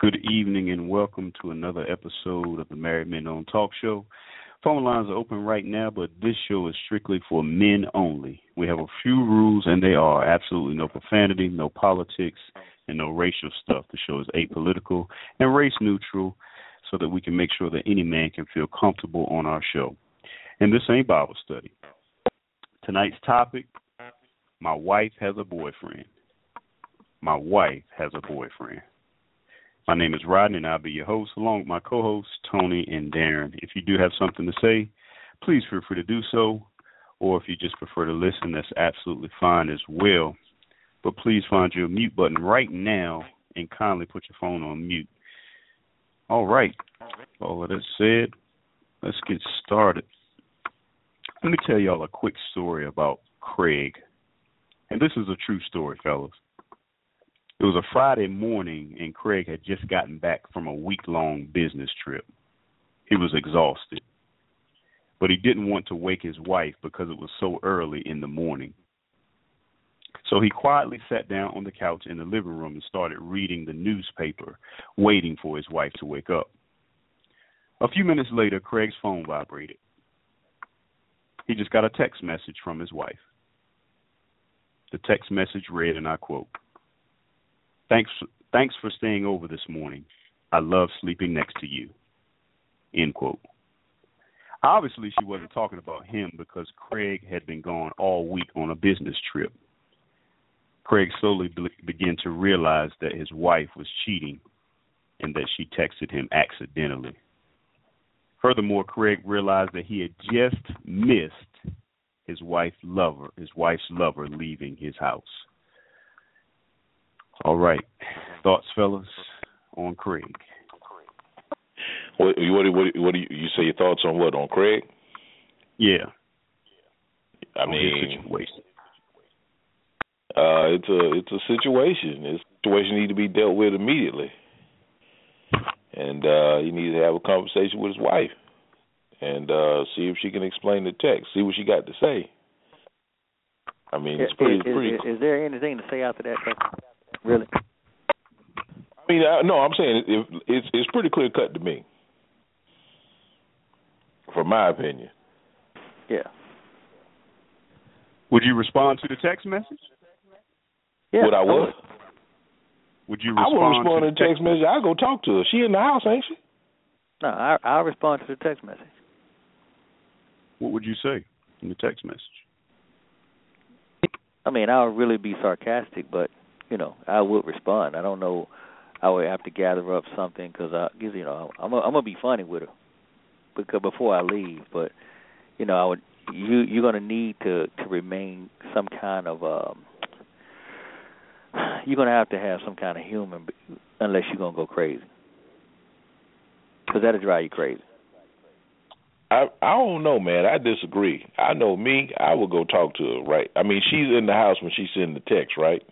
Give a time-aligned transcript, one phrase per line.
[0.00, 4.06] Good evening and welcome to another episode of the Married Men on Talk Show.
[4.64, 8.40] Phone lines are open right now, but this show is strictly for men only.
[8.56, 12.38] We have a few rules, and they are absolutely no profanity, no politics,
[12.88, 13.84] and no racial stuff.
[13.92, 15.04] The show is apolitical
[15.38, 16.34] and race neutral
[16.90, 19.94] so that we can make sure that any man can feel comfortable on our show.
[20.60, 21.72] And this ain't Bible study.
[22.84, 23.66] Tonight's topic
[24.60, 26.06] My wife has a boyfriend.
[27.20, 28.80] My wife has a boyfriend.
[29.90, 32.86] My name is Rodney, and I'll be your host along with my co hosts, Tony
[32.86, 33.52] and Darren.
[33.54, 34.88] If you do have something to say,
[35.42, 36.64] please feel free to do so.
[37.18, 40.36] Or if you just prefer to listen, that's absolutely fine as well.
[41.02, 43.24] But please find your mute button right now
[43.56, 45.08] and kindly put your phone on mute.
[46.28, 46.76] All right.
[47.40, 48.30] All of that said,
[49.02, 50.04] let's get started.
[51.42, 53.94] Let me tell y'all a quick story about Craig.
[54.90, 56.30] And this is a true story, fellas.
[57.60, 61.46] It was a Friday morning, and Craig had just gotten back from a week long
[61.52, 62.24] business trip.
[63.04, 64.00] He was exhausted,
[65.18, 68.26] but he didn't want to wake his wife because it was so early in the
[68.26, 68.72] morning.
[70.30, 73.66] So he quietly sat down on the couch in the living room and started reading
[73.66, 74.58] the newspaper,
[74.96, 76.50] waiting for his wife to wake up.
[77.82, 79.76] A few minutes later, Craig's phone vibrated.
[81.46, 83.18] He just got a text message from his wife.
[84.92, 86.48] The text message read, and I quote,
[87.90, 88.10] Thanks,
[88.52, 90.04] thanks for staying over this morning.
[90.52, 91.90] I love sleeping next to you.
[92.94, 93.40] End quote.
[94.62, 98.74] Obviously, she wasn't talking about him because Craig had been gone all week on a
[98.74, 99.52] business trip.
[100.84, 104.38] Craig slowly be- began to realize that his wife was cheating
[105.20, 107.16] and that she texted him accidentally.
[108.40, 111.34] Furthermore, Craig realized that he had just missed
[112.26, 115.22] his wife's lover, his wife's lover leaving his house.
[117.44, 117.80] All right.
[118.42, 119.06] Thoughts, fellas,
[119.76, 120.24] on Craig?
[122.18, 124.82] What what what, what do you, you say your thoughts on what on Craig?
[125.78, 126.12] Yeah.
[127.56, 128.62] I on mean, situation.
[130.36, 132.26] uh, it's a it's a situation.
[132.26, 134.30] It's a situation need to be dealt with immediately,
[135.94, 138.30] and uh, he needs to have a conversation with his wife,
[139.20, 141.28] and uh, see if she can explain the text.
[141.34, 142.30] See what she got to say.
[143.92, 144.94] I mean, it's pretty is, pretty.
[144.94, 146.36] Is, is there anything to say after that?
[147.24, 147.30] Though?
[147.30, 147.46] Really?
[147.52, 151.84] I mean, uh, no, I'm saying it, it's it's pretty clear cut to me,
[154.32, 155.10] from my opinion.
[156.08, 156.28] Yeah.
[158.30, 159.78] Would you respond to the text message?
[161.12, 161.24] Yeah.
[161.24, 161.74] Would I would?
[163.08, 164.62] Would you I respond, would respond to to the text message.
[164.68, 165.42] I'll go talk to her.
[165.50, 166.36] She in the house, ain't she?
[167.22, 168.82] No, I I'll respond to the text message.
[170.60, 171.24] What would you say
[171.62, 172.20] in the text message?
[174.46, 176.30] I mean, I'll really be sarcastic, but
[176.70, 177.96] you know, I would respond.
[177.96, 178.48] I don't know.
[179.02, 182.02] I would have to gather up something because I, cause, you know, I'm I'm gonna
[182.02, 182.68] be funny with her
[183.56, 184.62] because before I leave.
[184.72, 184.92] But
[185.58, 186.00] you know, I would
[186.32, 189.84] you you're gonna need to to remain some kind of um.
[191.86, 193.40] You're gonna have to have some kind of humor,
[193.98, 195.02] unless you're gonna go crazy,
[196.86, 197.82] because that'll drive you crazy.
[199.30, 200.44] I I don't know, man.
[200.46, 201.26] I disagree.
[201.38, 202.10] I know me.
[202.18, 203.50] I would go talk to her, right?
[203.56, 205.82] I mean, she's in the house when she's sending the text, right?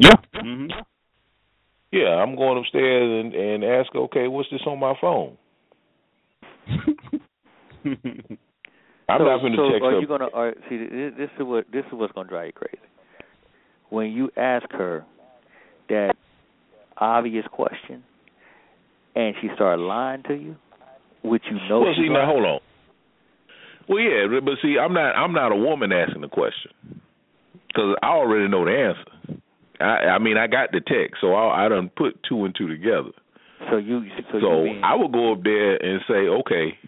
[0.00, 0.16] Yeah.
[0.34, 0.80] Mm-hmm.
[1.92, 5.36] Yeah, I'm going upstairs and and ask, her, okay, what's this on my phone?
[9.08, 10.00] I'm so, not going to so text are her.
[10.00, 10.28] you gonna?
[10.32, 12.78] Are, see, this, this is what this is what's gonna drive you crazy.
[13.90, 15.04] When you ask her
[15.88, 16.14] that
[16.96, 18.04] obvious question,
[19.16, 20.56] and she started lying to you,
[21.24, 22.60] which you know well, see, now hold on.
[23.88, 26.70] Well, yeah, but see, I'm not I'm not a woman asking the question
[27.66, 29.19] because I already know the answer.
[29.80, 32.68] I I mean, I got the text, so I I done put two and two
[32.68, 33.10] together.
[33.70, 36.78] So you so, So you mean, I would go up there and say, okay,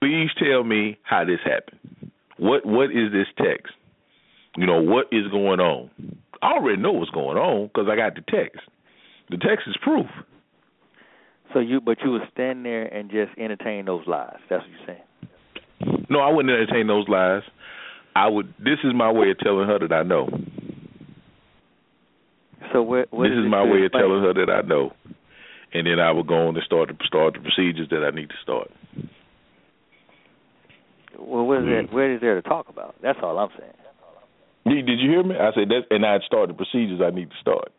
[0.00, 2.10] please tell me how this happened.
[2.38, 3.72] What what is this text?
[4.56, 5.90] You know what is going on?
[6.42, 8.60] I already know what's going on because I got the text.
[9.30, 10.06] The text is proof.
[11.52, 14.36] so you but you would stand there and just entertain those lies.
[14.48, 16.06] That's what you're saying.
[16.10, 17.42] No, I wouldn't entertain those lies.
[18.16, 18.52] I would.
[18.58, 20.28] This is my way of telling her that I know.
[22.72, 24.02] So where, where this is my way of place?
[24.02, 24.92] telling her that I know,
[25.72, 28.28] and then I will go on and start to start the procedures that I need
[28.30, 28.70] to start.
[31.18, 31.68] Well, what is Mm.
[31.68, 31.82] there?
[31.94, 32.94] Where is there to talk about?
[33.02, 33.72] That's all I'm saying.
[34.66, 35.34] Did, did you hear me?
[35.34, 37.72] I said that, and I'd start the procedures I need to start,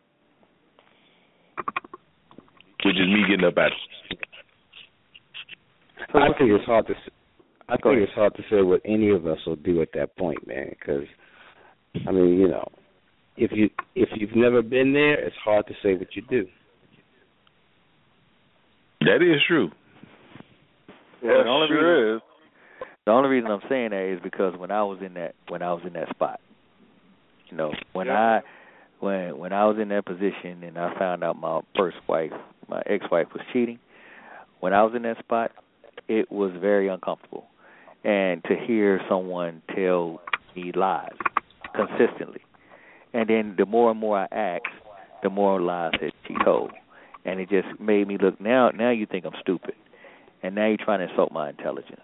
[2.84, 3.70] which is me getting up out.
[6.14, 6.94] I think it's hard to.
[6.94, 7.10] s-
[7.68, 10.16] I Go think it's hard to say what any of us will do at that
[10.16, 10.70] point, man.
[10.70, 11.06] Because,
[12.06, 12.66] I mean, you know,
[13.40, 16.46] if you if you've never been there, it's hard to say what you do.
[19.00, 19.70] That is true.
[21.22, 22.20] Well, the only reason,
[23.06, 25.72] The only reason I'm saying that is because when I was in that when I
[25.72, 26.38] was in that spot,
[27.48, 28.42] you know, when I
[29.00, 32.32] when when I was in that position and I found out my first wife,
[32.68, 33.78] my ex-wife was cheating,
[34.60, 35.52] when I was in that spot,
[36.08, 37.46] it was very uncomfortable.
[38.04, 40.20] And to hear someone tell
[40.54, 41.16] me lies
[41.74, 42.42] consistently.
[43.12, 44.66] And then the more and more I asked,
[45.22, 46.70] the more lies that she told.
[47.24, 49.74] And it just made me look now now you think I'm stupid.
[50.42, 52.00] And now you're trying to insult my intelligence.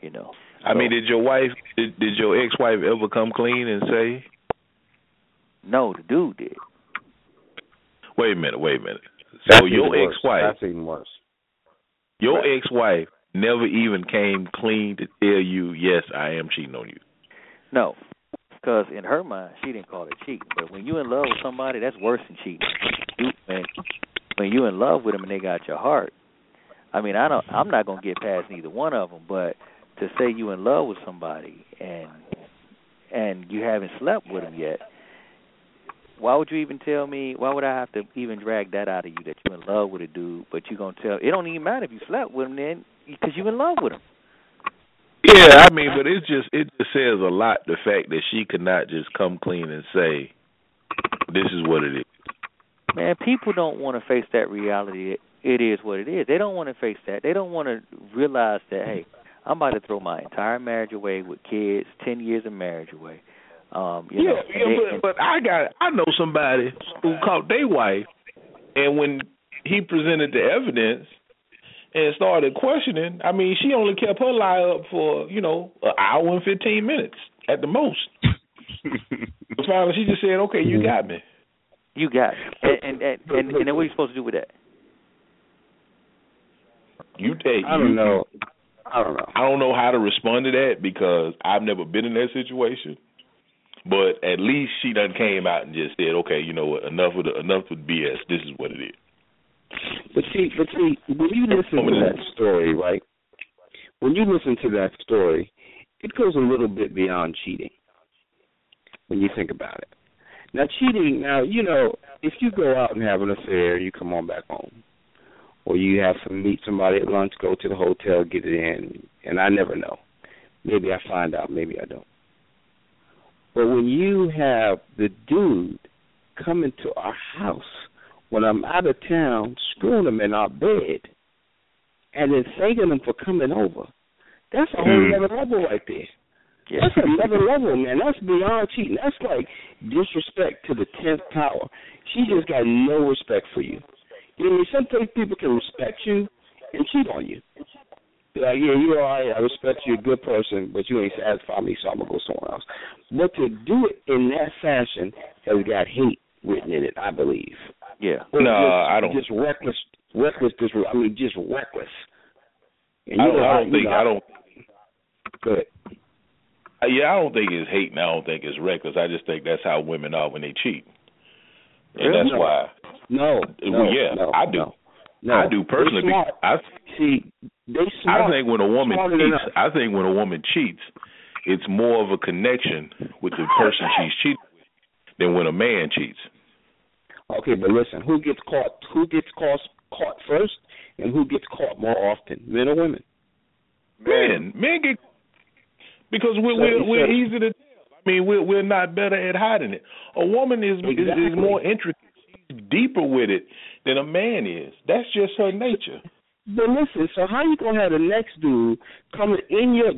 [0.00, 0.30] You know.
[0.64, 4.24] I mean, did your wife, did, did your ex-wife ever come clean and say,
[5.64, 6.56] No, the dude did.
[8.16, 9.00] "Wait a minute, wait a minute"?
[9.32, 10.14] So That's your even worse.
[10.16, 11.08] ex-wife, That's even worse.
[12.18, 16.98] your ex-wife never even came clean to tell you, "Yes, I am cheating on you."
[17.70, 17.94] No,
[18.60, 20.48] because in her mind, she didn't call it cheating.
[20.56, 22.66] But when you're in love with somebody, that's worse than cheating.
[23.18, 23.64] You, when
[24.36, 26.12] when you're in love with them and they got your heart,
[26.92, 27.44] I mean, I don't.
[27.50, 29.22] I'm not gonna get past neither one of them.
[29.28, 29.56] But
[30.00, 32.10] to say you in love with somebody and
[33.14, 34.80] and you haven't slept with them yet,
[36.18, 37.34] why would you even tell me?
[37.36, 39.90] Why would I have to even drag that out of you that you're in love
[39.90, 40.46] with a dude?
[40.50, 41.18] But you're gonna tell.
[41.22, 43.92] It don't even matter if you slept with him then, because you're in love with
[43.92, 44.00] him.
[45.24, 48.44] Yeah, I mean, but it's just it just says a lot the fact that she
[48.44, 50.32] could not just come clean and say,
[51.32, 52.04] "This is what it is."
[52.94, 55.16] Man, people don't want to face that reality.
[55.42, 56.26] It is what it is.
[56.26, 57.22] They don't want to face that.
[57.22, 57.80] They don't want to
[58.14, 59.06] realize that hey,
[59.44, 63.20] I'm about to throw my entire marriage away with kids, ten years of marriage away.
[63.72, 66.72] Um, you yeah, know, yeah, and but, but I got I know somebody
[67.02, 68.06] who caught their wife,
[68.76, 69.20] and when
[69.64, 71.06] he presented the evidence
[72.06, 75.92] and started questioning, I mean, she only kept her lie up for you know an
[75.98, 77.16] hour and fifteen minutes
[77.48, 77.98] at the most.
[78.82, 81.22] But finally, she just said, "Okay, you got me."
[81.98, 82.54] you got it.
[82.62, 84.50] And and and, and, and then what are you supposed to do with that?
[87.18, 87.66] You take.
[87.66, 88.24] I don't know.
[88.86, 89.26] I don't know.
[89.34, 92.96] I don't know how to respond to that because I've never been in that situation.
[93.84, 96.84] But at least she done came out and just said, "Okay, you know what?
[96.84, 98.18] Enough with the, enough with BS.
[98.28, 98.94] This is what it is."
[100.14, 103.02] But see, but see, when you listen to oh, that story, right?
[104.00, 105.52] When you listen to that story,
[106.00, 107.70] it goes a little bit beyond cheating.
[109.08, 109.88] When you think about it,
[110.52, 111.20] now cheating.
[111.22, 114.46] Now you know if you go out and have an affair, you come on back
[114.48, 114.82] home,
[115.64, 119.06] or you have to meet somebody at lunch, go to the hotel, get it in,
[119.24, 119.98] and I never know.
[120.64, 122.06] Maybe I find out, maybe I don't.
[123.54, 125.78] But when you have the dude
[126.44, 127.62] come into our house
[128.30, 131.00] when I'm out of town, screwing them in our bed,
[132.14, 133.82] and then thanking them for coming over.
[134.52, 135.14] That's a whole Mm.
[135.24, 136.08] other level right there.
[136.68, 136.80] Yeah.
[136.82, 137.98] That's another level, man.
[137.98, 138.96] That's beyond cheating.
[139.02, 139.48] That's like
[139.88, 141.66] disrespect to the tenth power.
[142.12, 143.80] She just got no respect for you.
[144.36, 144.86] You know, what I mean?
[144.90, 146.28] some people can respect you
[146.72, 147.40] and cheat on you.
[148.34, 149.32] Be like, yeah, you're all right.
[149.34, 152.10] I respect you, you're a good person, but you ain't satisfied me, so I'm gonna
[152.10, 152.64] go somewhere else.
[153.10, 155.12] But to do it in that fashion
[155.46, 157.56] has got hate written in it, I believe.
[158.00, 158.22] Yeah.
[158.32, 159.76] Or No, just, I don't- Just reckless,
[160.14, 160.52] reckless.
[160.58, 161.88] Dis- I mean, just reckless.
[163.06, 164.24] And I don't, know I don't think know I don't.
[165.42, 165.66] Good.
[166.82, 168.96] Uh, Yeah, I don't think it's hate, and I don't think it's reckless.
[168.96, 170.86] I just think that's how women are when they cheat,
[171.94, 172.18] and Really?
[172.18, 172.38] that's No.
[172.38, 172.70] why.
[173.08, 174.58] No, Well, no, yeah, no, I do.
[174.58, 174.74] No,
[175.22, 175.34] no.
[175.34, 176.02] I do personally.
[176.02, 176.26] They smart.
[176.40, 177.24] because I See,
[177.66, 178.20] they smart.
[178.22, 179.52] I think when a woman cheats, us.
[179.56, 180.82] I think when a woman cheats,
[181.46, 182.90] it's more of a connection
[183.22, 186.18] with the person she's cheating with than when a man cheats.
[187.30, 188.72] Okay, but listen, who gets caught?
[188.94, 190.52] Who gets caught caught first,
[190.98, 193.02] and who gets caught more often, men or women?
[194.00, 194.98] Men, men get
[196.10, 197.62] because we're So- we're, we're easy to tell.
[198.06, 199.82] I mean, we're we're not better at hiding it.
[200.16, 201.26] A woman is is, Exactly.
[201.26, 202.00] is more intricate,
[202.50, 203.46] she's deeper with it
[203.84, 204.72] than a man is.
[204.86, 206.00] That's just her nature.
[206.56, 208.78] But listen, so how you gonna have the next dude
[209.14, 209.92] coming in your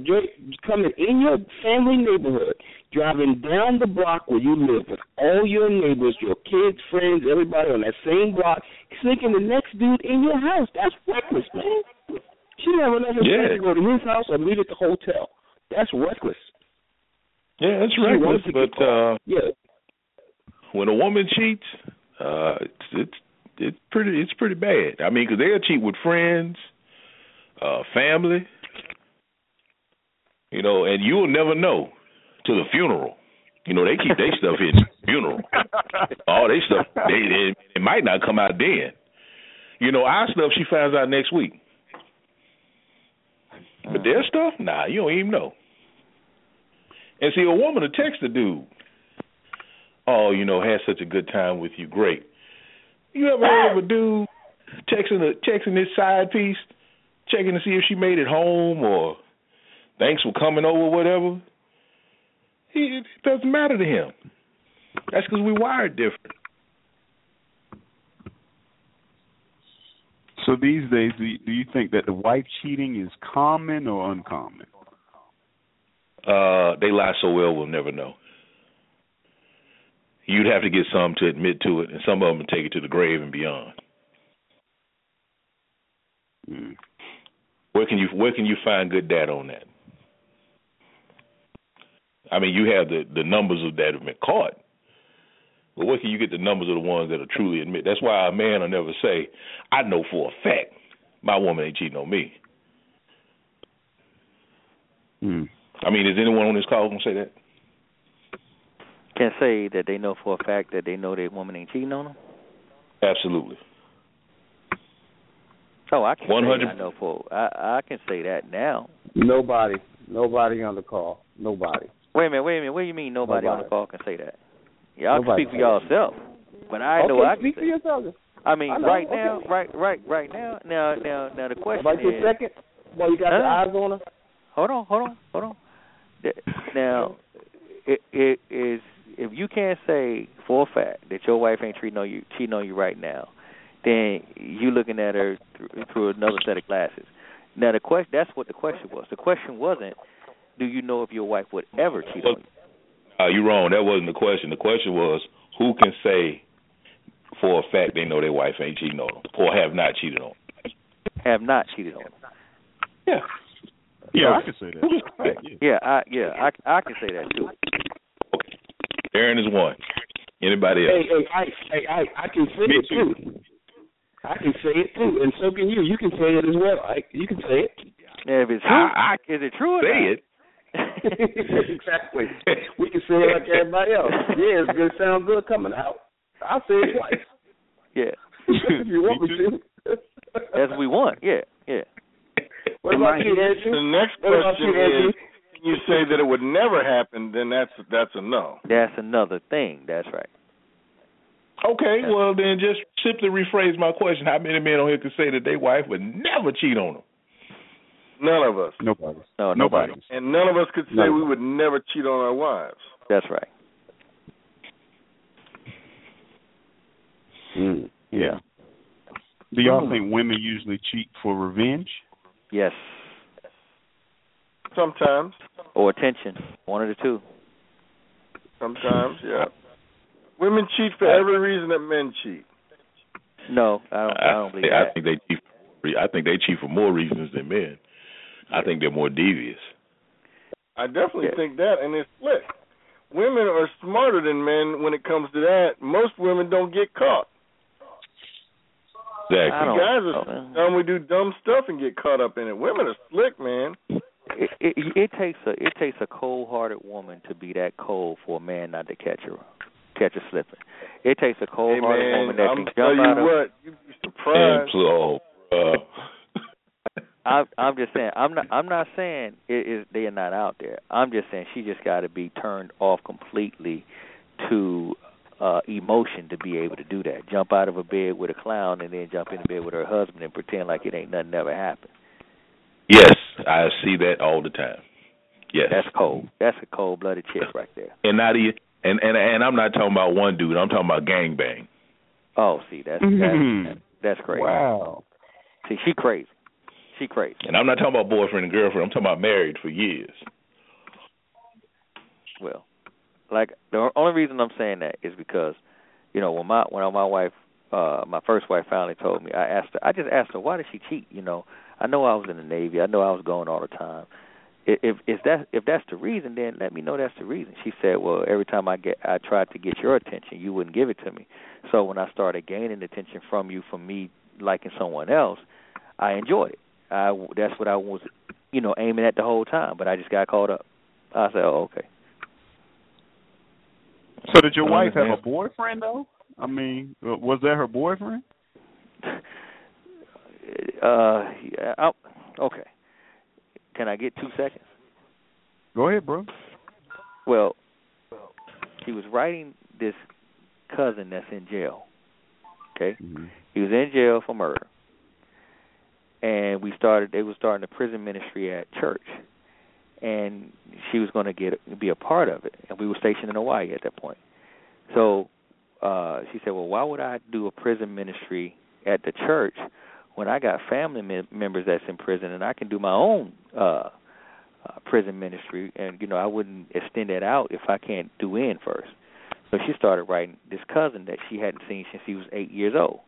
[0.67, 2.55] coming in your family neighborhood,
[2.93, 7.71] driving down the block where you live with all your neighbors, your kids, friends, everybody
[7.71, 8.63] on that same block,
[9.01, 10.67] sneaking the next dude in your house?
[10.75, 12.19] That's reckless, man.
[12.59, 13.49] She never enough respect Yeah.
[13.55, 15.31] to go to his house or meet at the hotel.
[15.71, 16.37] That's reckless.
[17.61, 19.55] Yeah, that's reckless, but uh yeah.
[20.73, 21.63] when a woman cheats,
[22.19, 23.19] uh it's it's
[23.61, 25.01] it's pretty it's pretty bad.
[25.05, 26.57] I mean, because they'll cheat with friends,
[27.61, 28.47] uh family,
[30.51, 31.91] you know, and you'll never know
[32.47, 33.17] to the funeral.
[33.67, 35.41] You know, they keep their stuff in funeral.
[36.27, 38.93] All they stuff, they it, it might not come out then.
[39.79, 41.61] You know, our stuff she finds out next week.
[43.85, 45.53] But their stuff, nah, you don't even know.
[47.21, 48.67] And see, a woman will text a dude,
[50.07, 52.27] oh, you know, had such a good time with you, great.
[53.13, 54.29] You ever heard of a dude
[54.89, 56.57] texting a, texting his side piece,
[57.29, 59.17] checking to see if she made it home or
[59.99, 61.41] thanks for coming over, whatever?
[62.73, 64.13] He, it doesn't matter to him.
[65.13, 66.35] That's because we wired different.
[70.47, 74.11] So these days, do you, do you think that the wife cheating is common or
[74.11, 74.67] uncommon?
[76.27, 78.15] Uh, they lie so well, we'll never know.
[80.31, 82.73] You'd have to get some to admit to it, and some of them take it
[82.75, 83.73] to the grave and beyond.
[86.49, 86.77] Mm.
[87.73, 89.65] Where can you where can you find good data on that?
[92.31, 94.55] I mean, you have the the numbers of that have been caught,
[95.77, 97.85] but where can you get the numbers of the ones that are truly admit?
[97.85, 99.29] That's why a man will never say,
[99.73, 100.75] "I know for a fact
[101.23, 102.33] my woman ain't cheating on me."
[105.25, 105.49] Mm.
[105.83, 107.33] I mean, is anyone on this call gonna say that?
[109.21, 111.93] Can say that they know for a fact that they know their woman ain't cheating
[111.93, 112.17] on them.
[113.03, 113.59] Absolutely.
[115.93, 118.89] Oh, I can 100 say I know for I I can say that now.
[119.15, 119.75] Nobody,
[120.09, 121.23] nobody on the call.
[121.39, 121.89] Nobody.
[122.15, 122.73] Wait a minute, wait a minute.
[122.73, 124.39] What do you mean nobody, on the call can say that?
[124.97, 125.91] Y'all Nobody can speak for can.
[125.91, 126.15] yourself.
[126.71, 127.61] But I know okay, I can speak say.
[127.61, 128.15] for yourself.
[128.47, 129.17] I mean, I know, right okay.
[129.17, 130.61] now, right, right, right now.
[130.65, 131.49] Now, now, now.
[131.49, 132.51] The question Right this is, second,
[132.95, 133.99] while you got the eyes on her.
[134.55, 135.57] hold on, hold on, hold on.
[136.75, 137.17] Now,
[137.87, 138.81] it, it is
[139.21, 142.55] if you can't say for a fact that your wife ain't treating on you, cheating
[142.55, 143.29] on you right now,
[143.85, 147.05] then you looking at her through, through another set of glasses.
[147.55, 149.05] Now, the question that's what the question was.
[149.11, 149.95] The question wasn't,
[150.59, 152.45] do you know if your wife would ever cheat on you?
[153.19, 153.71] Uh, you're wrong.
[153.73, 154.49] That wasn't the question.
[154.49, 155.21] The question was
[155.59, 156.43] who can say
[157.43, 160.19] for a fact they know their wife ain't cheating on them or have not cheated
[160.19, 160.73] on them.
[161.25, 162.05] Have not cheated on.
[163.07, 163.15] You.
[163.15, 163.21] Yeah.
[164.15, 164.81] Yeah, I can say that.
[164.81, 165.47] Who is correct?
[165.61, 167.49] Yeah, I yeah, I I can say that too.
[169.15, 169.19] Okay.
[169.19, 169.77] Aaron is one.
[170.43, 171.05] Anybody else?
[171.07, 173.15] hey, I, hey, I, I can say Me it too.
[173.15, 173.41] too.
[174.25, 175.83] I can say it too, and so can you.
[175.83, 176.81] You can say it as well.
[176.85, 177.73] I, you can say it.
[178.27, 180.13] Now, if it's true, I, I is it true or say not?
[180.13, 180.25] it.
[181.81, 182.25] exactly.
[182.79, 184.13] We can say it like everybody else.
[184.37, 185.97] Yeah, it's gonna sound good coming out.
[186.45, 187.21] I'll say it twice
[187.95, 188.13] yeah,
[188.49, 189.97] if you want me Me to.
[190.55, 191.19] that's what we want.
[191.23, 191.83] Yeah, yeah.
[192.83, 193.73] What about you, Andrew?
[193.73, 195.09] The next What about question you, Andrew?
[195.09, 195.15] is,
[195.61, 197.33] can you say that it would never happen?
[197.33, 198.59] Then that's that's a no.
[198.69, 199.85] That's another thing.
[199.87, 200.29] That's right.
[201.65, 204.25] Okay, well then just simply rephrase my question.
[204.27, 207.03] How many men on here could say that their wife would never cheat on them?
[208.23, 209.19] None of us, Nobody.
[209.39, 209.93] No, Nobody.
[209.93, 210.03] nobody.
[210.11, 211.13] and none of us could say No.
[211.13, 212.77] we would never cheat on our wives.
[213.09, 213.49] That's right.
[217.57, 217.91] Mm.
[218.11, 218.39] Yeah.
[219.55, 221.89] Do y'all think women usually cheat for revenge?
[222.53, 222.73] Yes.
[224.77, 225.33] Sometimes,
[225.81, 226.37] Or attention.
[226.67, 227.21] One of the two.
[228.59, 229.47] sometimes, yeah.
[230.39, 232.45] Women cheat for every reason that men cheat.
[233.51, 234.17] No, I don't.
[234.21, 234.95] I don't believe I that.
[234.95, 235.97] think they cheat.
[235.97, 237.79] I think they cheat for more reasons than men.
[238.53, 239.59] I think they're more devious.
[240.77, 241.37] I definitely Yeah.
[241.37, 242.45] think that, and it's split.
[243.13, 245.81] Women are smarter than men when it comes to that.
[245.81, 247.29] Most women don't get caught.
[249.31, 249.67] I Exactly.
[249.67, 250.53] don't Guys are man.
[250.53, 250.75] dumb.
[250.75, 252.57] We do dumb stuff and get caught up in it.
[252.57, 253.77] Women are slick, man.
[254.37, 258.19] It, it it takes a it takes a cold hearted woman to be that cold
[258.27, 259.37] for a man not to catch her
[259.99, 260.59] catch her slipping.
[261.05, 263.19] It takes a cold Hey, hearted man, woman that I'm can tell jump you out
[263.19, 263.95] of what, you'd be
[264.35, 264.71] And surprised.
[264.73, 265.19] so,
[265.53, 265.77] uh,
[267.27, 270.57] I'm I'm just saying I'm not I'm not saying it is they are not out
[270.61, 270.79] there.
[270.91, 273.85] I'm just saying she just got to be turned off completely
[274.49, 274.95] to
[275.41, 277.29] uh emotion to be able to do that.
[277.31, 279.75] Jump out of a bed with a clown and then jump in into bed with
[279.75, 281.93] her husband and pretend like it ain't nothing ever happened.
[282.89, 283.15] yes,
[283.47, 284.81] I see that all the time.
[285.53, 285.69] Yes.
[285.71, 286.29] That's cold.
[286.39, 287.95] That's a cold blooded chick right there.
[288.05, 288.55] and not even
[288.85, 290.57] and and and I'm not talking about one dude.
[290.57, 291.67] I'm talking about gangbang.
[292.37, 293.65] Oh, see that's Mhm.
[293.65, 294.43] that's that's crazy.
[294.43, 295.05] Wow.
[295.69, 296.29] See, she crazy.
[296.99, 297.37] She crazy.
[297.47, 298.85] And I'm not talking about boyfriend and girlfriend.
[298.85, 300.13] I'm talking about married for years.
[302.41, 302.65] Well,
[303.31, 305.55] like the only reason I'm saying that is because,
[306.15, 307.33] you know, when my when my wife,
[307.73, 310.57] uh, my first wife finally told me, I asked her, I just asked her, why
[310.57, 311.07] did she cheat?
[311.11, 311.45] You know,
[311.81, 314.07] I know I was in the Navy, I know I was going all the time.
[314.67, 317.55] if if that if that's the reason, then let me know that's the reason.
[317.65, 320.75] She said, well, every time I get I tried to get your attention, you wouldn't
[320.75, 321.27] give it to me.
[321.73, 324.11] So when I started gaining attention from you from me
[324.41, 325.39] liking someone else,
[325.99, 326.59] I enjoyed it.
[326.91, 328.01] I that's what I was,
[328.53, 329.77] you know, aiming at the whole time.
[329.79, 330.67] But I just got caught up.
[331.15, 331.89] I said, oh, okay.
[334.35, 336.07] So did your wife have a boyfriend though?
[336.39, 338.23] I mean, uh, was that her boyfriend?
[340.83, 341.91] Uh, yeah, I,
[342.39, 342.65] okay.
[343.77, 344.65] Can I get two seconds?
[345.75, 346.25] Go ahead, bro.
[347.27, 347.55] Well,
[348.85, 349.95] he was writing this
[350.75, 351.85] cousin that's in jail.
[352.77, 353.27] Okay, mm-hmm.
[353.55, 354.67] he was in jail for murder,
[356.23, 357.13] and we started.
[357.13, 359.03] They were starting a prison ministry at church,
[360.01, 360.51] and
[360.91, 362.55] she was going to get be a part of it.
[362.69, 364.19] And we were stationed in Hawaii at that point.
[364.95, 365.29] So
[365.83, 368.57] uh she said, "Well, why would I do a prison ministry
[368.87, 369.55] at the church
[370.15, 373.33] when I got family mem- members that's in prison and I can do my own
[373.57, 373.91] uh,
[374.67, 378.37] uh prison ministry and you know I wouldn't extend that out if I can't do
[378.37, 378.89] in first.
[379.51, 382.75] So she started writing this cousin that she hadn't seen since he was 8 years
[382.77, 383.01] old.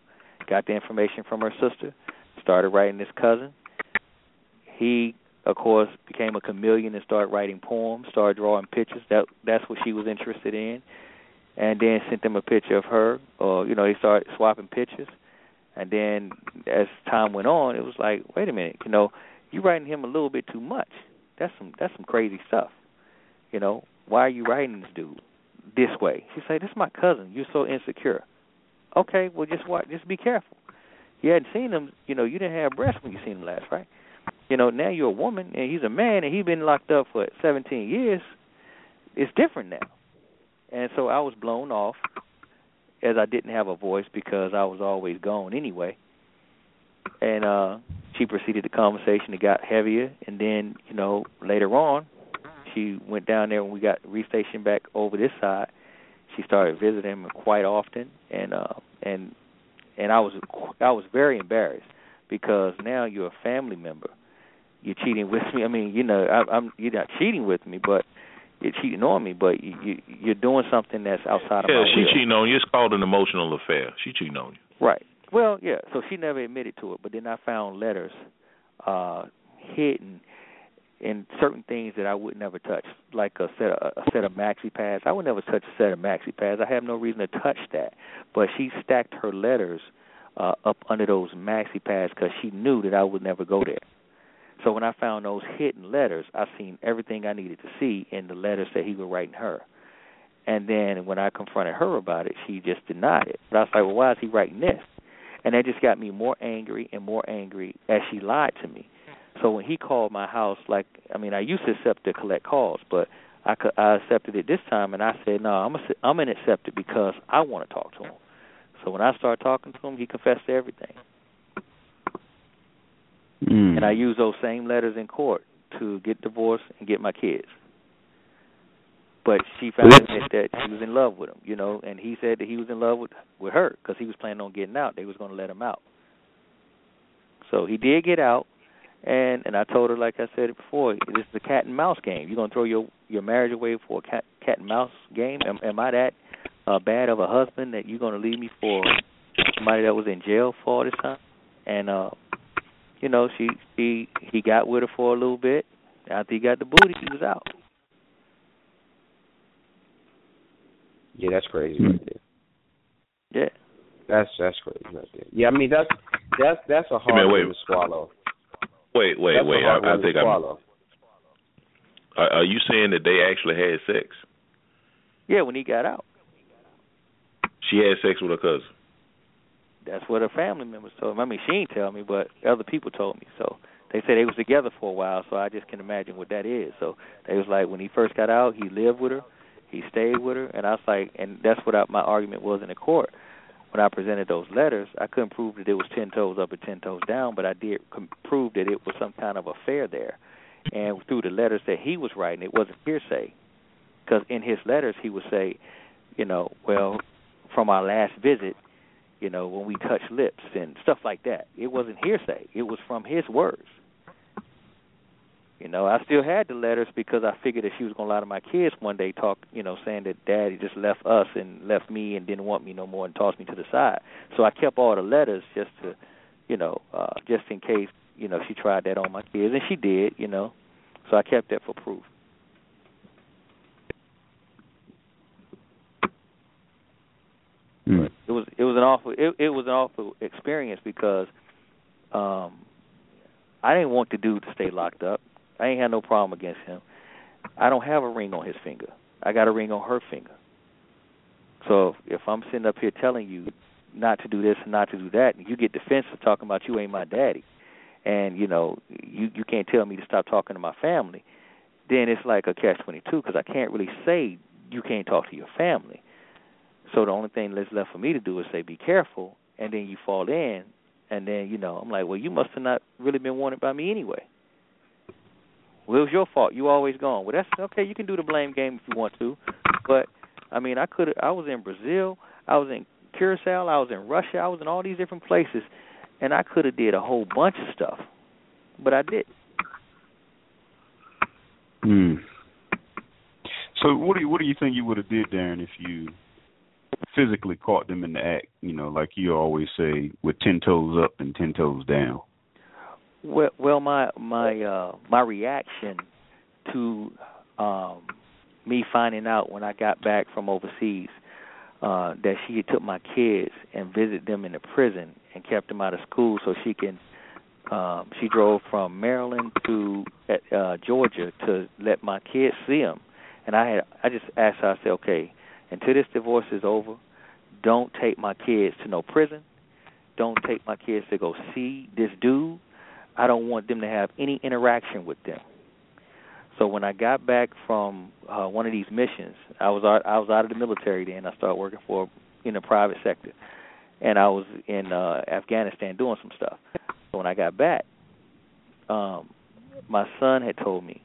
[0.49, 1.95] Got the information from her sister,
[2.41, 3.53] started writing this cousin.
[4.77, 9.03] He of course became a chameleon and started writing poems, started drawing pictures.
[9.11, 10.83] That that's what she was interested in.
[11.57, 15.09] And then sent them a picture of her or you know, they started swapping pictures
[15.77, 16.31] and then
[16.67, 19.11] as time went on, it was like, wait a minute, you know,
[19.51, 20.89] you writing him a little bit too much.
[21.39, 22.71] That's some that's some crazy stuff.
[23.51, 25.21] You know, why are you writing this dude
[25.77, 26.25] this way?
[26.35, 27.33] She said, "This is my cousin.
[27.35, 28.25] You're so insecure."
[28.97, 30.57] Okay, well just watch, just be careful.
[31.23, 33.65] You hadn't seen him, you know, you didn't have breasts when you seen him last,
[33.71, 33.87] right?
[34.49, 37.07] You know, now you're a woman and he's a man and he's been locked up
[37.13, 38.21] for 17 years.
[39.17, 39.79] It's different now.
[40.73, 41.97] And so I was blown off
[43.03, 45.97] as I didn't have a voice because I was always gone anyway.
[47.21, 47.79] And uh
[48.19, 49.33] she proceeded the conversation.
[49.33, 52.07] It got heavier, and then you know later on,
[52.75, 55.69] she went down there when we got restationed back over this side.
[56.37, 59.35] She started visiting him quite often, and uh and
[59.99, 60.33] and I was
[60.81, 61.87] I was very embarrassed
[62.29, 64.11] because now you're a family member.
[64.83, 65.65] You're cheating with me.
[65.65, 68.05] I mean, you know, I, I'm you're not cheating with me, but
[68.63, 71.93] you're cheating on me, but you, you you're doing something that's outside yeah, of my
[71.95, 72.13] she will.
[72.13, 72.57] cheating on you.
[72.57, 73.93] It's called an emotional affair.
[74.03, 74.87] She cheating on you.
[74.87, 75.05] Right.
[75.33, 75.77] Well, yeah.
[75.93, 78.13] So she never admitted to it, but then I found letters
[78.87, 79.25] uh
[79.59, 80.21] hidden
[81.01, 84.33] in certain things that I would never touch, like a set of, a set of
[84.33, 85.03] maxi pads.
[85.05, 86.61] I would never touch a set of maxi pads.
[86.65, 87.95] I have no reason to touch that.
[88.35, 89.81] But she stacked her letters
[90.37, 93.79] uh up under those maxi pads because she knew that I would never go there.
[94.65, 98.29] So when I found those hidden letters, I seen everything I needed to see in
[98.29, 99.63] the letters that he was writing her.
[100.47, 103.41] And then when I confronted her about it, she just denied it.
[103.51, 104.81] But I was like, well, why is he writing this?
[105.45, 108.89] And that just got me more angry and more angry as she lied to me.
[109.41, 112.45] So when he called my house, like I mean, I used to accept to collect
[112.45, 113.09] calls, but
[113.45, 116.69] I I accepted it this time, and I said, no, I'm a, I'm gonna accept
[116.69, 118.13] it because I want to talk to him.
[118.85, 120.93] So when I started talking to him, he confessed to everything.
[123.43, 123.77] Mm.
[123.77, 125.43] And I used those same letters in court
[125.79, 127.47] to get divorced and get my kids.
[129.25, 132.17] But she found out that she was in love with him, you know, and he
[132.21, 134.77] said that he was in love with with her because he was planning on getting
[134.77, 134.97] out.
[134.97, 135.81] They was going to let him out.
[137.51, 138.47] So he did get out,
[139.05, 141.77] and and I told her, like I said it before, this is a cat and
[141.77, 142.29] mouse game.
[142.29, 145.39] You're going to throw your your marriage away for a cat cat and mouse game?
[145.47, 146.15] Am, am I that
[146.67, 148.83] uh, bad of a husband that you're going to leave me for
[149.57, 151.19] somebody that was in jail for all this time?
[151.65, 152.11] And uh
[153.03, 155.67] you know, she she he got with her for a little bit.
[156.11, 157.47] After he got the booty, he was out.
[161.17, 161.87] Yeah, that's crazy hmm.
[161.87, 162.09] right
[163.33, 163.43] there.
[163.43, 163.49] Yeah.
[164.09, 165.27] That's that's crazy right there.
[165.33, 165.89] Yeah, I mean that's
[166.39, 167.45] that's that's a hard wait.
[167.45, 168.11] one to swallow.
[168.95, 169.63] Wait, wait, that's wait.
[169.63, 170.25] A hard I, I think to I'm.
[170.25, 170.59] swallow.
[172.17, 174.09] Are, are you saying that they actually had sex?
[175.29, 176.05] Yeah, when he got out.
[177.71, 178.69] She had sex with her cousin.
[179.87, 181.23] That's what her family members told me.
[181.23, 183.27] I mean, she didn't tell me, but other people told me.
[183.39, 183.57] So
[183.93, 185.25] they said they was together for a while.
[185.29, 186.73] So I just can imagine what that is.
[186.81, 189.23] So they was like, when he first got out, he lived with her,
[189.71, 192.61] he stayed with her, and I was like, and that's what I, my argument was
[192.63, 193.11] in the court.
[193.71, 196.61] When I presented those letters, I couldn't prove that it was ten toes up and
[196.61, 199.89] ten toes down, but I did com- prove that it was some kind of affair
[199.89, 200.19] there.
[200.73, 203.33] And through the letters that he was writing, it wasn't hearsay,
[204.05, 205.59] because in his letters he would say,
[206.17, 207.01] you know, well,
[207.55, 208.57] from our last visit,
[209.23, 211.47] you know, when we touched lips and stuff like that.
[211.57, 212.49] It wasn't hearsay.
[212.55, 213.69] It was from his words.
[215.61, 218.19] You know, I still had the letters because I figured that she was gonna lie
[218.19, 221.69] to my kids one day, talk, you know, saying that Daddy just left us and
[221.69, 224.01] left me and didn't want me no more and tossed me to the side.
[224.37, 225.95] So I kept all the letters just to,
[226.49, 229.63] you know, uh, just in case, you know, she tried that on my kids, and
[229.69, 230.53] she did, you know.
[231.09, 232.03] So I kept that for proof.
[237.87, 238.11] Mm.
[238.33, 241.27] It was it was an awful it, it was an awful experience because
[242.13, 242.61] um
[243.63, 245.21] I didn't want the dude to stay locked up.
[245.61, 246.81] I ain't had no problem against him.
[247.59, 248.89] I don't have a ring on his finger.
[249.23, 250.33] I got a ring on her finger.
[251.69, 253.53] So if, I'm sitting up here telling you
[253.95, 256.67] not to do this and not to do that, and you get defensive talking about
[256.67, 257.45] you ain't my daddy,
[258.05, 261.23] and you know you you can't tell me to stop talking to my family,
[261.91, 264.39] then it's like a catch twenty two because I can't really say
[264.71, 266.03] you can't talk to your family.
[266.95, 269.73] So the only thing that's left for me to do is say be careful, and
[269.73, 270.65] then you fall in,
[271.11, 273.73] and then you know I'm like, well, you must have not really been wanted by
[273.73, 274.23] me anyway.
[275.87, 276.55] Well, it was your fault.
[276.55, 277.25] You always gone.
[277.25, 277.83] Well, that's okay.
[277.83, 279.37] You can do the blame game if you want to,
[279.87, 280.07] but
[280.51, 281.13] I mean, I could.
[281.21, 282.19] I was in Brazil.
[282.47, 283.67] I was in Curacao.
[283.67, 284.39] I was in Russia.
[284.39, 285.63] I was in all these different places,
[286.21, 287.99] and I could have did a whole bunch of stuff,
[288.83, 289.27] but I didn't.
[291.83, 292.15] Hmm.
[293.83, 296.09] So what do you what do you think you would have did, Darren, if you
[297.15, 298.47] physically caught them in the act?
[298.61, 302.21] You know, like you always say, with ten toes up and ten toes down.
[303.23, 305.99] Well, well, my my uh my reaction
[306.73, 307.13] to
[307.59, 308.03] um
[308.67, 311.09] me finding out when I got back from overseas
[311.83, 315.69] uh that she had took my kids and visited them in the prison and kept
[315.69, 316.99] them out of school so she can
[317.71, 320.05] um she drove from Maryland to
[320.57, 323.01] uh Georgia to let my kids see them
[323.47, 325.33] and I had I just asked her I said okay
[325.73, 326.97] until this divorce is over
[327.63, 329.43] don't take my kids to no prison
[330.17, 332.59] don't take my kids to go see this dude
[333.17, 335.41] I don't want them to have any interaction with them.
[336.59, 340.19] So when I got back from uh, one of these missions, I was out, I
[340.19, 341.27] was out of the military then.
[341.27, 342.09] I started working for
[342.45, 343.33] in the private sector,
[344.01, 346.59] and I was in uh, Afghanistan doing some stuff.
[347.11, 347.85] So when I got back,
[348.89, 349.31] um,
[349.89, 351.03] my son had told me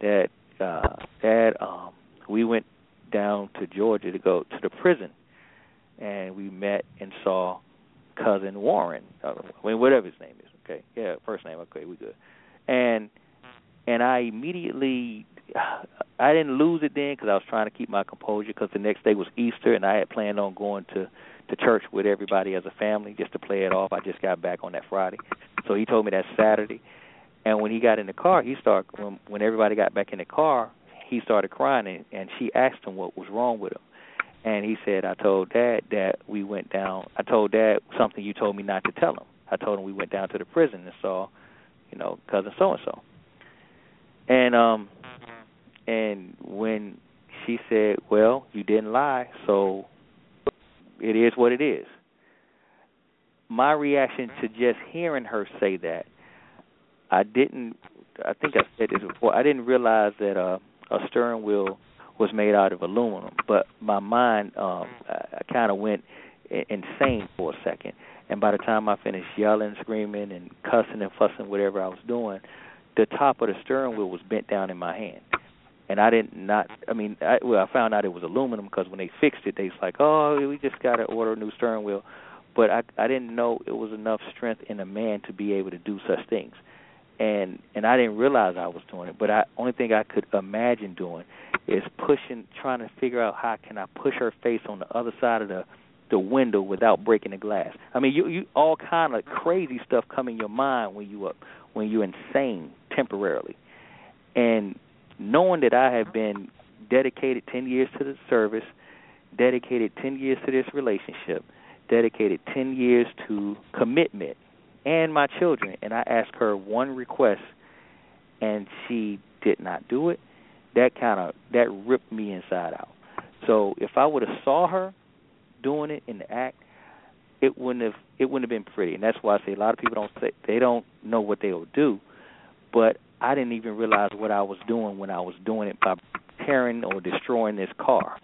[0.00, 0.28] that
[0.60, 1.90] uh, Dad, um,
[2.28, 2.66] we went
[3.14, 5.10] down to Georgia to go to the prison,
[5.98, 7.60] and we met and saw
[8.16, 10.50] cousin Warren, uh, whatever his name is.
[10.64, 11.58] Okay, yeah, first name.
[11.60, 12.14] Okay, we good.
[12.68, 13.08] And
[13.86, 15.26] and I immediately,
[16.18, 18.78] I didn't lose it then because I was trying to keep my composure because the
[18.78, 21.08] next day was Easter and I had planned on going to
[21.50, 23.92] to church with everybody as a family just to play it off.
[23.92, 25.18] I just got back on that Friday,
[25.68, 26.80] so he told me that Saturday.
[27.46, 30.18] And when he got in the car, he started when when everybody got back in
[30.18, 30.70] the car,
[31.14, 33.80] he started crying and, and she asked him what was wrong with him.
[34.44, 37.06] And he said, I told dad that we went down.
[37.16, 39.26] I told dad something you told me not to tell him.
[39.50, 41.28] I told him we went down to the prison and saw,
[41.90, 43.00] you know, cousin so and so.
[44.28, 44.88] And um
[45.86, 46.98] and when
[47.44, 49.86] she said, "Well, you didn't lie, so
[50.98, 51.86] it is what it is."
[53.50, 56.06] My reaction to just hearing her say that,
[57.10, 57.76] I didn't
[58.24, 59.34] I think I said this before.
[59.34, 60.58] I didn't realize that uh,
[60.90, 61.78] a steering wheel
[62.18, 66.04] was made out of aluminum, but my mind um I, I kind of went
[66.50, 67.92] insane for a second
[68.28, 71.98] and by the time I finished yelling, screaming, and cussing and fussing, whatever I was
[72.06, 72.40] doing,
[72.96, 75.20] the top of the steering wheel was bent down in my hand.
[75.88, 76.68] And I didn't not.
[76.88, 79.54] I mean, I, well, I found out it was aluminum because when they fixed it,
[79.58, 82.02] they was like, "Oh, we just got to order a new steering wheel."
[82.56, 85.70] But I I didn't know it was enough strength in a man to be able
[85.72, 86.54] to do such things,
[87.18, 89.16] and and I didn't realize I was doing it.
[89.18, 91.24] But I only thing I could imagine doing
[91.66, 95.12] is pushing, trying to figure out how can I push her face on the other
[95.20, 95.64] side of the
[96.10, 97.74] the window without breaking the glass.
[97.94, 101.26] I mean, you you all kind of crazy stuff come in your mind when you
[101.26, 101.36] up
[101.72, 103.56] when you're insane temporarily,
[104.36, 104.78] and
[105.18, 106.48] knowing that I have been
[106.90, 108.64] dedicated ten years to the service,
[109.36, 111.44] dedicated ten years to this relationship,
[111.88, 114.36] dedicated ten years to commitment,
[114.84, 117.40] and my children, and I asked her one request,
[118.40, 120.20] and she did not do it.
[120.74, 122.88] That kind of that ripped me inside out.
[123.46, 124.94] So if I would have saw her
[125.62, 126.56] doing it in the act,
[127.40, 128.94] it wouldn't have it wouldn't have been pretty.
[128.94, 131.40] And that's why I say a lot of people don't say they don't know what
[131.40, 132.00] they will do.
[132.72, 135.94] But I didn't even realize what I was doing when I was doing it by
[136.44, 138.18] tearing or destroying this car.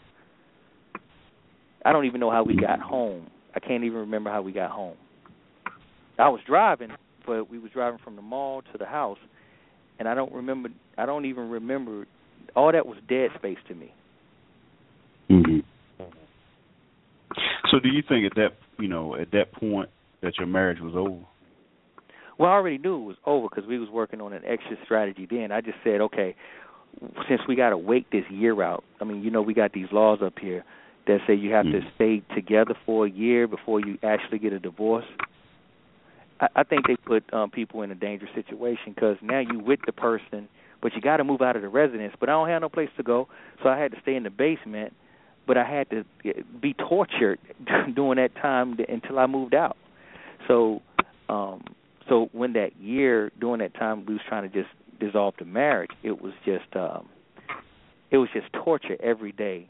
[1.85, 3.29] I don't even know how we got home.
[3.55, 4.96] I can't even remember how we got home.
[6.20, 6.90] I was driving,
[7.26, 9.18] but we was driving from the mall to the house,
[9.98, 10.70] and I don't remember.
[10.98, 12.06] I don't even remember.
[12.56, 13.94] All that was dead space to me.
[15.30, 15.59] Mm-hmm.
[17.70, 19.88] So, do you think at that you know at that point
[20.22, 21.24] that your marriage was over?
[22.38, 25.28] Well, I already knew it was over because we was working on an exit strategy
[25.30, 25.52] then.
[25.52, 26.35] I just said, okay,
[27.28, 28.83] since we got to wait this year out.
[29.00, 30.64] I mean, you know, we got these laws up here
[31.06, 31.87] that say you have mm-hmm.
[31.87, 35.04] to stay together for a year before you actually get a divorce.
[36.40, 39.81] I, I think they put um, people in a dangerous situation because now you with
[39.87, 40.48] the person
[40.81, 42.14] but you got to move out of the residence.
[42.18, 43.29] But I don't have no place to go,
[43.62, 44.92] so I had to stay in the basement.
[45.46, 46.05] But I had to
[46.61, 47.38] be tortured
[47.94, 49.76] during that time until I moved out.
[50.46, 50.81] So,
[51.29, 51.64] um,
[52.09, 55.90] so when that year during that time we was trying to just dissolve the marriage,
[56.03, 57.09] it was just um,
[58.11, 59.68] it was just torture every day.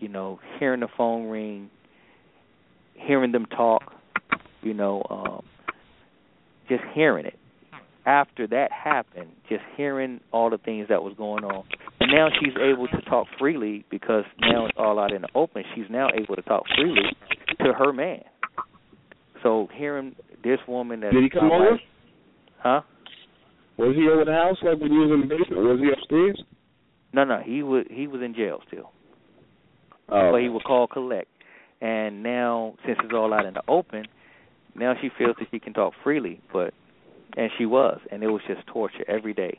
[0.00, 1.70] You know, hearing the phone ring,
[2.94, 3.92] hearing them talk,
[4.62, 5.44] you know, um,
[6.68, 7.38] just hearing it.
[8.06, 11.64] After that happened, just hearing all the things that was going on,
[12.00, 15.62] and now she's able to talk freely because now it's all out in the open.
[15.74, 17.02] She's now able to talk freely
[17.60, 18.22] to her man.
[19.42, 21.78] So hearing this woman that did he come over?
[22.60, 22.80] Huh?
[23.76, 25.62] Was he over the house like when you was in the basement?
[25.62, 26.42] Was he upstairs?
[27.12, 28.90] No, no, he was he was in jail still.
[30.08, 30.32] Oh.
[30.32, 31.28] But he would call collect.
[31.80, 34.06] And now since it's all out in the open,
[34.78, 36.72] now she feels that she can talk freely, but
[37.36, 39.58] and she was, and it was just torture every day.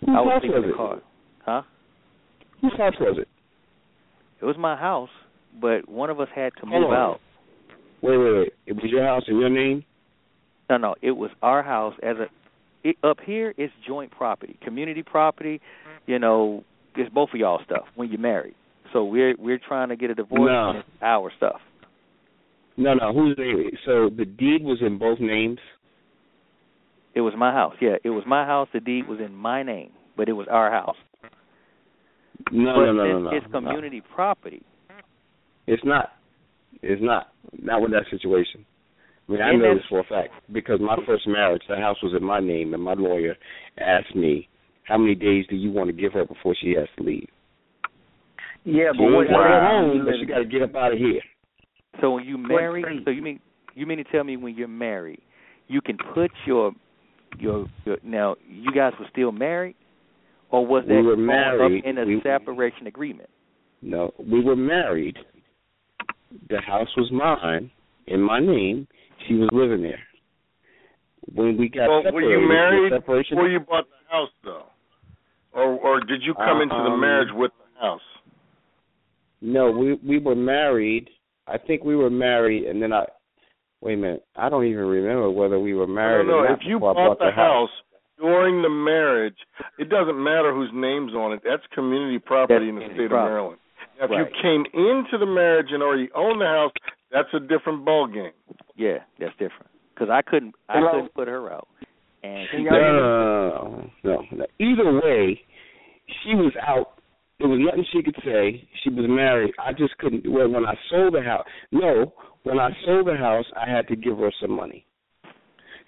[0.00, 0.96] Whose I was house sleeping in was the car.
[0.96, 1.02] it?
[1.44, 1.62] Huh?
[2.62, 3.28] Whose house was it?
[4.40, 5.10] It was my house,
[5.60, 6.96] but one of us had to Hold move on.
[6.96, 7.20] out.
[8.02, 8.52] Wait, wait, wait.
[8.66, 9.84] It was your house in your name?
[10.70, 12.26] No, no, it was our house as a
[12.82, 15.60] it, up here it's joint property, community property,
[16.06, 16.64] you know,
[16.96, 18.54] it's both of y'all stuff when you're married.
[18.92, 20.70] So we're we're trying to get a divorce No.
[20.70, 21.60] and it's our stuff.
[22.80, 23.12] No, no.
[23.12, 23.70] Who's name?
[23.84, 25.58] So the deed was in both names.
[27.14, 27.74] It was my house.
[27.78, 28.68] Yeah, it was my house.
[28.72, 30.96] The deed was in my name, but it was our house.
[32.50, 33.30] No, but no, no, no, no.
[33.36, 34.62] it's community property.
[35.66, 36.12] It's not.
[36.82, 37.28] It's not.
[37.60, 38.64] Not with that situation.
[39.28, 41.98] I mean, I And know this for a fact because my first marriage, the house
[42.02, 43.36] was in my name, and my lawyer
[43.78, 44.48] asked me,
[44.84, 47.28] "How many days do you want to give her before she has to leave?"
[48.64, 50.62] Yeah, She but ain't what gotta go time home, but live she got to get
[50.62, 51.20] up out of here.
[52.00, 53.04] So when you What marry, state?
[53.04, 53.40] so you mean
[53.74, 55.20] you mean to tell me when you're married,
[55.68, 56.72] you can put your
[57.38, 59.76] your, your now you guys were still married,
[60.50, 61.80] or was We that were married.
[61.80, 63.28] up in a We- separation agreement?
[63.82, 65.16] No, we were married.
[66.48, 67.70] The house was mine,
[68.06, 68.86] in my name.
[69.26, 70.02] She was living there.
[71.34, 74.66] When we got well, were you married separation, before you bought the house, though,
[75.52, 78.00] or or did you come into the Um, marriage with the house?
[79.40, 81.08] No, we we were married.
[81.50, 83.04] I think we were married, and then I.
[83.82, 84.24] Wait a minute.
[84.36, 86.48] I don't even remember whether we were married no, or no.
[86.50, 87.70] not If you bought bought the house
[88.18, 89.36] during the marriage,
[89.78, 91.40] it doesn't matter whose name's on it.
[91.42, 93.14] That's community property That's in the state property.
[93.14, 93.58] of Maryland.
[93.98, 94.18] Now, if Right.
[94.18, 96.72] you came into the marriage and already owned the house,
[97.10, 98.32] that's a different ball game.
[98.76, 99.68] Yeah, that's different.
[99.94, 100.90] Because I couldn't I Hello?
[100.92, 101.68] couldn't put her out,
[102.22, 104.46] and she Can No, no, no, no, no.
[104.58, 105.40] Either way,
[106.22, 106.99] she was out.
[107.40, 108.68] There was nothing she could say.
[108.84, 109.52] She was married.
[109.58, 110.30] I just couldn't.
[110.30, 112.12] Well, when I sold the house, no.
[112.42, 114.86] When I sold the house, I had to give her some money.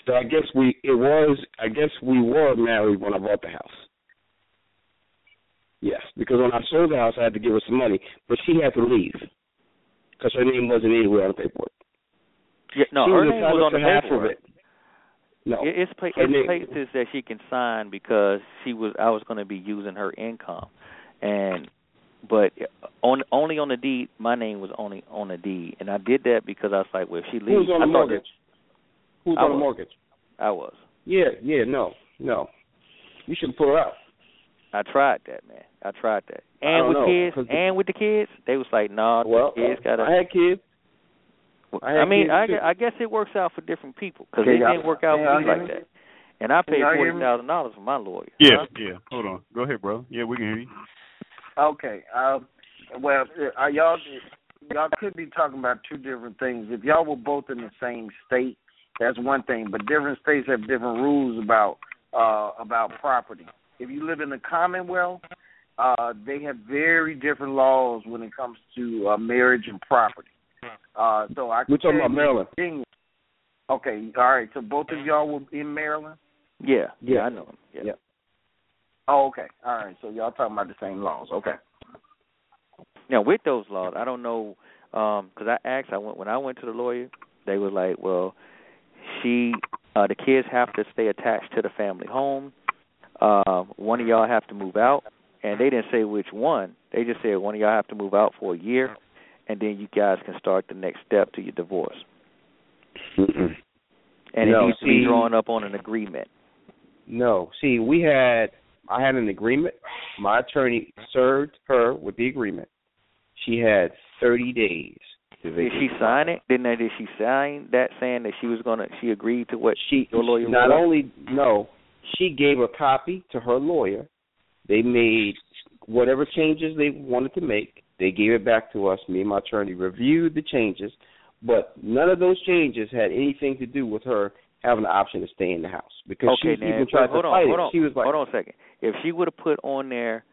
[0.07, 1.39] So I guess we it was.
[1.61, 3.77] I guess we were married when I bought the house.
[5.83, 8.39] Yes, because when I sold the house, I had to give her some money, but
[8.47, 9.13] she had to leave
[10.13, 11.73] because her name wasn't anywhere on the paperwork.
[12.77, 14.25] yeah, no, she her name was on the half paperwork.
[14.25, 14.45] of it.
[15.45, 19.39] No, It's pla- it's places that she can sign because she was I was going
[19.39, 20.69] to be using her income,
[21.23, 21.71] and
[22.29, 22.53] but
[23.03, 26.23] on only on the deed my name was only on the deed, and I did
[26.25, 28.27] that because I was like, well, if she leaves, who's on I the thought mortgage?
[29.25, 29.89] Who's I on the mortgage?
[30.39, 30.75] I was.
[31.05, 32.49] Yeah, yeah, no, no.
[33.27, 33.93] You should pull her out.
[34.73, 35.63] I tried that, man.
[35.85, 38.67] I tried that, and with know, kids, 'cause the- and with the kids, they was
[38.73, 40.03] like, no, Well, the kids uh, gotta.
[40.05, 40.61] I had kids.
[41.83, 42.59] I had I mean, kids, I, too.
[42.63, 45.41] I guess it works out for different people because Can it didn't work out for
[45.41, 45.87] me like that.
[46.41, 47.21] And I paid y'all hear forty me?
[47.21, 48.29] thousand dollars for my lawyer.
[48.39, 48.67] Yeah, Huh?
[48.79, 48.93] yeah.
[49.11, 49.41] Hold on.
[49.55, 50.05] Go ahead, bro.
[50.11, 50.69] Yeah, we can hear you.
[51.59, 52.03] Okay.
[52.15, 52.47] Um,
[53.01, 53.25] well,
[53.61, 53.99] uh, y'all
[54.73, 56.67] y'all could be talking about two different things.
[56.71, 58.59] If y'all were both in the same state,
[59.01, 59.69] that's one thing.
[59.71, 61.79] But different states have different rules about
[62.13, 63.47] uh, about property.
[63.79, 65.23] If you live in the Commonwealth,
[65.79, 70.29] uh, they have very different laws when it comes to uh, marriage and property.
[70.95, 72.49] Uh, so I can We're talking about Maryland.
[72.57, 72.85] Virginia-
[73.71, 74.49] Okay, all right.
[74.53, 76.17] So both of y'all were in Maryland.
[76.61, 77.21] Yeah, yeah, Yeah.
[77.23, 77.57] I know him.
[77.73, 77.81] Yeah.
[77.85, 77.93] Yeah.
[79.09, 79.47] Oh, okay.
[79.65, 79.97] All right.
[80.01, 81.29] So y'all talking about the same laws.
[81.33, 81.55] Okay.
[83.11, 84.57] Now with those laws, I don't know
[84.91, 85.89] because I asked.
[85.93, 87.09] I went when I went to the lawyer.
[87.47, 88.35] They were like, "Well,
[89.23, 89.53] she,
[89.97, 92.53] uh, the kids have to stay attached to the family home.
[93.21, 95.05] Uh, one of y'all have to move out,
[95.43, 96.75] and they didn't say which one.
[96.93, 98.97] They just said one of y'all have to move out for a year,
[99.49, 101.97] and then you guys can start the next step to your divorce.
[103.19, 103.57] Mm-mm.
[104.35, 106.29] And No, it needs to be drawn up on an agreement.
[107.07, 108.51] No, see, we had
[108.89, 109.75] I had an agreement.
[110.21, 112.69] My attorney served her with the agreement.
[113.47, 114.99] She had 30 days
[115.43, 116.41] to Did she sign it?
[116.49, 118.87] Didn't did she sign that saying that she was gonna?
[119.01, 121.69] She agreed to what She your lawyer not wrote only no,
[122.17, 124.07] She gave a copy to her lawyer.
[124.69, 125.35] They made
[125.87, 127.83] whatever changes they wanted to make.
[127.99, 129.01] They gave it back to us.
[129.09, 130.93] Me and my attorney reviewed the changes,
[131.43, 135.27] but none of those changes had anything to do with her having the option to
[135.35, 137.59] stay in the house because okay, she now, even tried hold to on, fight hold
[137.59, 137.63] it.
[137.63, 138.55] On, she was like, hold on a second.
[138.81, 140.25] If she would have put on there,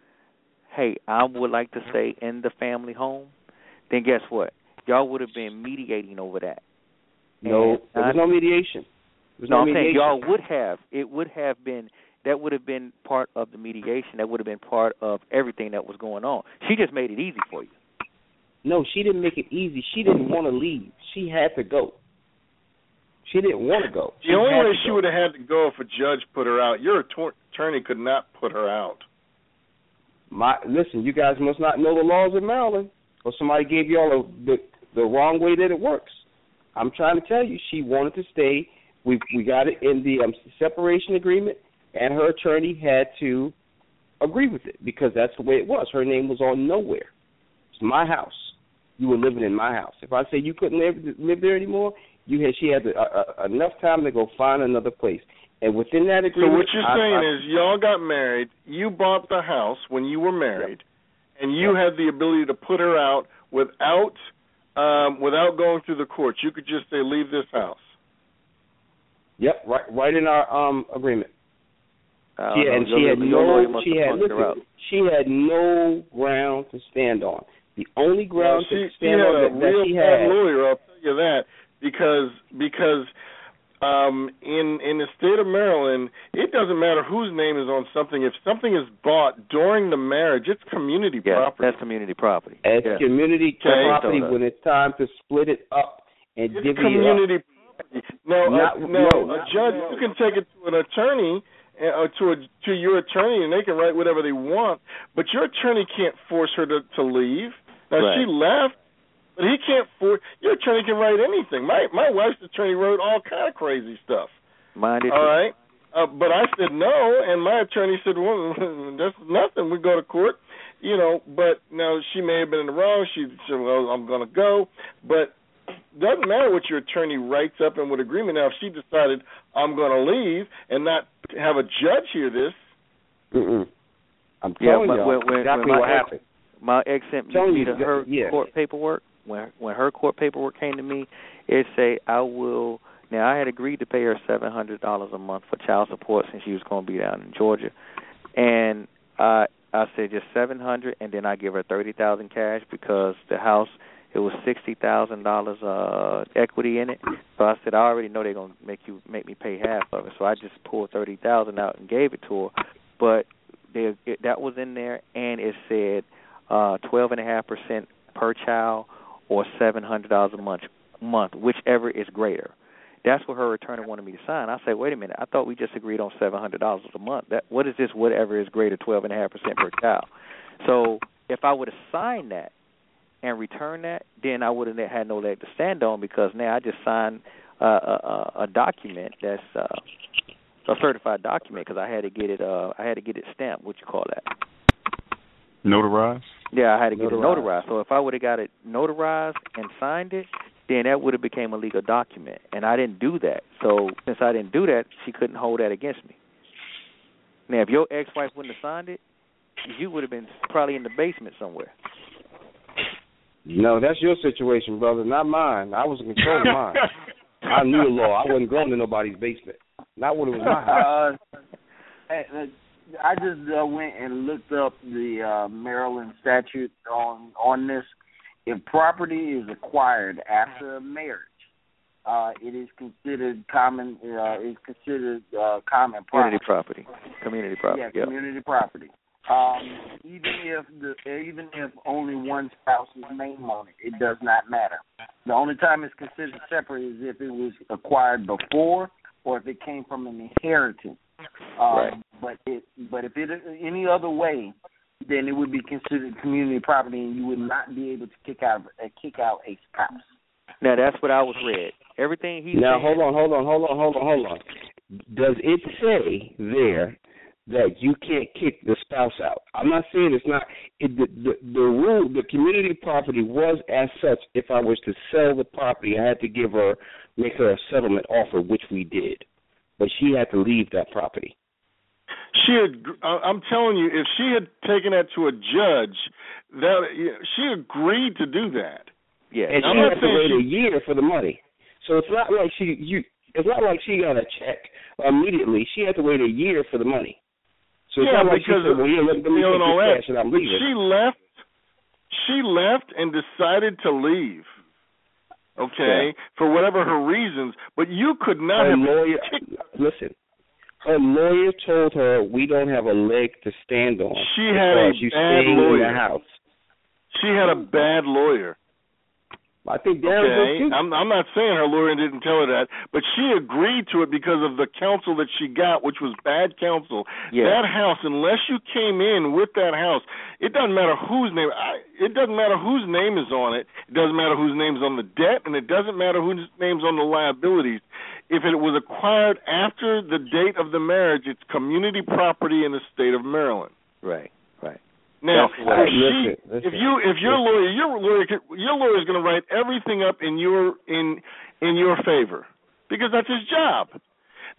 [0.76, 1.89] "Hey, I would like to mm-hmm.
[1.89, 3.28] stay in the family home,"
[3.92, 4.54] then guess what?
[4.86, 6.63] Y'all would have been mediating over that.
[7.42, 8.86] No, And there was no mediation.
[9.38, 9.96] There was no, no I'm saying mediation.
[9.96, 10.80] y'all would have.
[10.92, 11.89] It would have been.
[12.26, 14.18] That would have been part of the mediation.
[14.18, 16.44] That would have been part of everything that was going on.
[16.68, 17.70] She just made it easy for you.
[18.65, 19.84] No, she didn't make it easy.
[19.96, 20.34] She didn't mm-hmm.
[20.34, 20.92] want to leave.
[21.13, 21.94] She had to go.
[23.32, 24.13] She didn't want to go.
[24.28, 26.82] The only way she would have had to go if a judge put her out.
[26.82, 28.98] Your attor- attorney could not put her out.
[30.32, 32.89] My listen, you guys must not know the laws in Maryland,
[33.26, 34.58] or somebody gave y'all a, the
[34.96, 36.12] the wrong way that it works.
[36.76, 38.68] I'm trying to tell you, she wanted to stay.
[39.04, 41.58] We we got it in the um, separation agreement,
[41.94, 43.52] and her attorney had to
[44.22, 45.88] agree with it because that's the way it was.
[45.92, 47.10] Her name was on nowhere.
[47.74, 48.34] It's my house.
[48.98, 49.94] You were living in my house.
[50.02, 51.94] If I say you couldn't live live there anymore,
[52.30, 55.22] you had she had to, uh, uh, enough time to go find another place.
[55.62, 58.89] And within that agreement, So what you're I- saying I- is y'all got married, you
[58.89, 60.84] bought the house when you were married,
[61.42, 64.13] and you had the ability to put her out without
[64.78, 66.39] um without going through the courts.
[66.44, 67.80] You could just say leave this house.
[69.39, 71.32] Yep, right, right in our um agreement.
[72.38, 77.22] She don't and she had no, she had listen, she had no ground to stand
[77.24, 77.44] on.
[77.76, 80.30] The only ground Well, she, to stand had on that, that she bad had.
[80.30, 81.42] lawyer, I'll tell you that,
[81.82, 83.06] because because
[83.82, 88.24] um in in the state of Maryland, it doesn't matter whose name is on something.
[88.24, 91.63] If something is bought during the marriage, it's community Yeah, property.
[91.65, 92.58] that's community property.
[92.65, 92.98] As yeah.
[92.98, 93.86] community Okay.
[93.88, 96.04] property when it's time to split it up
[96.36, 96.84] and It's divvy it up.
[96.84, 98.02] community property.
[98.26, 101.42] No, Not- uh, no, no, a not- judge you can take it to an attorney
[101.80, 104.82] uh, to a to your attorney, and they can write whatever they want.
[105.15, 107.52] But your attorney can't force her to to leave.
[107.89, 108.18] Now Right.
[108.20, 108.76] she left,
[109.39, 110.19] but he can't force.
[110.43, 111.63] Your attorney can write anything.
[111.65, 114.28] My my wife's attorney wrote all kind of crazy stuff.
[114.75, 115.25] Mine did All too.
[115.25, 115.54] right.
[115.95, 118.54] Uh, but I said no, and my attorney said, "Well,
[118.99, 119.71] that's nothing.
[119.71, 120.36] We go to court,
[120.82, 123.08] you know." But now she may have been in the wrong.
[123.15, 124.67] She said, "Well, I'm going to go,"
[125.08, 125.34] but
[125.99, 128.36] doesn't matter what your attorney writes up in what agreement.
[128.36, 129.21] Now, if she decided
[129.56, 132.54] I'm going to leave and not have a judge hear this,
[133.34, 133.67] Mm-mm.
[134.41, 136.19] I'm Yeah, telling but you when- when- exactly my what ex- happened.
[136.62, 138.30] My ex sent Telling me to her yeah.
[138.30, 139.02] court paperwork.
[139.30, 141.06] When when her court paperwork came to me,
[141.48, 142.82] it say I will.
[143.12, 146.26] Now I had agreed to pay her seven hundred dollars a month for child support
[146.32, 147.70] since she was going to be down in Georgia,
[148.36, 148.88] and
[149.20, 153.15] I I said just seven hundred, and then I give her thirty thousand cash because
[153.30, 153.70] the house
[154.15, 157.00] it was sixty thousand dollars uh equity in it.
[157.38, 160.08] So I said I already know they're gonna make you make me pay half of
[160.08, 162.63] it, so I just pulled thirty thousand out and gave it to her.
[163.00, 163.28] But
[163.74, 166.04] they, it, that was in there, and it said
[166.50, 168.88] uh twelve and a half percent per child
[169.30, 170.63] or seven hundred dollars a month
[171.02, 172.52] month, whichever is greater.
[173.06, 174.50] That's what her attorney wanted me to sign.
[174.50, 177.00] I said, wait a minute, I thought we just agreed on seven hundred dollars a
[177.00, 177.26] month.
[177.30, 180.06] That what is this whatever is greater, twelve and a half percent per child.
[180.65, 182.52] So if I would have signed that
[183.24, 186.56] and returned that, then I would have had no leg to stand on because now
[186.56, 187.22] I just signed
[187.62, 187.70] uh, a,
[188.38, 189.68] a, a document that's uh,
[190.68, 193.24] a certified document because I had to get it uh I had to get it
[193.34, 193.63] stamped.
[193.63, 194.24] What you call that?
[195.65, 196.22] Notarized?
[196.52, 197.64] Yeah, I had to get it Notarized.
[197.64, 197.68] notarized.
[197.68, 200.26] So if I would have got it notarized and signed it,
[200.68, 203.42] then that would have became a legal document, and I didn't do that.
[203.62, 206.16] So since I didn't do that, she couldn't hold that against me.
[207.50, 209.00] Now, if your ex-wife wouldn't have signed it,
[209.80, 211.72] you would have been probably in the basement somewhere.
[213.46, 215.74] No, that's your situation, brother, not mine.
[215.74, 216.76] I was in control of mine.
[217.42, 218.24] I knew the law.
[218.24, 219.58] I wasn't going to nobody's basement.
[219.98, 221.18] Not when it was my house.
[221.34, 221.38] Uh,
[222.10, 222.46] hey, uh,
[223.04, 227.84] I just uh, went and looked up the uh, Maryland statute on on this.
[228.45, 231.19] If property is acquired after a marriage,
[232.06, 233.97] uh, it is considered common.
[234.04, 236.38] Uh, is considered uh, common property.
[236.41, 236.88] Community property.
[237.24, 237.82] Community property.
[237.82, 238.05] Yeah, yeah.
[238.05, 238.89] community property.
[239.30, 239.61] Um,
[240.03, 244.78] even if the even if only one spouse's name on it, it does not matter.
[245.28, 248.89] The only time it's considered separate is if it was acquired before
[249.24, 250.97] or if it came from an inheritance.
[251.59, 251.93] Um, Right.
[252.22, 253.30] But it but if it
[253.61, 254.53] any other way,
[255.07, 258.43] then it would be considered community property, and you would not be able to kick
[258.43, 260.01] out uh, kick out a spouse.
[260.61, 261.72] Now that's what I was read.
[261.97, 262.82] Everything he Now said.
[262.82, 264.39] hold on, hold on, hold on, hold on, hold on.
[265.13, 266.97] Does it say there
[267.47, 269.43] that you can't kick the spouse out?
[269.53, 270.43] I'm not saying it's not.
[270.80, 274.20] It, the, the the rule, the community property was as such.
[274.34, 276.76] If I was to sell the property, I had to give her,
[277.17, 279.24] make her a settlement offer, which we did,
[279.78, 281.38] but she had to leave that property.
[282.45, 282.84] She had.
[283.01, 285.97] Uh, I'm telling you, if she had taken that to a judge,
[286.61, 286.82] that
[287.36, 288.89] she agreed to do that.
[289.32, 291.41] Yeah, and I'm she not had to saying wait she- a year for the money.
[291.88, 293.03] So it's not like she you.
[293.36, 294.57] It's not like she got a check
[295.05, 295.67] immediately.
[295.75, 297.21] She had to wait a year for the money.
[297.95, 299.53] So it's yeah, not like she because said, "Well, yeah, let, let me you take
[299.57, 299.95] and all this that.
[300.01, 301.17] cash and I'm But leaving." she left.
[302.25, 304.45] She left and decided to leave.
[305.57, 309.19] Okay, for whatever her reasons, but you could not her have lawyer,
[309.77, 310.15] listen,
[310.80, 314.15] her lawyer told her we don't have a leg to stand on.
[314.36, 315.91] She had a bad staying in lawyer.
[315.91, 316.30] the house.
[317.21, 318.57] She had a bad lawyer.
[319.69, 320.73] I think Darren did Okay.
[320.73, 324.09] I'm I'm not saying her lawyer didn't tell her that, but she agreed to it
[324.09, 327.05] because of the counsel that she got, which was bad counsel.
[327.30, 327.45] Yeah.
[327.45, 330.01] That house, unless you came in with that house,
[330.41, 331.53] it doesn't matter whose name.
[331.53, 333.67] I, it doesn't matter whose name is on it.
[333.86, 336.97] It doesn't matter whose name's on the debt, and it doesn't matter whose name's on
[336.97, 337.86] the liabilities.
[338.30, 342.80] If it was acquired after the date of the marriage, it's community property in the
[342.93, 343.73] state of Maryland.
[344.01, 344.80] Right, right.
[345.21, 345.82] Now, right.
[345.82, 349.17] if she, Listen, listen, if you, if your lawyer, your lawyer, your lawyer is going
[349.17, 351.21] to write everything up in your in
[351.61, 352.45] in your favor
[352.89, 353.89] because that's his job.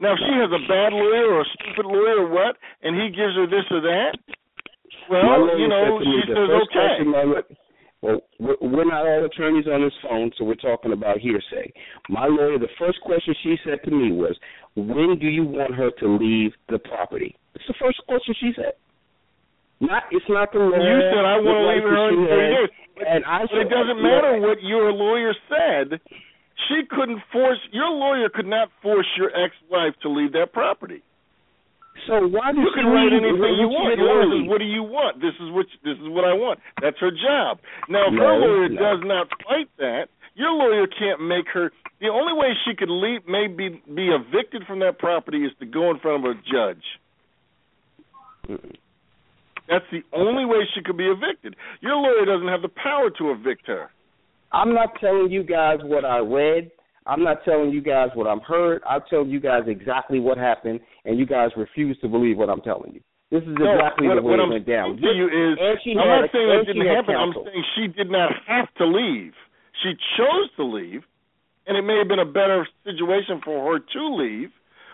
[0.01, 3.09] Now, if she has a bad lawyer or a stupid lawyer or what, and he
[3.15, 4.17] gives her this or that,
[5.11, 7.05] well, you know, said to me, she says okay.
[7.05, 7.25] my
[8.03, 11.73] well, we're- we're not all attorneys on this phone, so we're talking about hearsay.
[12.09, 14.39] My lawyer, the first question she said to me was,
[14.75, 18.75] "When do you want her to leave the property?" It's the first question she said.
[19.81, 20.77] Not, it's not the law.
[20.77, 23.99] You said I want to leave her 30 days, but, and I said, it doesn't
[23.99, 26.01] oh, matter what your lawyer said.
[26.69, 31.03] She couldn't force your lawyer could not force your ex-wife to leave that property.
[32.07, 33.91] So why did you can write anything you want.
[33.91, 34.51] didn't Your lawyer wanna says, leave?
[34.51, 35.21] "What do you want?
[35.21, 37.61] This is what this is what I want." That's her job.
[37.89, 38.81] Now, if her lawyer no.
[38.81, 41.73] does not fight that, your lawyer can't make her.
[42.01, 45.91] The only way she could leave, maybe be evicted from that property, is to go
[45.91, 46.85] in front of a judge.
[49.69, 51.55] That's the only way she could be evicted.
[51.81, 53.91] Your lawyer doesn't have the power to evict her.
[54.53, 56.73] I'm not telling you guys what I read.
[57.07, 58.83] I'm not telling you guys what I'm heard.
[58.89, 62.61] I'm telling you guys exactly what happened, and you guys refuse to believe what I'm
[62.61, 63.01] telling you.
[63.31, 64.97] This is No, exactly what, the way what it went down.
[64.97, 67.15] to you is, I'm not a- saying that didn't happen.
[67.15, 69.33] I'm saying she did not have to leave.
[69.83, 71.03] She chose to leave,
[71.67, 74.51] and it may have been a better situation for her to leave,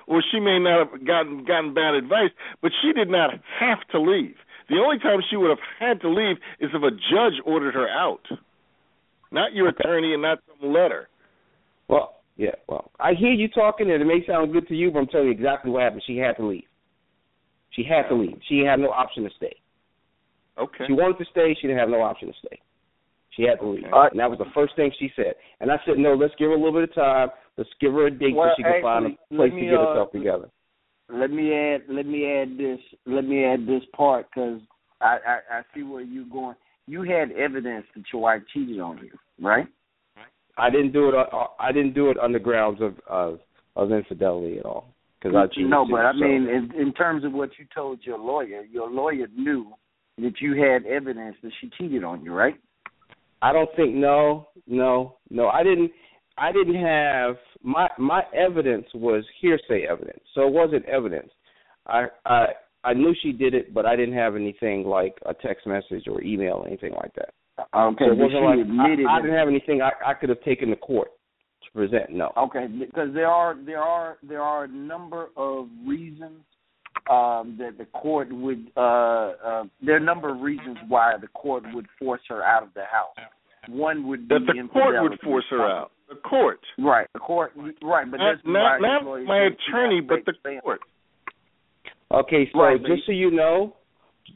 [0.06, 2.30] or she may not have gotten gotten bad advice.
[2.62, 4.36] But she did not have to leave.
[4.68, 7.88] The only time she would have had to leave is if a judge ordered her
[7.88, 8.26] out,
[9.32, 11.08] not your attorney and not some letter.
[11.88, 15.00] Well, yeah, well, I hear you talking, and it may sound good to you, but
[15.00, 16.02] I'm telling you exactly what happened.
[16.06, 16.64] She had to leave.
[17.70, 18.38] She had to leave.
[18.48, 19.56] She had no option to stay.
[20.58, 20.84] Okay.
[20.86, 21.56] She wanted to stay.
[21.60, 22.58] She didn't have no option to stay.
[23.36, 23.84] She had to leave.
[23.92, 25.34] Uh, and that was the first thing she said.
[25.60, 27.28] And I said, no, let's give her a little bit of time.
[27.56, 29.74] Let's give her a date Well, so she can find a place me, to get
[29.74, 30.50] uh, herself together.
[31.10, 34.60] let me add let me add this let me add this part because
[35.00, 36.56] I, I I see where you're going.
[36.86, 39.66] You had evidence that your wife cheated on you, right?
[40.56, 41.14] I didn't do it.
[41.14, 43.40] uh, I didn't do it on the grounds of of,
[43.76, 44.92] of infidelity at all.
[45.20, 47.66] Because I cheated no, too, but I so- mean, in, in terms of what you
[47.74, 49.72] told your lawyer, your lawyer knew
[50.18, 52.54] that you had evidence that she cheated on you, right?
[53.42, 55.48] I don't think no, no, no.
[55.48, 55.90] I didn't.
[56.38, 61.30] I didn't have my my evidence was hearsay evidence, so it wasn't evidence.
[61.86, 62.46] I I
[62.84, 66.22] I knew she did it, but I didn't have anything like a text message or
[66.22, 67.30] email or anything like that.
[67.58, 70.28] Okay, so it wasn't she like admitted I, I didn't have anything I I could
[70.28, 71.08] have taken to court
[71.64, 72.10] to present.
[72.10, 72.32] No.
[72.36, 76.42] Okay, because there are there are there are a number of reasons
[77.10, 81.28] um, that the court would uh, uh, there are a number of reasons why the
[81.28, 83.26] court would force her out of the house.
[83.68, 85.92] One would be That the court would force her out.
[86.08, 86.60] The court.
[86.78, 87.52] Right, the court.
[87.82, 90.80] Right, but Not, that's not, why not my attorney, but the fake court.
[92.12, 93.74] Okay, so Right, just so you know,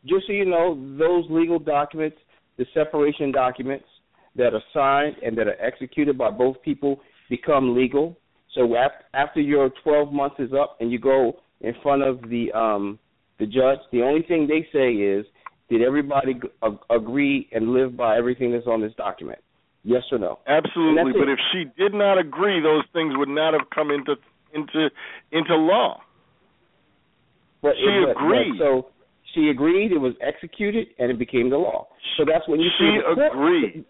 [0.04, 2.16] just so you know, those legal documents,
[2.60, 3.86] the separation documents
[4.36, 7.00] that are signed and that are executed by both people
[7.30, 8.16] become legal.
[8.54, 8.60] So
[9.14, 12.98] after, your 12 months is up and you go in front of the um
[13.38, 15.24] the judge, the only thing they say is,
[15.70, 16.48] did everybody g-
[16.90, 19.38] agree and live by everything that's on this document?
[19.82, 20.40] Yes or no?
[20.46, 21.32] Absolutely, but it.
[21.32, 24.16] if she did not agree, those things would not have come into
[24.52, 24.90] into
[25.32, 26.00] into law.
[27.62, 28.58] But She it, but- but agreed.
[28.58, 28.88] so
[29.34, 29.92] she agreed.
[29.92, 31.88] It was executed, and it became the law.
[32.16, 33.84] So that's when you She see agreed.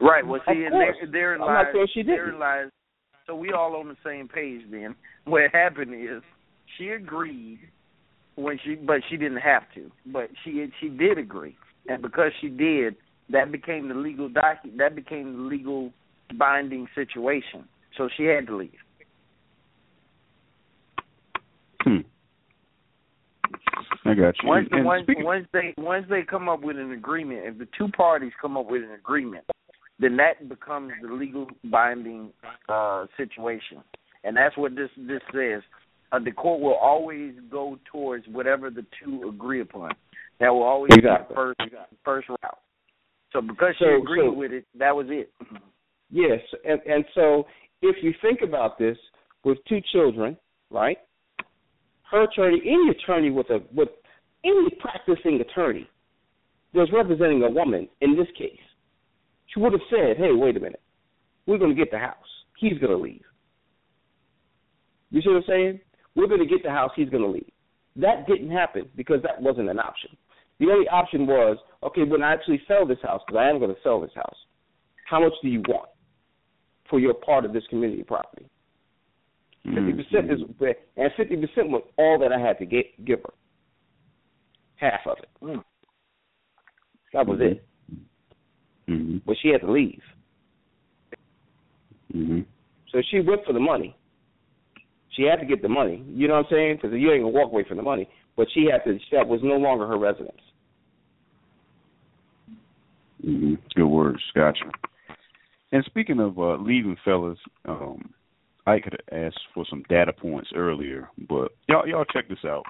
[0.00, 0.26] Right.
[0.26, 1.66] Well, see, and there, therein I'm lies.
[1.66, 2.38] not saying she didn't.
[2.38, 2.66] lies.
[3.26, 4.96] So we all on the same page then.
[5.24, 6.22] What happened is
[6.76, 7.60] she agreed
[8.34, 9.90] when she, but she didn't have to.
[10.06, 11.56] But she she did agree,
[11.88, 12.96] and because she did,
[13.30, 15.92] that became the legal docu- That became the legal
[16.36, 17.64] binding situation.
[17.96, 18.70] So she had to leave.
[21.82, 21.98] Hmm.
[24.12, 24.48] I got you.
[24.48, 27.68] Once, and, once, speaking, once they once they come up with an agreement, if the
[27.76, 29.44] two parties come up with an agreement,
[29.98, 32.30] then that becomes the legal binding
[32.68, 33.78] uh, situation,
[34.24, 35.62] and that's what this this says.
[36.12, 39.90] Uh, the court will always go towards whatever the two agree upon.
[40.40, 41.28] That will always Exactly.
[41.28, 41.60] be the first
[42.04, 42.58] first route.
[43.32, 45.32] So because she So- agreed so- with it, that was it.
[46.10, 47.46] Yes, and and so
[47.80, 48.98] if you think about this
[49.44, 50.36] with two children,
[50.70, 50.98] right?
[52.10, 53.88] Her attorney, any attorney with a with
[54.44, 55.88] any practicing attorney
[56.74, 58.58] was representing a woman in this case.
[59.52, 60.82] She would have said, "Hey, wait a minute,
[61.46, 62.16] we're going to get the house.
[62.58, 63.22] He's going to leave."
[65.10, 65.80] You see what I'm saying?
[66.14, 66.90] We're going to get the house.
[66.96, 67.50] He's going to leave.
[67.96, 70.16] That didn't happen because that wasn't an option.
[70.58, 73.74] The only option was, okay, when I actually sell this house, because I am going
[73.74, 74.36] to sell this house,
[75.06, 75.88] how much do you want
[76.88, 78.48] for your part of this community property?
[79.66, 79.90] Mm-hmm.
[79.90, 80.40] 50 percent is,
[80.96, 83.32] and fifty percent was all that I had to get, give her.
[84.82, 85.28] Half of it.
[85.40, 85.64] Mm.
[87.12, 87.64] That was it.
[88.88, 90.02] hmm But she had to leave,
[92.12, 92.40] hmm
[92.90, 93.96] so she went for the money.
[95.12, 96.04] She had to get the money.
[96.08, 96.78] You know what I'm saying?
[96.82, 98.08] Because you ain't gonna walk away from the money.
[98.36, 98.98] But she had to.
[99.12, 100.36] That was no longer her residence.
[103.22, 104.20] hmm Good words.
[104.34, 104.64] Gotcha.
[105.70, 108.12] And speaking of uh, leaving, fellas, um,
[108.66, 112.64] I could have asked for some data points earlier, but y'all y'all check this out.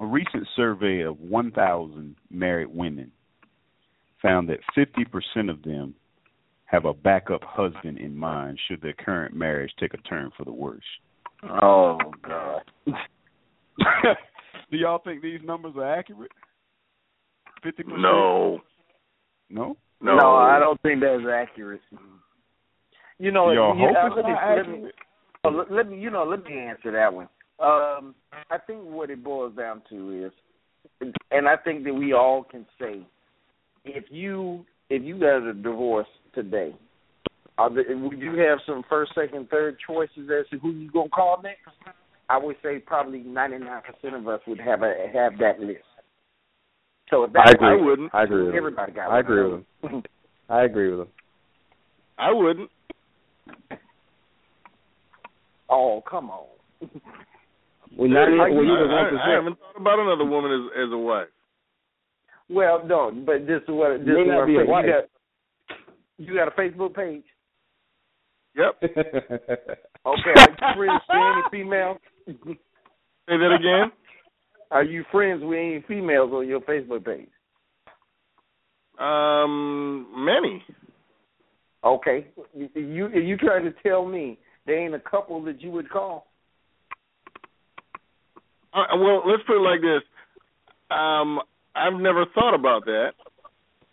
[0.00, 3.12] A recent survey of 1,000 married women
[4.22, 5.94] found that 50% of them
[6.66, 10.52] have a backup husband in mind should their current marriage take a turn for the
[10.52, 10.80] worse.
[11.62, 12.62] Oh God.
[14.70, 16.32] Do y'all think these numbers are accurate?
[17.64, 18.00] 50%?
[18.00, 18.58] No.
[19.48, 19.76] No?
[20.00, 20.16] No.
[20.16, 21.80] No, I don't think that's accurate.
[23.18, 24.90] You know, Y'all you, hope uh, it's let, me, not let me
[25.44, 27.28] oh, let, let me you know let me answer that one.
[27.58, 28.14] Um,
[28.50, 32.66] I think what it boils down to is, and I think that we all can
[32.78, 33.06] say,
[33.84, 36.74] if you if you got a divorce today,
[37.58, 41.08] are the, would you have some first, second, third choices as to who you gonna
[41.08, 41.62] call next?
[42.28, 45.80] I would say probably ninety nine percent of us would have a have that list.
[47.10, 47.68] So if that, I agree.
[47.68, 48.14] I wouldn't.
[48.14, 48.56] I agree with him.
[48.56, 49.10] Everybody got.
[49.10, 50.02] I agree with him.
[50.48, 51.08] I agree with him.
[52.18, 52.70] I wouldn't.
[55.70, 56.46] Oh come on.
[57.96, 59.30] Well, not I, well, you I, the one I, I percent.
[59.32, 61.28] haven't thought about another woman as as a wife.
[62.48, 64.70] Well, no, but this is what this May is not what be a I'm saying.
[64.70, 64.84] wife.
[64.86, 65.04] You got,
[66.18, 67.24] you got a Facebook page.
[68.56, 68.82] Yep.
[70.06, 71.98] Okay, are you friends with any females?
[72.26, 73.90] Say that again.
[74.70, 77.28] Are you friends with any females on your Facebook page?
[79.00, 80.62] Um, many.
[81.84, 85.90] Okay, you you, you trying to tell me there ain't a couple that you would
[85.90, 86.28] call?
[88.76, 90.02] Uh, well, let's put it like this.
[90.90, 91.40] Um,
[91.74, 93.14] I've never thought about that.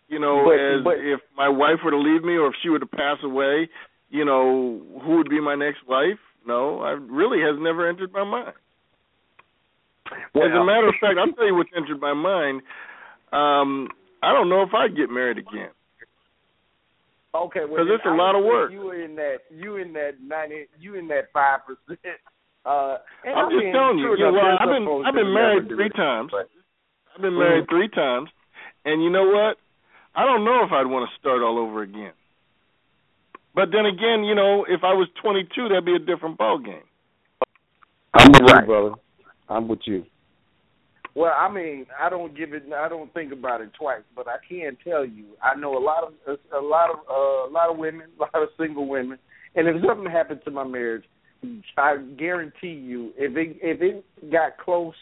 [0.10, 2.70] You know, But- as but- if my wife were to leave me, or if she
[2.70, 3.70] were to pass away,
[4.10, 6.20] you know, who would be my next wife?
[6.46, 8.54] No, I really has never entered my mind.
[10.12, 12.62] As a matter of fact, I'll tell you what's entered my mind.
[13.32, 13.90] Um,
[14.22, 15.70] I don't know if I'd get married again.
[17.34, 18.72] Okay, well, 'Cause then it's a I lot of work.
[18.72, 22.20] You in that you in that ninety you in that five percent.
[22.66, 22.98] Uh,
[23.28, 24.12] I'm I just telling you.
[24.16, 26.32] you know, enough, well, I've been I've been married three it, times.
[26.32, 26.50] but-
[27.16, 27.70] I've been married Mhm.
[27.70, 28.30] three times,
[28.86, 29.58] and you know what?
[30.16, 32.14] I don't know if I'd want to start all over again.
[33.54, 36.82] But then again, you know, if I was 22, that'd be a different ball game.
[38.16, 38.62] I'm with Right.
[38.62, 38.96] you, brother.
[39.50, 40.06] I'm with you.
[41.14, 42.64] Well, I mean, I don't give it.
[42.74, 46.04] I don't think about it twice, but I can tell you, I know a lot
[46.04, 49.20] of a, a lot of uh, a lot of women, a lot of single women,
[49.54, 51.04] and if something happened to my marriage,
[51.78, 54.96] I guarantee you, if it if it got close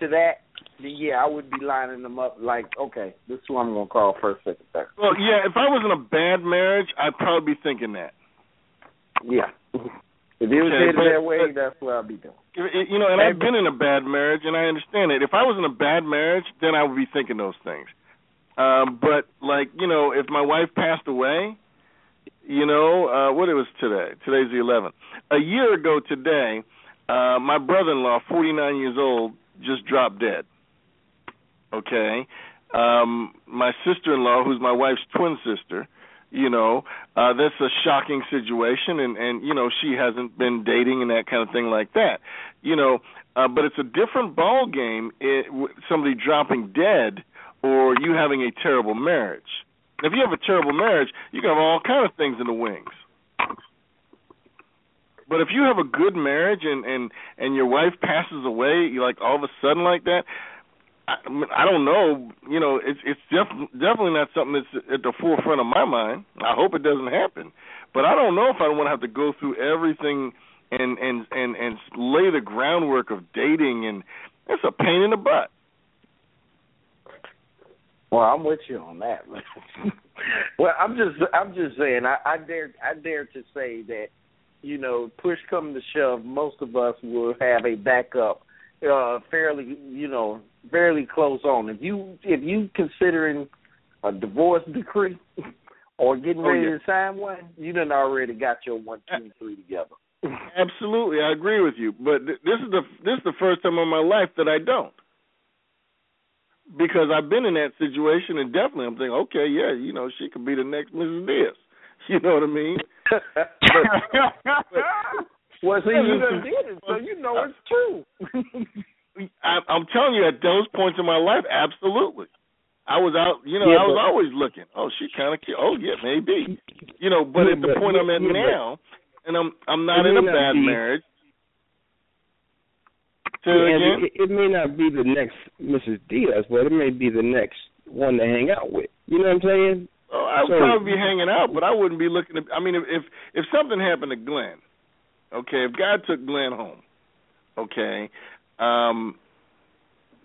[0.00, 0.42] to that,
[0.80, 3.86] then yeah, I would be lining them up like, okay, this is who I'm gonna
[3.86, 4.88] call first, second, third.
[4.96, 8.14] Well, yeah, if I was in a bad marriage, I'd probably be thinking that.
[9.24, 9.50] Yeah.
[10.40, 12.34] If it was Okay, headed that way, but- that's what I'd be doing.
[12.56, 15.22] You know, and I've been in a bad marriage, and I understand it.
[15.22, 17.86] If I was in a bad marriage, then I would be thinking those things.
[18.58, 21.56] Um, but like, you know, if my wife passed away,
[22.50, 24.10] you know, uh, what it was today?
[24.24, 24.92] Today's the 11th.
[25.30, 26.64] A year ago today,
[27.08, 30.44] uh, my brother-in-law, 49 years old, just dropped dead.
[31.72, 32.26] Okay,
[32.74, 35.86] um, my sister-in-law, who's my wife's twin sister,
[36.32, 36.82] you know,
[37.16, 41.26] uh, that's a shocking situation, and and you know she hasn't been dating and that
[41.30, 42.18] kind of thing like that,
[42.62, 42.98] you know.
[43.36, 45.12] Uh, but it's a different ball game.
[45.20, 45.46] It,
[45.88, 47.22] somebody dropping dead
[47.62, 49.42] or you having a terrible marriage.
[50.02, 52.52] If you have a terrible marriage, you can have all kind of things in the
[52.52, 52.88] wings.
[55.28, 59.00] But if you have a good marriage and and and your wife passes away, you
[59.00, 60.24] like all of a sudden like that,
[61.06, 61.14] I,
[61.56, 62.32] I don't know.
[62.50, 66.24] You know, it's it's def- definitely not something that's at the forefront of my mind.
[66.40, 67.52] I hope it doesn't happen,
[67.94, 70.32] but I don't know if I want to have to go through everything
[70.72, 74.02] and and and and lay the groundwork of dating, and
[74.48, 75.50] it's a pain in the butt.
[78.10, 79.24] Well, I'm with you on that.
[80.58, 84.06] well, I'm just I'm just saying I, I dare I dare to say that
[84.62, 88.42] you know push come to shove, most of us will have a backup
[88.90, 90.40] uh fairly you know
[90.70, 91.68] fairly close on.
[91.68, 93.48] If you if you considering
[94.02, 95.18] a divorce decree
[95.98, 96.78] or getting Oh, ready yeah.
[96.78, 99.90] to sign one, you done already got your one, two, and three together.
[100.56, 101.92] Absolutely, I agree with you.
[101.92, 104.58] But th- this is the this is the first time in my life that I
[104.58, 104.92] don't,
[106.78, 110.28] because I've been in that situation, and definitely I'm thinking, okay, yeah, you know, she
[110.28, 111.26] could be the next Mrs.
[111.26, 111.56] Diaz.
[112.08, 112.78] You know what I mean?
[113.10, 113.22] but
[115.62, 118.04] well, see, you done did it, so you know it's true.
[119.44, 122.26] I, I'm telling you, at those points in my life, absolutely.
[122.86, 124.64] I was out, you know, Yeah, I was but- always looking.
[124.74, 125.58] Oh, she kind of cute.
[125.60, 126.58] Oh, yeah, maybe.
[126.98, 128.78] You know, but Yeah, at the but- point I'm at yeah, now,
[129.26, 131.02] and I'm I'm not in a bad marriage.
[133.44, 134.04] Say it again.
[134.04, 135.98] it, it may not be the next Mrs.
[136.08, 138.90] Diaz, but it may be the next one to hang out with.
[139.06, 139.88] You know what I'm saying?
[140.12, 142.36] Oh, I would So- probably be hanging out, but I wouldn't be looking.
[142.36, 143.02] To, I mean, if, if
[143.34, 144.58] if something happened to Glenn,
[145.32, 146.82] okay, if God took Glenn home,
[147.56, 148.10] okay,
[148.58, 149.14] um,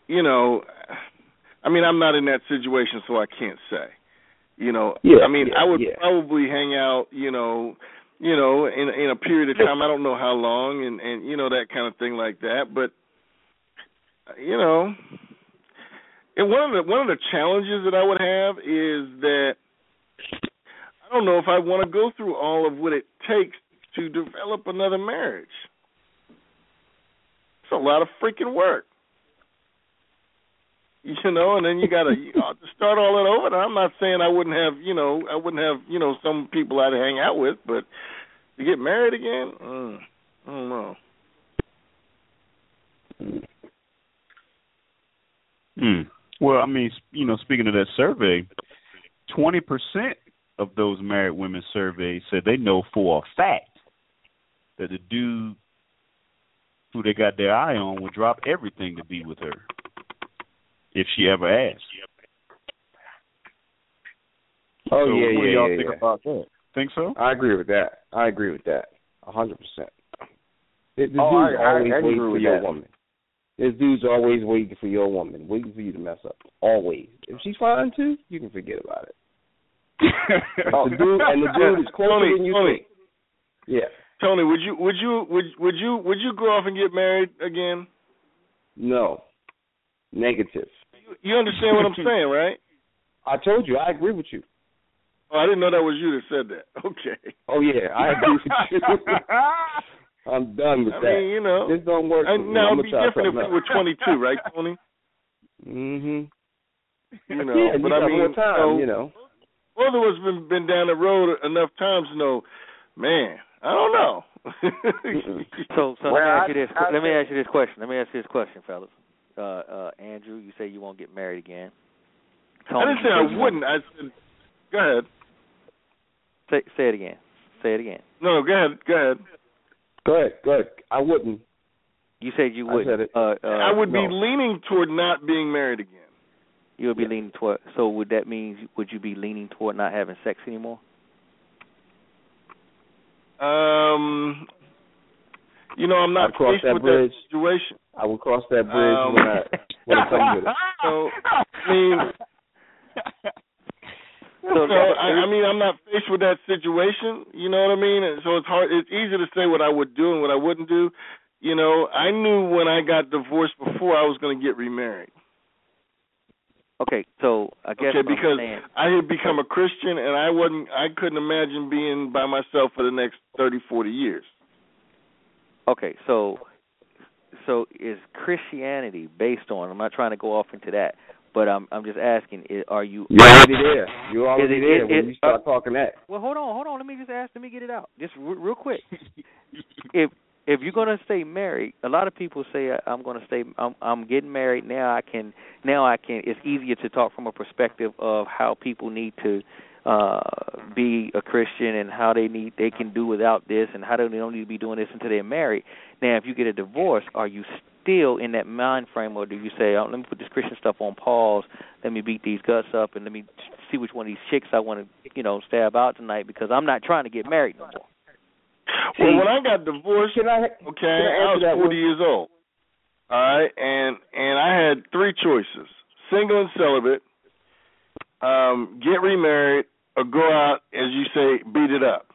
[0.07, 0.63] you know,
[1.63, 3.87] I mean, I'm not in that situation, so I can't say.
[4.57, 5.95] You know, Yeah, I mean, yeah, I would yeah.
[5.97, 7.75] probably hang out, you know,
[8.19, 9.81] you know, in in a period of time.
[9.81, 12.73] I don't know how long, and and you know that kind of thing like that.
[12.73, 12.91] But
[14.39, 14.93] you know,
[16.37, 19.55] and one of the one of the challenges that I would have is that
[21.05, 23.55] I don't know if I want to go through all of what it takes
[23.95, 25.47] to develop another marriage.
[27.63, 28.85] It's a lot of freaking work.
[31.05, 33.45] You know, and then you gotta you know, to start all that over.
[33.45, 36.49] And I'm not saying I wouldn't have, you know, I wouldn't have, you know, some
[36.51, 37.83] people I'd hang out with, but
[38.57, 39.99] to get married again, mm,
[40.47, 40.95] I don't know.
[45.77, 46.01] Hmm.
[46.41, 48.47] Well, I mean, you know, speaking of that survey,
[49.35, 50.17] twenty percent
[50.57, 53.69] of those married women surveyed said they know for a fact
[54.77, 55.55] that the dude
[56.93, 59.51] who they got their eye on would drop everything to be with her
[60.93, 61.83] if she ever asked.
[64.91, 65.97] Oh So yeah, what do yeah, y'all yeah, think yeah.
[65.97, 66.45] about that?
[66.73, 67.13] Think so?
[67.17, 67.99] I agree with that.
[68.13, 68.85] I agree with that.
[69.27, 69.89] A hundred percent.
[70.97, 72.63] The, the Oh, dude's I- I- always I agree for with your that.
[72.63, 72.85] woman.
[73.57, 76.37] This dude's always waiting for your woman, waiting for you to mess up.
[76.59, 77.07] Always.
[77.27, 79.15] If she's fine too, you can forget about it.
[80.73, 82.87] Oh, the dude and the dude is closer Tony, than you Tony, think.
[83.67, 83.89] Yeah.
[84.19, 87.29] Tony, would you would you would would you would you go off and get married
[87.41, 87.87] again?
[88.75, 89.23] No.
[90.11, 90.67] Negative.
[91.21, 92.57] You understand what I'm saying, right?
[93.25, 94.43] I told you, I agree with you.
[95.31, 96.65] Oh, I didn't know that was you that said that.
[96.85, 97.35] Okay.
[97.47, 98.41] Oh yeah, I agree with
[98.71, 98.79] you.
[100.27, 101.19] I'm done with I that.
[101.21, 102.25] mean, you know, this don't work.
[102.27, 102.53] I, for me.
[102.53, 104.75] now I'm it'd be different if something we were 22, right, Tony?
[105.65, 106.29] Mhm.
[107.29, 109.11] You know, yeah, but you I mean, more time, so, you know.
[109.75, 112.43] both of us been been down the road enough times to know,
[112.97, 113.37] man.
[113.61, 114.23] I don't know.
[115.75, 116.69] So, so Well, let me ask you this.
[116.75, 117.75] I let me ask you this question.
[117.79, 118.89] Let me ask you this question, fellas.
[119.37, 121.71] Uh, uh, Andrew, you say you won't get married again.
[122.69, 123.63] I didn't say I wouldn't.
[123.63, 124.11] I said,
[124.71, 125.03] go ahead.
[126.51, 127.15] Say, say it again.
[127.63, 127.99] Say it again.
[128.21, 128.77] No, go ahead.
[128.87, 129.17] Go ahead.
[130.05, 130.67] Go ahead, go ahead.
[130.91, 131.41] I wouldn't.
[132.19, 132.85] You said you I would.
[132.85, 133.11] said it.
[133.15, 135.91] Uh, uh, I would be leaning toward not being married again.
[136.77, 137.59] You would be leaning toward.
[137.75, 140.79] So would that mean would you be leaning toward not having sex anymore?
[143.39, 144.47] Um,
[145.77, 147.11] you know, I'm not I'd cross faced that with bridge.
[147.11, 147.77] that situation.
[147.97, 149.41] I will cross that bridge Um, when I
[149.85, 150.55] when it comes with it.
[150.83, 151.97] So, I mean,
[154.53, 157.25] so I, I mean, I'm not faced with that situation.
[157.33, 158.03] You know what I mean?
[158.03, 158.71] And so it's hard.
[158.71, 160.91] It's easy to say what I would do and what I wouldn't do.
[161.41, 165.11] You know, I knew when I got divorced before I was going to get remarried.
[166.81, 170.67] Okay, so I guess okay, because saying- I had become a Christian and I wasn't.
[170.71, 174.25] I couldn't imagine being by myself for the next thirty, forty years.
[175.67, 176.39] Okay, so
[177.45, 179.69] so is Christianity based on?
[179.71, 180.95] I'm not trying to go off into that,
[181.35, 183.05] but I'm I'm just asking: Are you?
[183.11, 183.87] You're already there.
[184.11, 185.93] You're already Is it- there is when it- you start talking that.
[186.07, 186.77] Well, hold on, hold on.
[186.79, 187.31] Let me just ask.
[187.35, 188.81] Let me get it out, just re- real quick.
[189.93, 190.09] if
[190.47, 193.43] if you're gonna stay married, a lot of people say "I- I'm gonna stay.
[193.57, 194.95] I'm I'm getting married now.
[194.95, 195.33] I can
[195.63, 195.85] now.
[195.85, 196.21] I can.
[196.23, 199.41] It's easier to talk from a perspective of how people need to
[199.85, 200.19] uh
[200.75, 204.07] be a Christian and how they need they can do without this and how they
[204.07, 205.63] don't need to be doing this until they're married.
[206.01, 207.43] Now, if you get a divorce, are you
[207.85, 210.57] still in that mind frame, or do you say, oh, "Let me put this Christian
[210.59, 211.43] stuff on pause.
[211.83, 213.23] Let me beat these guts up, and let me
[213.71, 216.49] see which one of these chicks I want to, you know, stab out tonight because
[216.51, 217.85] I'm not trying to get married no more."
[218.97, 221.75] Well, when I got divorced, Can I, okay, can I I was 40 one?
[221.77, 222.29] years old.
[223.09, 225.69] All right, and and I had three choices:
[226.09, 227.03] single and celibate,
[228.21, 229.65] um, get remarried,
[229.95, 232.07] or go out, as you say, beat it up.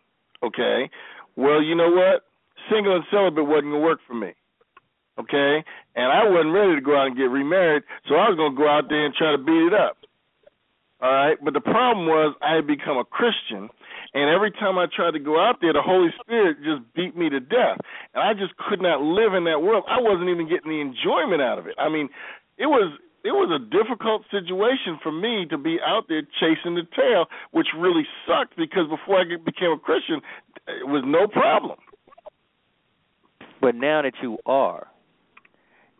[0.43, 0.91] Okay.
[1.37, 2.25] Well, you know what?
[2.71, 4.33] Single and celibate wasn't gonna work for me.
[5.19, 5.65] Okay,
[5.97, 8.69] and I wasn't ready to go out and get remarried, so I was gonna go
[8.69, 9.99] out there and try to beat it up.
[11.03, 13.69] All right, but the problem was I had become a Christian,
[14.13, 17.29] and every time I tried to go out there, the Holy Spirit just beat me
[17.31, 17.81] to death,
[18.15, 19.85] and I just could not live in that world.
[19.89, 21.75] I wasn't even getting the enjoyment out of it.
[21.79, 22.09] I mean,
[22.59, 22.93] it was
[23.25, 27.69] it was a difficult situation for me to be out there chasing the tail, which
[27.77, 30.21] really sucked because before I became a Christian,
[30.69, 31.79] it was no problem.
[33.61, 34.87] But now that you are,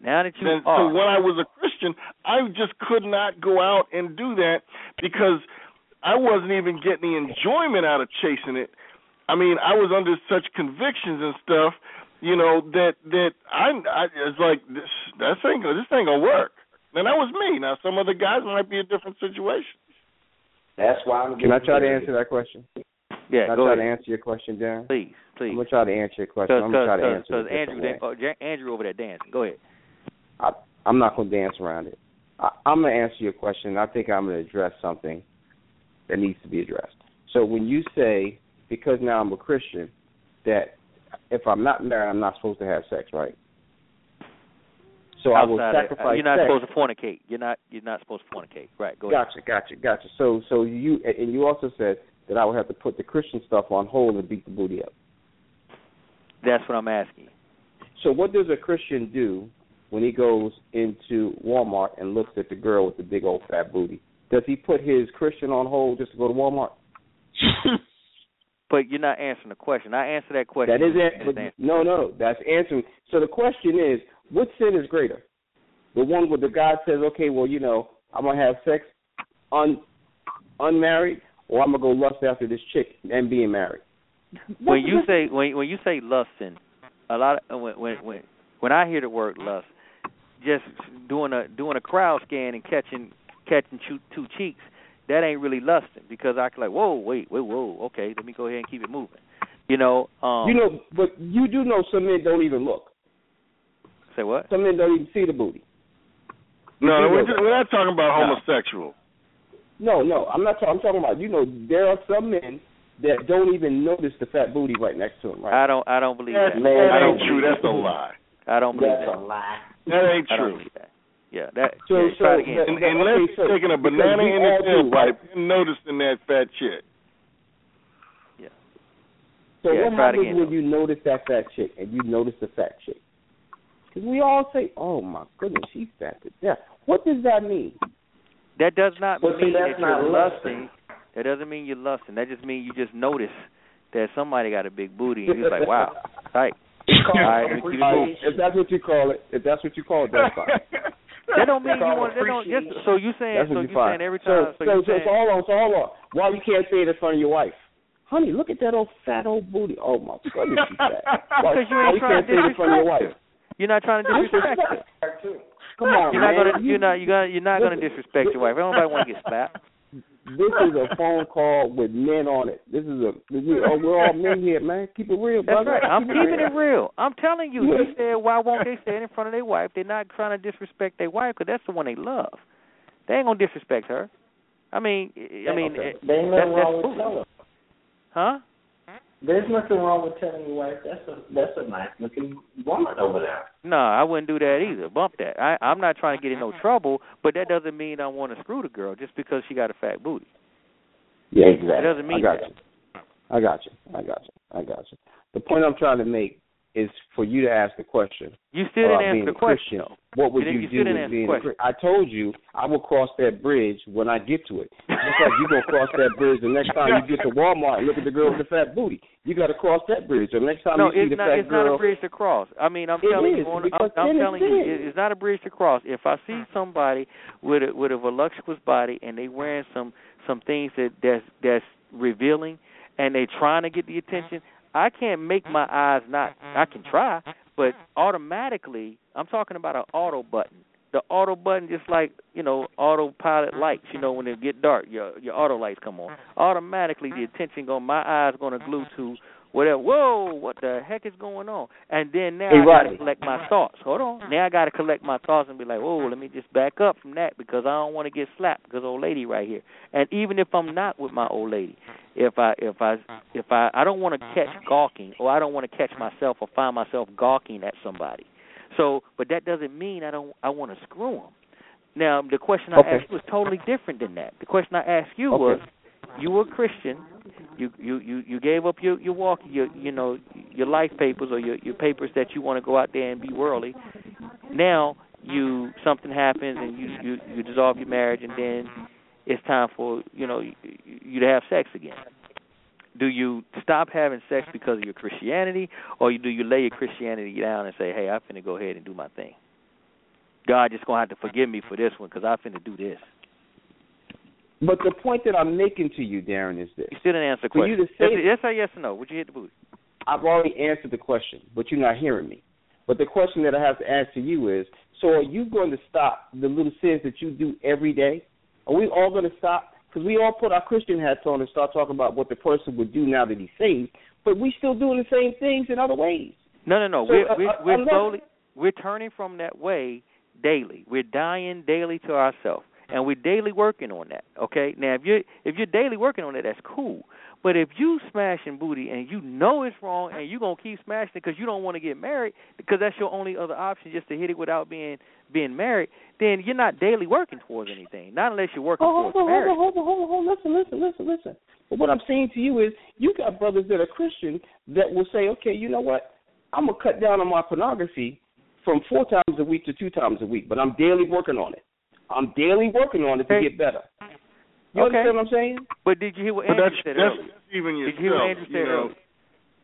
[0.03, 1.95] now that you Then, are, so when I was a Christian,
[2.25, 4.63] I just could not go out and do that
[5.01, 5.41] because
[6.03, 8.71] I wasn't even getting the enjoyment out of chasing it.
[9.29, 11.75] I mean, I was under such convictions and stuff,
[12.21, 14.89] you know, that that I, I it's like this
[15.21, 16.53] that thing this thing gonna work.
[16.95, 17.59] And that was me.
[17.61, 19.79] Now some other guys might be a different situation.
[20.77, 21.39] That's why I'm.
[21.39, 22.65] Can I try to answer that question?
[23.31, 24.87] yeah, Can I go try ahead, to answer your question, Darren?
[24.89, 25.51] please, please.
[25.51, 26.57] I'm gonna try to answer your question.
[26.57, 28.17] I'm gonna try to answer because it Andrew, different they, way.
[28.19, 29.31] oh, Ja- Andrew over there dancing.
[29.31, 29.59] Go ahead.
[30.41, 30.53] I,
[30.87, 31.99] I'm not gonna dance around it.
[32.39, 33.77] I, I'm gonna answer your question.
[33.77, 35.23] I think I'm gonna address something
[36.09, 36.95] that needs to be addressed.
[37.33, 38.39] So when you say
[38.69, 39.91] because now I'm a Christian
[40.45, 40.77] that
[41.31, 43.37] if I'm not married, I'm not supposed to have sex, right?
[45.23, 46.49] So I will Outside of- uh, sacrifice you're not sex.
[46.49, 47.21] supposed to fornicate.
[47.29, 47.59] You're not.
[47.71, 48.69] You're not supposed to fornicate.
[48.79, 48.99] Right.
[48.99, 49.27] Go ahead.
[49.27, 50.09] Gotcha, gotcha, gotcha.
[50.17, 53.43] So, so you and you also said that I would have to put the Christian
[53.47, 54.95] stuff on hold and beat the booty up.
[56.43, 57.29] That's what I'm asking.
[58.03, 59.51] So, what does a Christian do
[59.91, 63.73] when he goes into Walmart and looks at the girl with the big old fat
[63.73, 64.01] booty?
[64.31, 66.71] Does he put his Christian on hold just to go to Walmart?
[68.71, 69.93] But you're not answering the question.
[69.95, 70.79] I answer that question.
[70.79, 71.37] That is it.
[71.37, 71.53] answer.
[71.59, 72.85] no, no, that's answering.
[73.11, 73.99] So the question is,
[74.31, 75.25] what sin is greater?
[75.97, 78.85] The one where the guy says, "Okay, well, you know, I'm gonna have sex
[79.51, 79.81] un
[80.61, 83.83] unmarried, or I'm gonna go lust after this chick and being married."
[84.63, 86.57] when you say when when you say lusting,
[87.11, 88.23] a lot of when when when
[88.61, 89.67] when I hear the word lust,
[90.45, 90.65] just
[91.09, 93.11] doing a doing a crowd scan and catching
[93.49, 94.61] catching two, two cheeks,
[95.09, 98.33] that ain't really lusting because I can like, whoa, wait, wait, whoa, okay, let me
[98.37, 99.19] go ahead and keep it moving.
[99.69, 102.91] You know, um you know, but you do know some men don't even look.
[104.17, 104.47] say what?
[104.51, 105.63] Some men don't even see the booty.
[106.81, 108.35] You No, we're, just, we're not talking about No.
[108.37, 108.95] homosexual.
[109.79, 110.55] No, no, I'm not.
[110.55, 111.19] talking I'm talking about.
[111.19, 112.61] You know, there are some men
[113.03, 115.43] that don't even notice the fat booty right next to him.
[115.43, 115.65] Right?
[115.65, 116.61] I don't I don't believe That, that.
[116.61, 117.41] Man, that ain't true.
[117.41, 118.13] That's a lie.
[118.47, 119.19] I don't believe That's that.
[119.19, 119.59] a lie.
[119.87, 120.71] That ain't I don't true.
[120.75, 120.91] that.
[121.31, 122.57] Yeah, that So- yeah, so try it again.
[122.57, 125.99] that- And, Okay, unless so- taking a banana in the all do, tailpipe and noticing
[125.99, 126.83] that fat chick.
[128.39, 128.49] Yeah.
[129.63, 130.51] So Yeah, what happens again, when though.
[130.53, 133.01] you notice that fat chick and you notice the fat chick?
[133.89, 137.73] Because we all say, "Oh my goodness, she's fat to death." What does that mean?
[138.59, 140.63] That does not Well, see, mean that's that you're not lusting.
[140.63, 140.71] lusting.
[141.15, 142.15] That doesn't mean you're lusting.
[142.15, 143.31] That just means you just notice
[143.93, 145.93] that somebody got a big booty and you're like, wow,
[146.33, 146.55] tight.
[146.89, 147.81] All right, let it All moving.
[147.81, 150.49] right, if that's what you call it, if that's what you call it, that's fine.
[151.31, 152.11] That don't mean you want.
[152.19, 152.43] That don't.
[152.43, 153.39] Just, so you saying?
[153.39, 154.51] That's So you saying every time?
[154.59, 155.07] so, you so, saying?
[155.07, 155.89] so hold on, so hold on.
[156.11, 157.55] Why you can't say it in front of your wife?
[158.11, 159.79] Honey, look at that old fat old booty.
[159.79, 161.07] Oh my goodness, she's fat.
[161.47, 162.89] Why, Because you why ain't you trying can't to say it in front of your
[162.91, 163.15] wife?
[163.63, 165.39] You're not trying to disrespect her.
[165.79, 166.51] Come on, You're not man.
[166.51, 166.67] gonna.
[166.67, 166.95] You're not.
[166.99, 167.29] You're gonna.
[167.31, 168.59] You're not gonna disrespect your wife.
[168.59, 169.63] Nobody want to get slapped.
[170.37, 172.63] This is a phone call with men on it.
[172.71, 174.89] This is a we, oh, we're all men here, man.
[174.97, 175.71] Keep it real, That's brother.
[175.73, 175.85] right.
[175.85, 176.93] I'm Keep keeping it real.
[176.99, 177.63] I'm telling you.
[177.65, 179.71] You said why won't they say it in front of their wife?
[179.75, 182.33] They're not trying to disrespect their wife because that's the one they love.
[183.09, 184.09] They ain't gonna disrespect her.
[184.73, 185.89] I mean, I mean, Okay.
[185.91, 186.99] it- There ain't that, nothing that's wrong with foolish.
[186.99, 187.25] telling.
[188.11, 188.39] huh?
[189.23, 193.21] There's nothing wrong with telling your wife that's a that's a nice looking woman over
[193.21, 193.45] there.
[193.65, 194.89] No, I wouldn't do that either.
[194.89, 195.39] Bump that.
[195.39, 198.35] I, I'm not trying to get in no trouble, but that doesn't mean I want
[198.35, 200.27] to screw the girl just because she got a fat booty.
[201.33, 201.83] Yeah, It exactly.
[201.85, 202.49] doesn't mean I got that.
[202.49, 203.01] you.
[203.31, 203.73] I got you.
[203.95, 204.59] I got you.
[204.59, 204.99] I got you.
[205.35, 206.41] The point I'm trying to make
[206.75, 208.31] is for you to ask the question.
[208.53, 209.79] You still about didn't being answer the question.
[209.79, 209.97] Christian.
[210.15, 210.23] though.
[210.23, 211.67] What would You you, you still do didn't with answer being the a Christian?
[211.67, 214.71] I told you I will cross that bridge when I get to it.
[214.87, 217.87] Just like you gonna cross that bridge the next time you get to Walmart and
[217.87, 219.01] look at the girl with the fat booty.
[219.25, 220.31] You got to cross that bridge.
[220.33, 221.29] So next time No, you see it's the not.
[221.29, 222.49] fat It's girl, not a bridge to cross.
[222.59, 225.17] I mean, I'm It telling is, you, I'm, I'm telling you, it- it's not a
[225.17, 225.83] bridge to cross.
[225.85, 227.07] If I see somebody
[227.43, 229.93] with a with a voluptuous body and they wearing some
[230.27, 232.59] some things that that's that's revealing
[232.99, 234.09] and they trying to get the mm-hmm.
[234.17, 234.43] attention,
[234.75, 235.75] I can't make my mm-hmm.
[235.75, 236.31] eyes not.
[236.39, 236.59] Mm-hmm.
[236.59, 237.21] I can try,
[237.57, 237.99] but mm-hmm.
[237.99, 240.59] automatically, I'm talking about an auto button.
[240.93, 243.85] The auto button, just like you know, autopilot lights.
[243.93, 246.17] You know, when it get dark, your your auto lights come on.
[246.37, 247.79] Automatically, the attention go.
[247.79, 249.17] My eyes going to glue to
[249.53, 249.79] whatever.
[249.79, 251.69] Whoa, what the heck is going on?
[251.89, 253.79] And then now I got to collect my thoughts.
[253.85, 254.21] Hold on.
[254.21, 254.31] Mm.
[254.31, 256.81] Now I got to collect my thoughts and be like, whoa, let me just back
[256.81, 259.63] up from that because I don't want to get slapped because old lady right here.
[259.93, 261.77] And even if I'm not with my old lady,
[262.15, 262.97] if I if I
[263.35, 264.69] if I I don't want to catch mm-hmm.
[264.69, 268.27] gawking or I don't want to catch myself or find myself gawking at somebody.
[268.77, 271.31] So, but that doesn't mean I don't I want to screw them.
[271.95, 272.91] Now, the question I Okay.
[273.03, 274.35] asked was totally different than that.
[274.39, 275.43] The question I asked you Okay.
[275.43, 275.61] was,
[276.19, 276.99] you were a Christian,
[277.61, 280.19] you you you you gave up your your walk your you know
[280.51, 283.21] your life papers or your your papers that you want to go out there and
[283.21, 283.75] be worldly.
[284.53, 288.89] Now you something happens and you you you dissolve your marriage and then
[289.27, 290.55] it's time for you know you,
[290.85, 291.95] you to have sex again.
[292.99, 297.41] Do you stop having sex because of your Christianity, or do you lay your Christianity
[297.41, 299.35] down and say, "Hey, I'm finna go ahead and do my thing.
[300.49, 302.99] God just gonna have to forgive me for this one because I finna do this."
[304.63, 307.43] But the point that I'm making to you, Darren, is this: You still didn't answer
[307.43, 307.71] the For question.
[307.71, 308.95] you to say- yes, yes or yes or no?
[308.95, 309.53] Would you hit the booty?
[310.07, 312.43] I've already answered the question, but you're not hearing me.
[312.87, 314.67] But the question that I have to ask to you is:
[315.01, 318.25] So, are you going to stop the little sins that you do every day?
[318.67, 319.75] Are we all going to stop?
[319.89, 322.77] Because we all put our Christian hats on and start talking about what the person
[322.77, 323.91] would do now that he's saved,
[324.25, 326.33] but we still doing the same things in other ways.
[326.67, 327.07] No, no, no.
[327.07, 328.23] So, we're uh, we're, uh, we're slowly
[328.55, 330.03] we're turning from that way
[330.43, 330.85] daily.
[330.89, 334.25] We're dying daily to ourselves, and we're daily working on that.
[334.41, 334.75] Okay.
[334.79, 337.03] Now, if you're if you're daily working on it, that's cool.
[337.43, 341.13] But if you smashing booty and you know it's wrong and you gonna keep smashing
[341.15, 344.09] it because you don't want to get married because that's your only other option just
[344.09, 344.99] to hit it without being
[345.33, 345.89] being married,
[346.19, 348.13] then you're not daily working towards anything.
[348.15, 349.57] Not unless you're working Oh, hold towards on, marriage.
[349.57, 350.35] hold on, hold on, hold on.
[350.37, 351.37] Listen, listen, listen, listen.
[351.71, 355.07] But what I'm saying to you is, you got brothers that are Christian that will
[355.13, 356.11] say, okay, you know what?
[356.53, 358.21] I'm gonna cut down on my pornography
[358.65, 361.53] from four times a week to two times a week, but I'm daily working on
[361.55, 361.65] it.
[362.11, 363.49] I'm daily working on it to Okay.
[363.49, 363.83] get better.
[364.75, 364.97] You Okay.
[364.99, 365.67] understand what I'm saying?
[365.85, 367.35] But did you hear what But Andrew that's said that's earlier?
[367.53, 368.39] even Did you hear what yourself.
[368.39, 368.95] Andrew You know, earlier?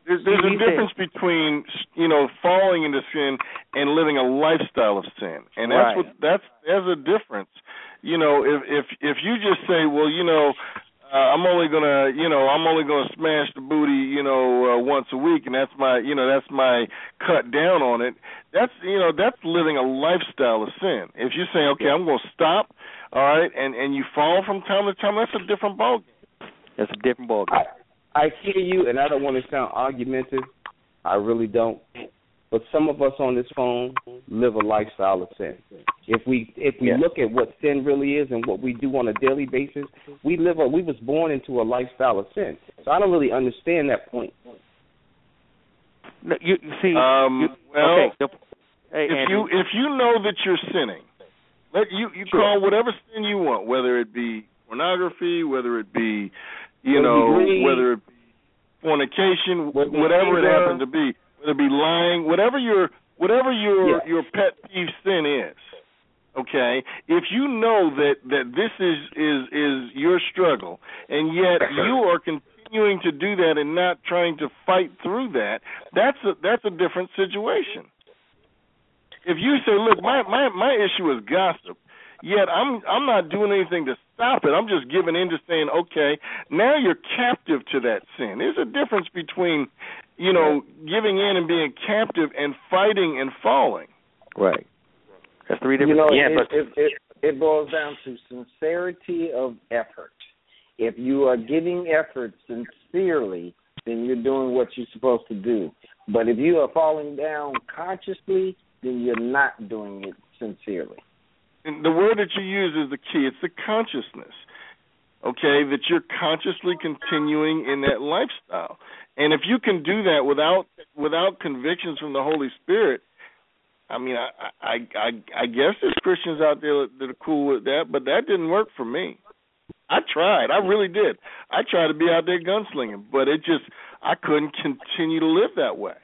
[0.06, 3.38] there's there's He a said- difference between you know falling into sin
[3.74, 5.96] and living a lifestyle of sin, and that's Right.
[5.96, 7.50] what that's there's a difference.
[8.02, 10.54] You know, if if if you just say, well, you know,
[11.12, 14.78] uh, I'm only gonna, you know, I'm only gonna smash the booty, you know, uh,
[14.82, 16.86] once a week, and that's my, you know, that's my
[17.20, 18.14] cut down on it.
[18.52, 21.06] That's, you know, that's living a lifestyle of sin.
[21.14, 22.74] If you're saying, okay, I'm gonna stop,
[23.12, 25.98] all right, and and you fall from time to time, that's a different ball.
[25.98, 26.50] game.
[26.76, 27.64] That's a different ball I
[28.14, 30.44] I hear you, and I don't want to sound argumentative.
[31.04, 31.78] I really don't.
[32.50, 33.94] But some of us on this phone
[34.28, 35.56] live a lifestyle of sin.
[36.06, 36.96] If we if we Yeah.
[36.98, 39.86] look at what sin really is and what we do on a daily basis,
[40.22, 42.56] we live a we was born into a lifestyle of sin.
[42.84, 44.32] So I don't really understand that point.
[46.22, 48.34] No, you, you see, Um, you, well, okay.
[48.92, 51.02] Hey, if Andrew, you if you know that you're sinning,
[51.74, 52.40] let you you Sure.
[52.40, 56.30] call whatever sin you want, whether it be pornography, whether it be
[56.82, 58.14] you Whether it be know whether it be
[58.82, 60.60] fornication, whether whatever it anger.
[60.60, 61.14] happens to be,
[61.46, 64.06] whether it be lying, whatever your whatever your Yeah.
[64.06, 65.56] your pet peeve sin is.
[66.36, 72.04] Okay, if you know that that this is is is your struggle, and yet you
[72.04, 76.64] are continuing to do that and not trying to fight through that, that's a that's
[76.64, 77.86] a different situation
[79.26, 81.76] if you say, "Look, my my my issue is gossip,"
[82.22, 84.50] yet I'm I'm not doing anything to stop it.
[84.50, 86.18] I'm just giving in to saying, "Okay,
[86.48, 89.68] now you're captive to that sin." There's a difference between,
[90.16, 93.88] you know, giving in and being captive and fighting and falling.
[94.36, 94.66] right.
[95.48, 95.96] That's three different.
[95.96, 96.92] You know, yeah, it, but it, it
[97.22, 100.12] it boils down to sincerity of effort.
[100.78, 103.54] If you are giving effort sincerely,
[103.86, 105.70] then you're doing what you're supposed to do.
[106.08, 110.98] But if you are falling down consciously, then you're not doing it sincerely.
[111.64, 113.26] And the word that you use is the key.
[113.26, 114.34] It's the consciousness.
[115.24, 118.78] Okay, that you're consciously continuing in that lifestyle.
[119.16, 123.00] And if you can do that without without convictions from the Holy Spirit,
[123.88, 124.28] I mean, I
[124.60, 128.22] I I, I guess there's Christians out there that are cool with that, but that
[128.26, 129.18] didn't work for me.
[129.88, 131.16] I tried, I really did.
[131.50, 133.64] I tried to be out there gunslinging, but it just
[134.02, 135.94] I couldn't continue to live that way.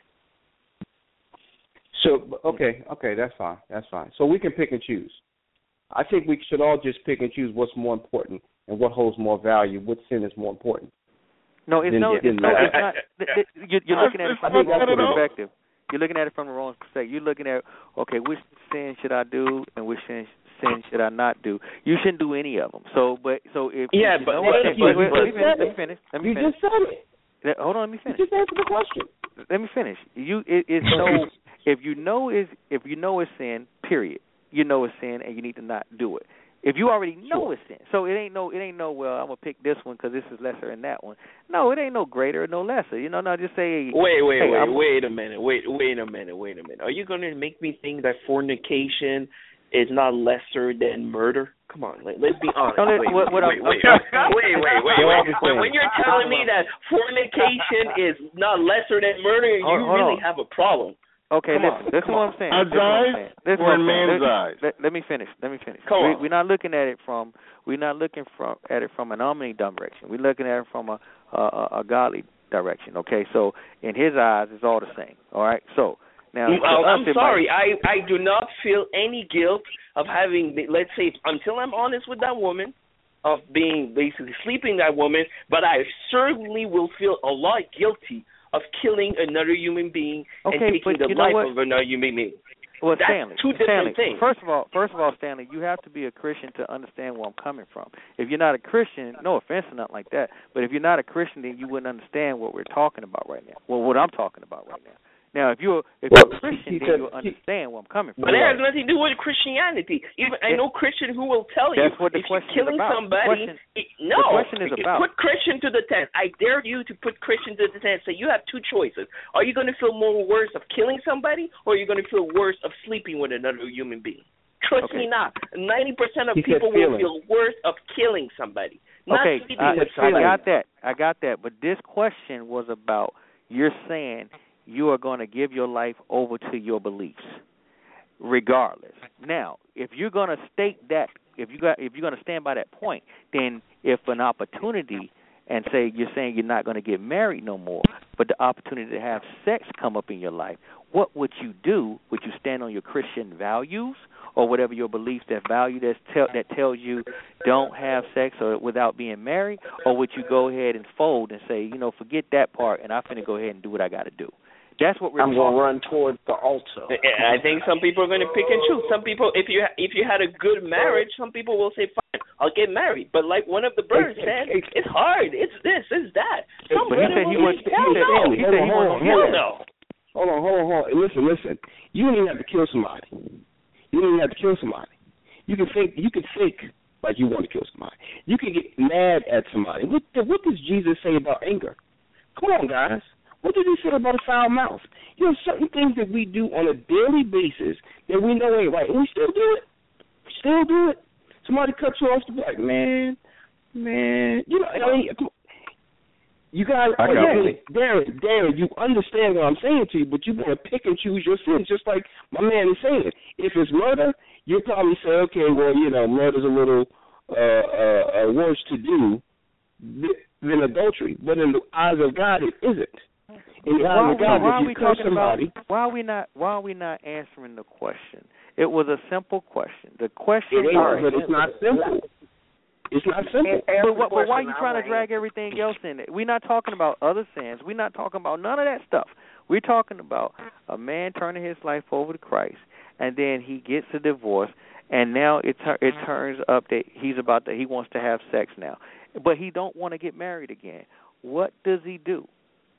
[2.02, 4.10] So okay, okay, that's fine, that's fine.
[4.16, 5.12] So we can pick and choose.
[5.92, 9.18] I think we should all just pick and choose what's more important and what holds
[9.18, 9.80] more value.
[9.80, 10.90] What sin is more important?
[11.66, 12.94] No, it's no, it's no, it's not.
[13.18, 15.14] th- th- You're, you're looking at it It's from the wrong that at all.
[15.14, 15.48] perspective.
[15.92, 17.10] You're looking at it from the wrong perspective.
[17.10, 17.62] You're looking at
[17.98, 18.38] okay, which
[18.72, 20.26] sin should I do and which sin,
[20.60, 21.58] sin should I not do?
[21.84, 22.82] You shouldn't do any of them.
[22.94, 25.30] So, but so if Yeah, you but- know but what- if wait, you let me
[25.30, 25.44] finish.
[25.44, 25.98] Let me finish.
[26.12, 26.52] Let me You finish.
[26.52, 27.06] just said it.
[27.44, 28.18] Let- Hold on, let me You finish.
[28.18, 29.02] just answered the question.
[29.50, 29.98] Let me finish.
[30.14, 31.26] You, it, it's no,
[31.64, 34.20] If you know is if you know it's sin, period.
[34.50, 36.26] You know it's sin, and you need to not do it.
[36.62, 37.52] If you already know Sure.
[37.54, 39.96] it's sin, so it ain't no it ain't no well I'm gonna pick this one
[39.96, 41.16] because this is lesser than that one.
[41.50, 42.98] No, it ain't no greater or no lesser.
[42.98, 45.40] You know, no, just say Wait, wait, hey, wait, I'm- wait a minute.
[45.42, 46.36] Wait, wait a minute.
[46.36, 46.80] Wait a minute.
[46.80, 49.26] Are you going to make me think that fornication
[49.72, 51.50] is not lesser than murder?
[51.72, 52.78] Come on, let, let's be honest.
[52.78, 55.34] No, wait, what- what wait, I'm- wait, wait, wait, wait, wait, wait.
[55.42, 59.94] When, when you're telling me that fornication is not lesser than murder, you Hold- hold
[59.98, 60.20] really on.
[60.22, 60.94] have a problem.
[61.32, 61.86] Okay, Come listen.
[61.86, 62.28] on, This is what on.
[62.28, 62.52] I'm saying.
[62.52, 63.32] God's This is what I'm eyes saying.
[63.46, 64.08] This is or what I'm in saying.
[64.08, 64.56] man's let, eyes?
[64.62, 65.28] Let, let me finish.
[65.40, 65.80] Let me finish.
[65.88, 66.20] Come we, on.
[66.20, 67.32] We're not looking at it from.
[67.64, 70.08] We're not looking from at it from an omni direction.
[70.12, 71.00] We're looking at it from a
[71.32, 72.96] a, a, a godly direction.
[72.98, 75.16] Okay, so in His eyes, it's all the same.
[75.32, 75.62] All right.
[75.74, 75.96] So
[76.34, 77.46] now, mm, Well, uh, I'm sorry.
[77.48, 79.62] might- I I do not feel any guilt
[79.96, 80.54] of having.
[80.68, 82.74] Let's say until I'm honest with that woman,
[83.24, 88.62] of being basically sleeping that woman, but I certainly will feel a lot guilty of
[88.80, 92.32] killing another human being Okay, and taking the life of another human being.
[92.82, 94.18] Well, That's Stanley, two different Stanley, things.
[94.18, 97.16] First of all, first of all, Stanley, you have to be a Christian to understand
[97.16, 97.88] where I'm coming from.
[98.18, 100.98] If you're not a Christian, no offense or nothing like that, but if you're not
[100.98, 103.54] a Christian, then you wouldn't understand what we're talking about right now.
[103.68, 104.98] Well, what I'm talking about right now.
[105.34, 108.28] Now, if you're if Well, you're a Christian, then you'll understand where I'm coming from.
[108.28, 110.04] But that has nothing to do with Christianity.
[110.20, 112.92] Even I know Christian who will tell you what the if you're killing about.
[112.92, 113.24] The somebody.
[113.48, 116.10] question- it- no, the is about- put Christian to the test.
[116.14, 118.04] I dare you to put Christian to the test.
[118.04, 119.08] So you have two choices.
[119.32, 122.08] Are you going to feel more worse of killing somebody, or are you going to
[122.10, 124.24] feel worse of sleeping with another human being?
[124.68, 124.98] Trust Okay.
[124.98, 125.32] me not.
[125.56, 129.74] Ninety percent of He people will feel worse of killing somebody, not okay, sleeping I,
[129.74, 130.66] with I got that.
[130.82, 131.42] I got that.
[131.42, 133.14] But this question was about
[133.48, 134.28] you're saying
[134.66, 137.22] you are going to give your life over to your beliefs,
[138.20, 138.92] regardless.
[139.24, 142.44] Now, if you're going to state that, if you got, if you're going to stand
[142.44, 143.02] by that point,
[143.32, 145.10] then if an opportunity
[145.48, 147.82] and say you're saying you're not going to get married no more,
[148.16, 150.56] but the opportunity to have sex come up in your life,
[150.92, 151.98] what would you do?
[152.10, 153.96] Would you stand on your Christian values
[154.34, 157.02] or whatever your beliefs that value that tell that tells you
[157.44, 161.40] don't have sex or without being married, or would you go ahead and fold and
[161.48, 163.88] say, you know, forget that part and I'm finna go ahead and do what I
[163.88, 164.30] got to do?
[164.82, 166.90] That's what we're I'm gonna run towards the altar.
[166.90, 168.82] Uh, uh, I think some people are going to pick and choose.
[168.90, 172.20] Some people, if you if you had a good marriage, some people will say, "Fine,
[172.42, 175.30] I'll get married." But like one of the birds said, it's hard.
[175.30, 175.86] It's this.
[175.90, 176.50] It's that.
[176.66, 179.48] Some But he said he say, he said- no." he said he wasn't Hell no.
[180.18, 181.00] Hold on, hold on, hold on.
[181.00, 181.54] Listen, listen.
[181.92, 183.06] You don't even have to kill somebody.
[183.94, 184.90] You don't even have to kill somebody.
[185.46, 185.94] You can think.
[185.96, 187.96] You can think like you want to kill somebody.
[188.26, 189.86] You can get mad at somebody.
[189.86, 191.76] What What does Jesus say about anger?
[192.38, 193.00] Come on, guys.
[193.42, 194.80] What did he say about a foul mouth?
[195.16, 197.76] You know, certain things that we do on a daily basis
[198.08, 199.64] that we know ain't right, and we still do it.
[200.24, 200.98] We still do it.
[201.46, 203.16] Somebody cuts you off the back, man,
[203.74, 204.42] man.
[204.46, 205.08] You know, I mean.
[206.54, 207.58] You guys, I got Darren.
[207.72, 210.98] Darren, Darren, you understand what I'm saying to you, but you want to pick and
[210.98, 213.10] choose your sins, just like my man is saying.
[213.38, 214.12] If it's murder,
[214.44, 216.84] you'll probably say, okay, well, you know, murder's a little
[217.30, 219.22] uh, uh, uh, worse to do
[220.42, 222.88] than adultery, but in the eyes of God, it isn't.
[223.64, 225.64] In the eyes why, why are if we you curse talking somebody, about?
[225.68, 226.28] Why are we not?
[226.34, 228.24] Why are we not answering the question?
[228.56, 229.90] It was a simple question.
[229.98, 232.00] The question it was, ain't, but it's not simple.
[232.90, 233.60] It's not simple.
[233.66, 236.12] But, what, but why are you trying to drag everything else in it?
[236.12, 237.60] We're not talking about other sins.
[237.64, 239.08] We're not talking about none of that stuff.
[239.48, 240.34] We're talking about
[240.68, 242.58] a man turning his life over to Christ,
[242.98, 244.50] and then he gets a divorce,
[244.90, 248.20] and now it tur- it turns up that he's about to he wants to have
[248.30, 248.76] sex now,
[249.24, 250.84] but he don't want to get married again.
[251.22, 252.28] What does he do?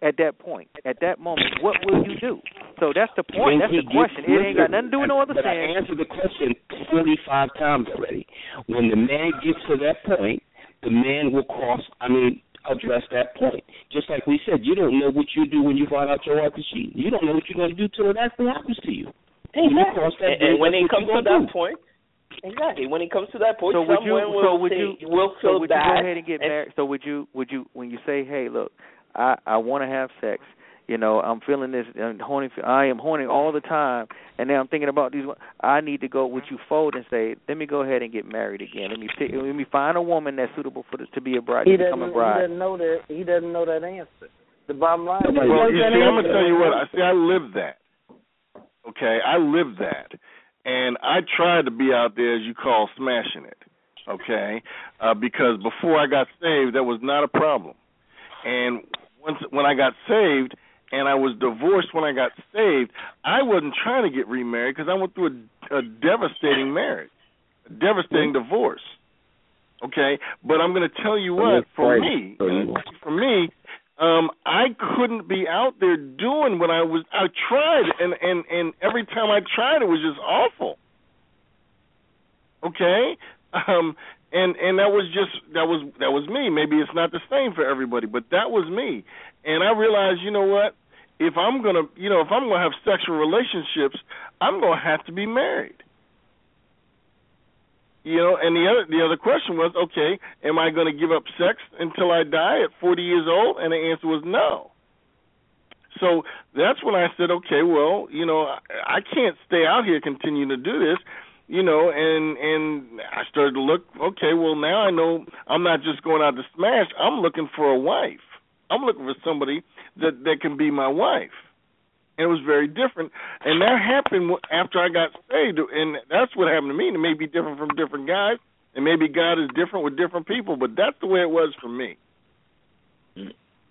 [0.03, 2.41] At that point, at that moment, what will you do?
[2.79, 3.39] So that's the point.
[3.55, 4.27] When That's the question.
[4.27, 5.77] gets- It ain't got nothing to do with no other But I sin.
[5.79, 6.51] answered the question
[6.91, 8.27] 25 times already.
[8.67, 10.43] When the man gets to that point,
[10.83, 13.63] the man will cross, I mean, address that point.
[13.91, 16.41] Just like we said, you don't know what you do when you find out your
[16.41, 16.91] wife is cheating.
[16.99, 19.07] You don't know what you're going to do till it actually happens to you.
[19.55, 21.47] When you cross that And, and when it comes to that do.
[21.47, 21.79] point,
[22.43, 22.87] exactly.
[22.87, 25.35] When it comes to that point, so would you will so would say, you will
[25.41, 25.95] so feel would you bad.
[25.95, 28.71] go ahead and get married so would you would you when you say hey look
[29.15, 30.41] i i want to have sex
[30.87, 34.07] you know i'm feeling this I'm horny i am horny all the time
[34.37, 35.23] and now i'm thinking about these
[35.61, 38.25] i need to go with you fold and say let me go ahead and get
[38.25, 41.21] married again let me pick, let me find a woman that's suitable for the, to
[41.21, 42.03] be a bride He to become doesn't.
[42.03, 42.97] a He bride doesn't know that.
[43.07, 44.27] He doesn't know that answer.
[44.67, 45.21] The bottom line.
[45.27, 46.73] is- Well, you see, I'm gonna tell you what.
[46.73, 47.01] I see.
[47.01, 47.77] I live that.
[48.89, 50.11] Okay, I live that,
[50.65, 53.57] and I tried to be out there, as you call, smashing it.
[54.07, 54.61] Okay,
[54.99, 57.75] uh, because before I got saved, that was not a problem,
[58.45, 58.81] and
[59.23, 60.55] once when I got saved,
[60.91, 62.91] and I was divorced when I got saved,
[63.25, 67.09] I wasn't trying to get remarried because I went through a, a devastating marriage,
[67.65, 68.81] a devastating divorce.
[69.83, 72.37] Okay, but I'm going to tell you what, for me,
[73.01, 73.49] for me,
[73.99, 78.73] um I couldn't be out there doing what I was I tried and and and
[78.81, 80.77] every time I tried it was just awful.
[82.63, 83.17] Okay?
[83.67, 83.95] Um
[84.33, 86.49] and and that was just that was that was me.
[86.49, 89.05] Maybe it's not the same for everybody, but that was me.
[89.45, 90.75] And I realized, you know what?
[91.19, 93.95] If I'm to, you know, if I'm to have sexual relationships,
[94.41, 95.77] I'm to have to be married.
[98.03, 101.23] You know, and the other the other question was, okay, am I to give up
[101.37, 103.57] sex until I die at 40 years old?
[103.61, 104.71] And the answer was no.
[106.01, 106.23] So
[106.57, 110.49] that's when I said, okay, well, you know, I, I can't stay out here continuing
[110.49, 110.97] to do this,
[111.53, 115.83] you know, and and I started to look, okay, well now I know I'm not
[115.83, 118.25] just going out to smash, I'm looking for a wife.
[118.71, 119.61] I'm looking for somebody
[119.97, 121.37] that that can be my wife
[122.17, 123.11] and it was very different.
[123.43, 126.87] And that happened after I got saved, and that's what happened to me.
[126.87, 128.37] And it may be different from different guys,
[128.75, 131.69] and maybe God is different with different people, but that's the way it was for
[131.69, 131.97] me.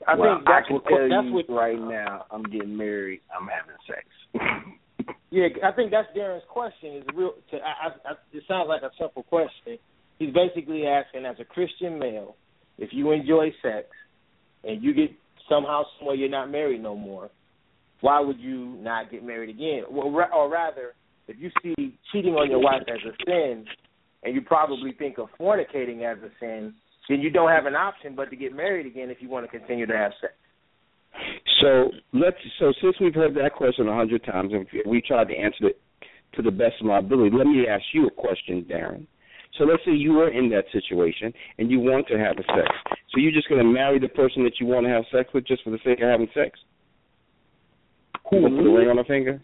[0.06, 2.26] I well, think that's I can what tell that's you what right now.
[2.30, 3.20] I'm getting married.
[3.30, 4.06] I'm having sex.
[5.30, 6.96] Yeah, I think that's Darren's question.
[6.96, 7.34] Is real.
[7.50, 9.78] To, I, I, it sounds like a simple question.
[10.18, 12.36] He's basically asking, as a Christian male,
[12.78, 13.86] if you enjoy sex
[14.64, 15.10] and you get
[15.48, 17.30] somehow, somewhere you're not married no more,
[18.00, 19.84] why would you not get married again?
[19.90, 20.92] Well, or rather,
[21.28, 23.64] if you see cheating on your wife as a sin,
[24.22, 26.74] and you probably think of fornicating as a sin,
[27.08, 29.58] then you don't have an option but to get married again if you want to
[29.58, 30.32] continue to have sex.
[31.60, 32.36] So let's.
[32.58, 35.80] So since we've heard that question a hundred times and we tried to answer it
[36.34, 39.06] to the best of my ability, let me ask you a question, Darren.
[39.58, 42.68] So let's say you were in that situation and you want to have a sex.
[43.10, 45.46] So you're just going to marry the person that you want to have sex with
[45.46, 46.58] just for the sake of having sex?
[48.30, 49.42] Who put a ring on a finger?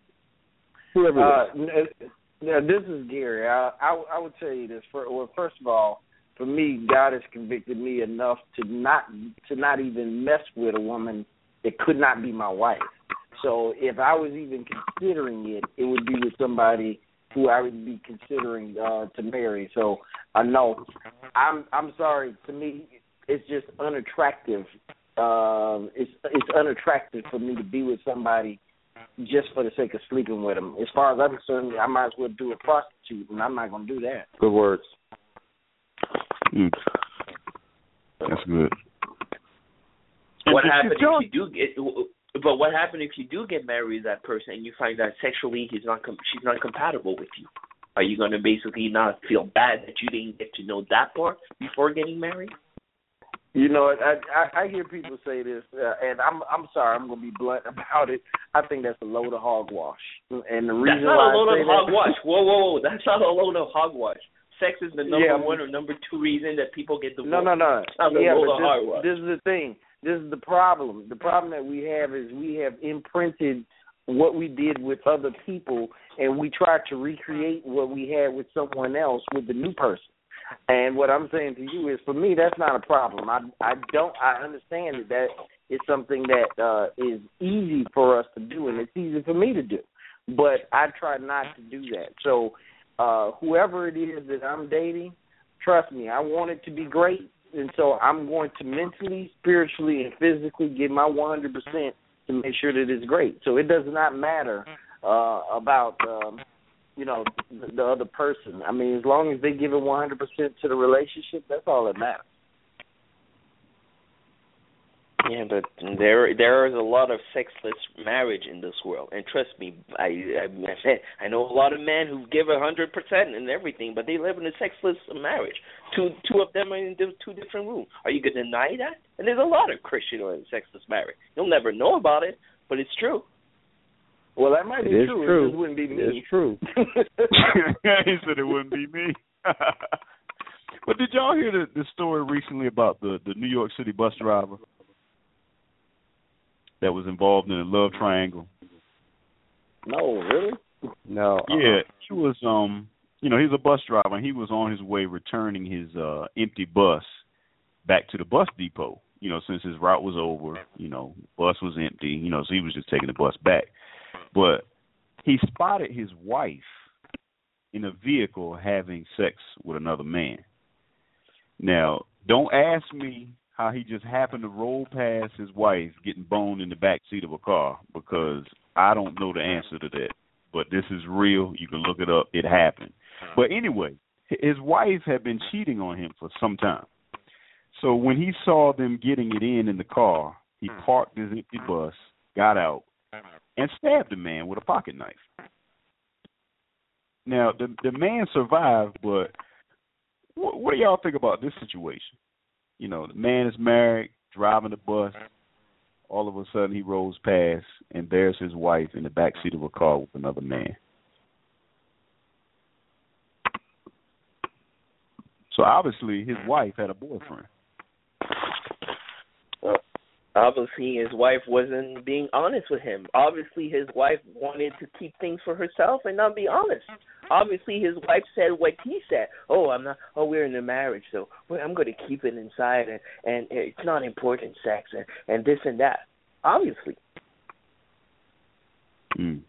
[0.94, 1.22] Whoever.
[1.22, 2.10] Uh, n-
[2.40, 3.46] now, this is Gary.
[3.46, 4.82] I, I I would tell you this.
[4.90, 6.02] For, well, first of all,
[6.36, 9.04] for me, God has convicted me enough to not
[9.48, 11.26] to not even mess with a woman
[11.64, 12.78] that could not be my wife.
[13.42, 17.00] So if I was even considering it, it would be with somebody
[17.34, 19.70] who I would be considering uh to marry.
[19.74, 19.98] So
[20.34, 20.84] I know
[21.34, 22.34] I'm I'm sorry.
[22.46, 22.86] To me,
[23.28, 24.64] it's just unattractive.
[25.16, 28.60] Um, it's it's unattractive for me to be with somebody
[29.20, 30.76] just for the sake of sleeping with them.
[30.80, 33.70] As far as I'm concerned, I might as well do a prostitute, and I'm not
[33.70, 34.26] going to do that.
[34.38, 34.82] Good words.
[36.54, 36.70] Mm.
[38.20, 38.72] That's good.
[40.52, 42.42] What And happened if you if you do get?
[42.42, 45.14] But what happened if you do get married to that person and you find that
[45.20, 47.46] sexually he's not com- she's not compatible with you?
[47.96, 51.14] Are you going to basically not feel bad that you didn't get to know that
[51.16, 52.50] part before getting married?
[53.54, 57.08] You know, I I, I hear people say this, uh, and I'm I'm sorry, I'm
[57.08, 58.20] going to be blunt about it.
[58.54, 59.98] I think that's a load of hogwash,
[60.30, 62.16] and the reason That's not why a load I say of that, hogwash.
[62.24, 62.80] Whoa, whoa, whoa!
[62.84, 64.20] That's not a load of hogwash.
[64.60, 67.30] Sex is the number Yeah, one or number two reason that people get divorced.
[67.30, 67.82] No, no, no.
[67.86, 69.02] It's not a load but of this, hogwash.
[69.02, 69.76] this is the thing.
[70.02, 71.06] This is the problem.
[71.08, 73.64] The problem that we have is we have imprinted
[74.06, 75.88] what we did with other people,
[76.18, 80.04] and we try to recreate what we had with someone else with the new person.
[80.68, 83.28] And what I'm saying to you is, for me, that's not a problem.
[83.28, 84.14] I I don't.
[84.22, 85.26] I understand that that
[85.68, 89.52] is something that uh, is easy for us to do, and it's easy for me
[89.52, 89.78] to do.
[90.28, 92.14] But I try not to do that.
[92.22, 92.52] So,
[92.98, 95.12] uh, whoever it is that I'm dating,
[95.62, 100.04] trust me, I want it to be great, and so I'm going to mentally, spiritually,
[100.04, 101.92] and physically give my 100%
[102.26, 103.40] to make sure that it's great.
[103.44, 104.64] So it does not matter
[105.02, 106.40] uh, about um,
[106.96, 108.62] you know the, the other person.
[108.66, 110.18] I mean, as long as they give it 100%
[110.62, 112.26] to the relationship, that's all that matters.
[115.28, 115.64] Yeah, but
[115.98, 117.74] there there is a lot of sexless
[118.04, 122.06] marriage in this world, and trust me, I I, I know a lot of men
[122.08, 125.56] who give a hundred percent and everything, but they live in a sexless marriage.
[125.94, 127.88] Two two of them are in two different rooms.
[128.04, 128.98] Are you gonna deny that?
[129.18, 131.16] And there's a lot of Christian who in sexless marriage.
[131.36, 132.38] You'll never know about it,
[132.68, 133.22] but it's true.
[134.36, 135.26] Well, that might It be is true.
[135.26, 135.44] true.
[135.44, 136.02] It just wouldn't be me.
[136.04, 136.58] It's true.
[136.76, 139.12] he said it wouldn't be me.
[140.86, 144.14] but did y'all hear the, the story recently about the the New York City bus
[144.20, 144.56] driver
[146.80, 148.46] that was involved in a love triangle?
[149.86, 150.52] No, really?
[151.08, 151.40] No.
[151.48, 152.88] Yeah, he was um
[153.20, 156.26] you know, he's a bus driver and he was on his way returning his uh
[156.36, 157.02] empty bus
[157.86, 161.56] back to the bus depot, you know, since his route was over, you know, bus
[161.62, 163.64] was empty, you know, so he was just taking the bus back.
[164.34, 164.66] But
[165.24, 166.58] he spotted his wife
[167.72, 170.38] in a vehicle having sex with another man.
[171.60, 173.28] Now, don't ask me
[173.58, 177.24] how he just happened to roll past his wife getting boned in the back seat
[177.24, 178.44] of a car because
[178.76, 180.10] I don't know the answer to that.
[180.52, 181.52] But this is real.
[181.58, 182.28] You can look it up.
[182.32, 182.92] It happened.
[183.20, 183.32] Uh-huh.
[183.36, 183.96] But anyway,
[184.28, 186.86] his wife had been cheating on him for some time.
[187.82, 190.80] So when he saw them getting it in in the car, He hmm.
[190.84, 191.66] parked his empty hmm.
[191.66, 191.94] bus,
[192.36, 192.84] got out,
[193.56, 195.14] and stabbed the man with a pocket knife.
[197.26, 199.32] Now the the man survived, but
[200.34, 202.16] what, what do y'all think about this situation?
[202.78, 205.12] You know, the man is married, driving the bus.
[206.08, 209.54] All of a sudden, he rolls past, and there's his wife in the back seat
[209.54, 210.76] of a car with another man.
[215.52, 217.46] So obviously, his wife had a boyfriend.
[220.38, 223.06] Obviously his wife wasn't being honest with him.
[223.14, 226.84] Obviously his wife wanted to keep things for herself and not be honest.
[227.30, 229.28] Obviously his wife said what he said.
[229.48, 229.96] Oh, I'm not.
[230.16, 233.78] Oh, we're in a marriage, so I'm going to keep it inside, and and it's
[233.84, 236.00] not important sex and and this and that.
[236.44, 236.96] Obviously.
[239.18, 239.40] Mm.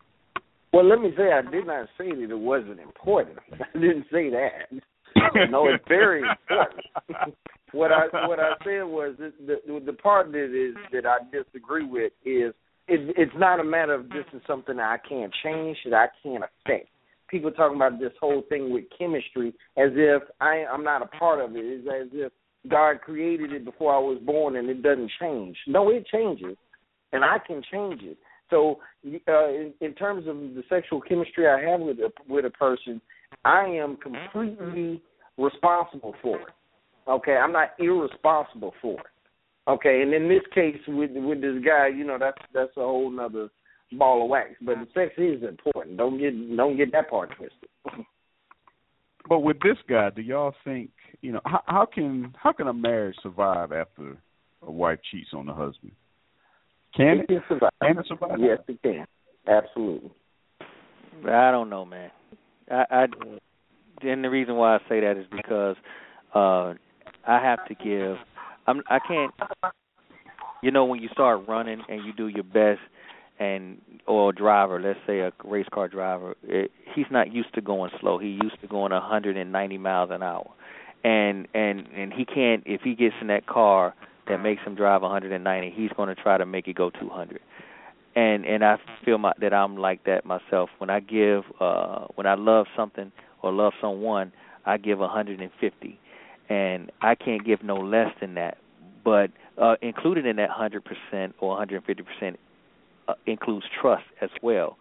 [0.73, 3.37] Well, let me say I did not say that it wasn't important.
[3.53, 4.71] I didn't say that.
[5.49, 7.35] no, it's very important.
[7.71, 11.85] what I what I said was that the the part that is that I disagree
[11.85, 12.53] with is
[12.87, 16.07] it, it's not a matter of this is something that I can't change that I
[16.23, 16.89] can't affect.
[17.29, 21.43] People talking about this whole thing with chemistry as if I I'm not a part
[21.43, 21.63] of it.
[21.63, 22.31] It's as if
[22.67, 25.55] God created it before I was born and it doesn't change.
[25.67, 26.57] No, it changes,
[27.13, 28.17] and I can change it.
[28.49, 32.49] So, uh, in, in terms of the sexual chemistry I have with a, with a
[32.49, 32.99] person,
[33.45, 35.01] I am completely
[35.37, 36.47] responsible for it.
[37.09, 39.05] Okay, I'm not irresponsible for it.
[39.67, 43.09] Okay, and in this case with with this guy, you know, that's that's a whole
[43.09, 43.49] nother
[43.93, 44.51] ball of wax.
[44.61, 45.97] But the sex is important.
[45.97, 47.69] Don't get don't get that part twisted.
[49.27, 50.91] But with this guy, do y'all think
[51.21, 54.17] you know how, how can how can a marriage survive after
[54.61, 55.91] a wife cheats on the husband?
[56.95, 57.71] Can it, it can survive?
[57.81, 58.39] Can it survive?
[58.39, 59.05] Yes, it can.
[59.47, 60.11] Absolutely.
[61.27, 62.11] I don't know, man.
[62.71, 63.05] I, I
[64.01, 65.75] and the reason why I say that is because
[66.33, 66.73] uh
[67.27, 68.17] I have to give.
[68.67, 68.81] I'm.
[68.89, 69.33] I can't.
[70.61, 72.81] You know, when you start running and you do your best,
[73.39, 77.61] and or a driver, let's say a race car driver, it, he's not used to
[77.61, 78.17] going slow.
[78.17, 80.49] He used to going 190 miles an hour,
[81.03, 82.63] and and and he can't.
[82.65, 83.93] If he gets in that car
[84.27, 87.39] that makes him drive 190, he's going to try to make it go 200
[88.15, 90.69] and and I feel my, that I'm like that myself.
[90.77, 94.31] When I give, uh when I love something or love someone,
[94.65, 95.99] I give 150
[96.49, 98.57] and I can't give no less than that.
[99.03, 102.35] But uh, included in that 100% or 150%
[103.07, 104.77] uh, includes trust as well.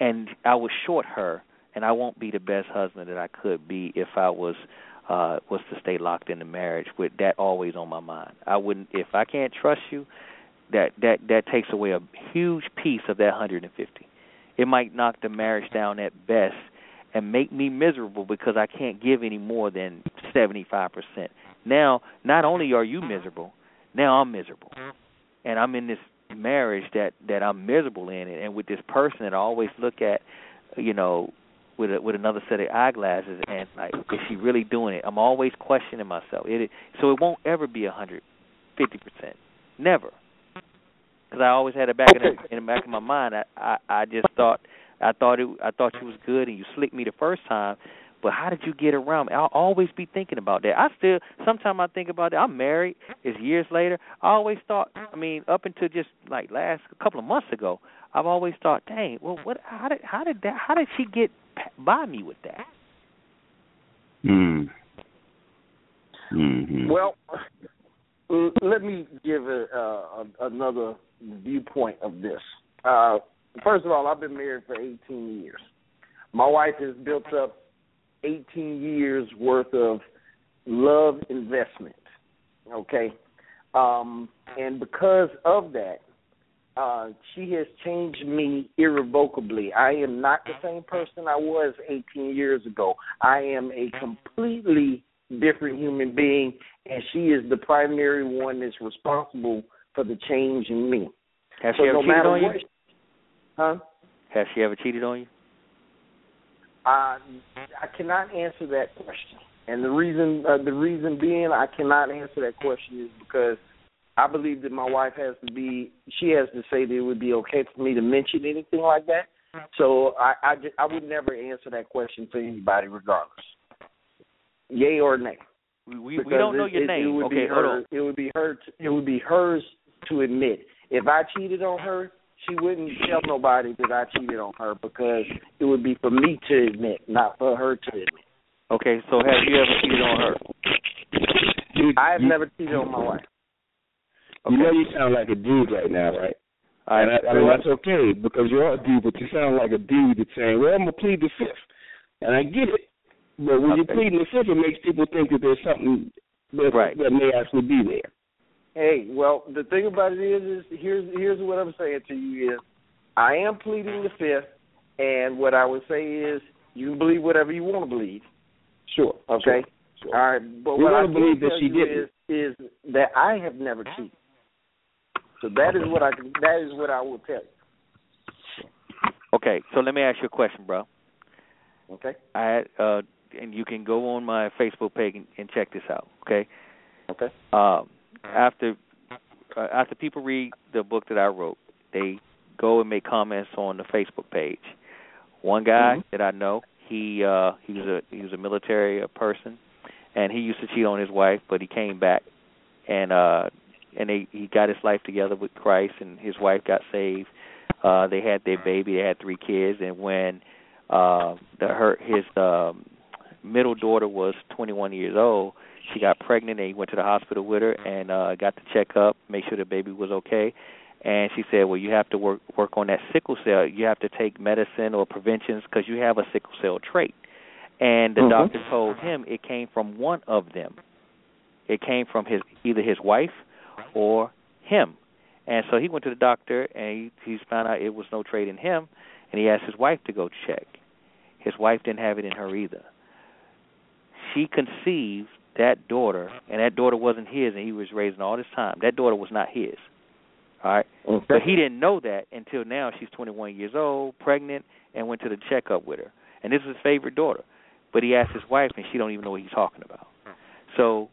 [0.00, 1.42] And I was short her,
[1.74, 4.56] and I won't be the best husband that I could be if I was
[5.06, 8.32] uh was to stay locked in the marriage with that always on my mind.
[8.46, 10.06] I wouldn't if I can't trust you,
[10.72, 12.00] that that that takes away a
[12.32, 14.08] huge piece of that 150.
[14.56, 16.54] It might knock the marriage down at best
[17.14, 20.02] and make me miserable because I can't give any more than
[20.34, 20.90] 75%.
[21.64, 23.54] Now, not only are you miserable,
[23.94, 24.72] now I'm miserable.
[25.44, 25.98] And I'm in this
[26.34, 30.02] marriage that that I'm miserable in it and with this person that I always look
[30.02, 30.20] at,
[30.76, 31.32] you know,
[31.78, 35.04] with a, with another set of eyeglasses and like is she really doing it?
[35.06, 36.46] I'm always questioning myself.
[36.46, 36.70] It
[37.00, 38.20] so it won't ever be a 150%.
[39.78, 40.10] Never.
[41.30, 43.36] Cuz I always had it back in the, in the back of my mind.
[43.36, 44.60] I I, I just thought
[45.00, 45.48] I thought it.
[45.62, 47.76] I thought you was good, and you slicked me the first time.
[48.22, 49.34] But how did you get around me?
[49.34, 50.78] I'll always be thinking about that.
[50.78, 52.38] I still, sometimes I think about that.
[52.38, 52.96] I'm married.
[53.22, 53.98] It's years later.
[54.22, 54.90] I always thought.
[54.94, 57.80] I mean, up until just like last a couple of months ago,
[58.14, 59.58] I've always thought, dang, well, what?
[59.62, 60.56] How did how did that?
[60.56, 61.30] How did she get
[61.78, 62.66] by me with that?
[64.22, 64.62] Hmm.
[66.32, 66.90] Mm-hmm.
[66.90, 67.16] Well,
[68.62, 72.40] let me give a, uh, another viewpoint of this.
[72.84, 73.18] Uh,
[73.62, 75.60] First of all, I've been married for 18 years.
[76.32, 77.56] My wife has built up
[78.24, 80.00] 18 years worth of
[80.66, 81.94] love investment.
[82.72, 83.12] Okay,
[83.74, 84.28] um,
[84.58, 85.98] and because of that,
[86.76, 89.72] uh, she has changed me irrevocably.
[89.72, 92.94] I am not the same person I was 18 years ago.
[93.20, 95.04] I am a completely
[95.40, 96.54] different human being,
[96.86, 99.62] and she is the primary one that's responsible
[99.94, 101.08] for the change in me.
[101.62, 102.56] Has so she ever no matter what?
[103.56, 103.76] Huh?
[104.32, 105.26] Has she ever cheated on you?
[106.86, 107.18] Uh,
[107.80, 112.42] I cannot answer that question, and the reason uh, the reason being I cannot answer
[112.42, 113.56] that question is because
[114.18, 117.20] I believe that my wife has to be she has to say that it would
[117.20, 119.28] be okay for me to mention anything like that.
[119.78, 123.46] So I I, just, I would never answer that question to anybody, regardless,
[124.68, 125.38] yay or nay.
[125.86, 127.08] We we, we don't know it, your it, name.
[127.08, 127.84] It would okay, be hold her, on.
[127.90, 128.58] It would be her.
[128.78, 129.62] It would be hers
[130.10, 130.66] to admit.
[130.90, 132.12] If I cheated on her,
[132.48, 135.24] she wouldn't tell nobody that I cheated on her because
[135.58, 138.24] it would be for me to admit, not for her to admit.
[138.70, 140.34] Okay, so have you ever cheated on her?
[141.96, 143.20] I have never cheated on my wife.
[144.50, 146.34] You know you sound like a dude right now, right?
[146.86, 147.08] All right.
[147.08, 149.78] And I, I mean that's okay because you're a dude, but you sound like a
[149.78, 151.56] dude that's saying, "Well, I'm gonna plead the fifth.
[152.20, 152.88] and I get it.
[153.38, 156.10] But when you're pleading the fifth, it makes people think that there's something
[156.52, 156.96] that Right.
[156.98, 158.12] that may actually be there.
[158.74, 162.54] Hey, well, the thing about it is, is here's here's what I'm saying to you
[162.54, 162.60] is,
[163.16, 164.50] I am pleading the fifth,
[164.98, 166.42] and what I would say is,
[166.74, 168.22] you can believe whatever you want to believe.
[168.96, 169.14] Sure.
[169.28, 169.62] Okay.
[170.02, 170.16] Sure.
[170.16, 170.64] All right.
[170.64, 172.10] But We what I wanna believe that she you didn't.
[172.28, 174.10] is is that I have never cheated.
[175.40, 176.10] So that is what I.
[176.40, 178.68] That is what I will tell you.
[179.34, 180.86] Okay, so let me ask you a question, bro.
[181.90, 182.14] Okay.
[182.34, 183.02] I uh,
[183.40, 186.08] and you can go on my Facebook page and, and check this out.
[186.22, 186.48] Okay.
[187.10, 187.26] Okay.
[187.52, 187.88] Um,
[188.24, 188.76] after
[189.56, 191.58] uh, after people read the book that I wrote,
[191.92, 192.18] they
[192.58, 194.58] go and make comments on the Facebook page.
[195.42, 199.06] One guy that I know, he uh, he was a he was a military uh,
[199.08, 199.58] person,
[200.14, 202.22] and he used to cheat on his wife, but he came back,
[202.88, 203.50] and uh,
[203.98, 207.28] and they he got his life together with Christ, and his wife got saved.
[207.82, 208.94] Uh, they had their baby.
[208.96, 210.40] They had three kids, and when
[210.90, 212.86] uh, the her his um,
[213.42, 215.52] middle daughter was 21 years old,
[215.92, 218.62] she got pregnant, and he went to the hospital with her and uh, got the
[218.72, 220.54] checkup, make sure the baby was okay.
[221.02, 223.66] And she said, "Well, you have to work work on that sickle cell.
[223.66, 227.14] You have to take medicine or preventions because you have a sickle cell trait."
[227.80, 228.30] And the Mhm.
[228.30, 230.76] doctor told him it came from one of them.
[231.68, 233.32] It came from his either his wife
[233.92, 234.30] or
[234.62, 234.96] him.
[235.46, 238.22] And so he went to the doctor and he, he found out it was no
[238.22, 238.88] trait in him,
[239.30, 240.66] and he asked his wife to go check.
[241.38, 242.82] His wife didn't have it in her either.
[244.32, 248.46] She conceived that daughter, and that daughter wasn't his, and he was raising all this
[248.54, 248.78] time.
[248.82, 249.74] That daughter was not his.
[250.62, 250.86] All right,
[251.28, 252.90] but he didn't know that until now.
[252.98, 254.64] She's 21 years old, pregnant,
[254.94, 256.10] and went to the checkup with her.
[256.42, 257.44] And this is his favorite daughter.
[257.92, 260.06] But he asked his wife, and she don't even know what he's talking about.
[260.76, 261.08] So,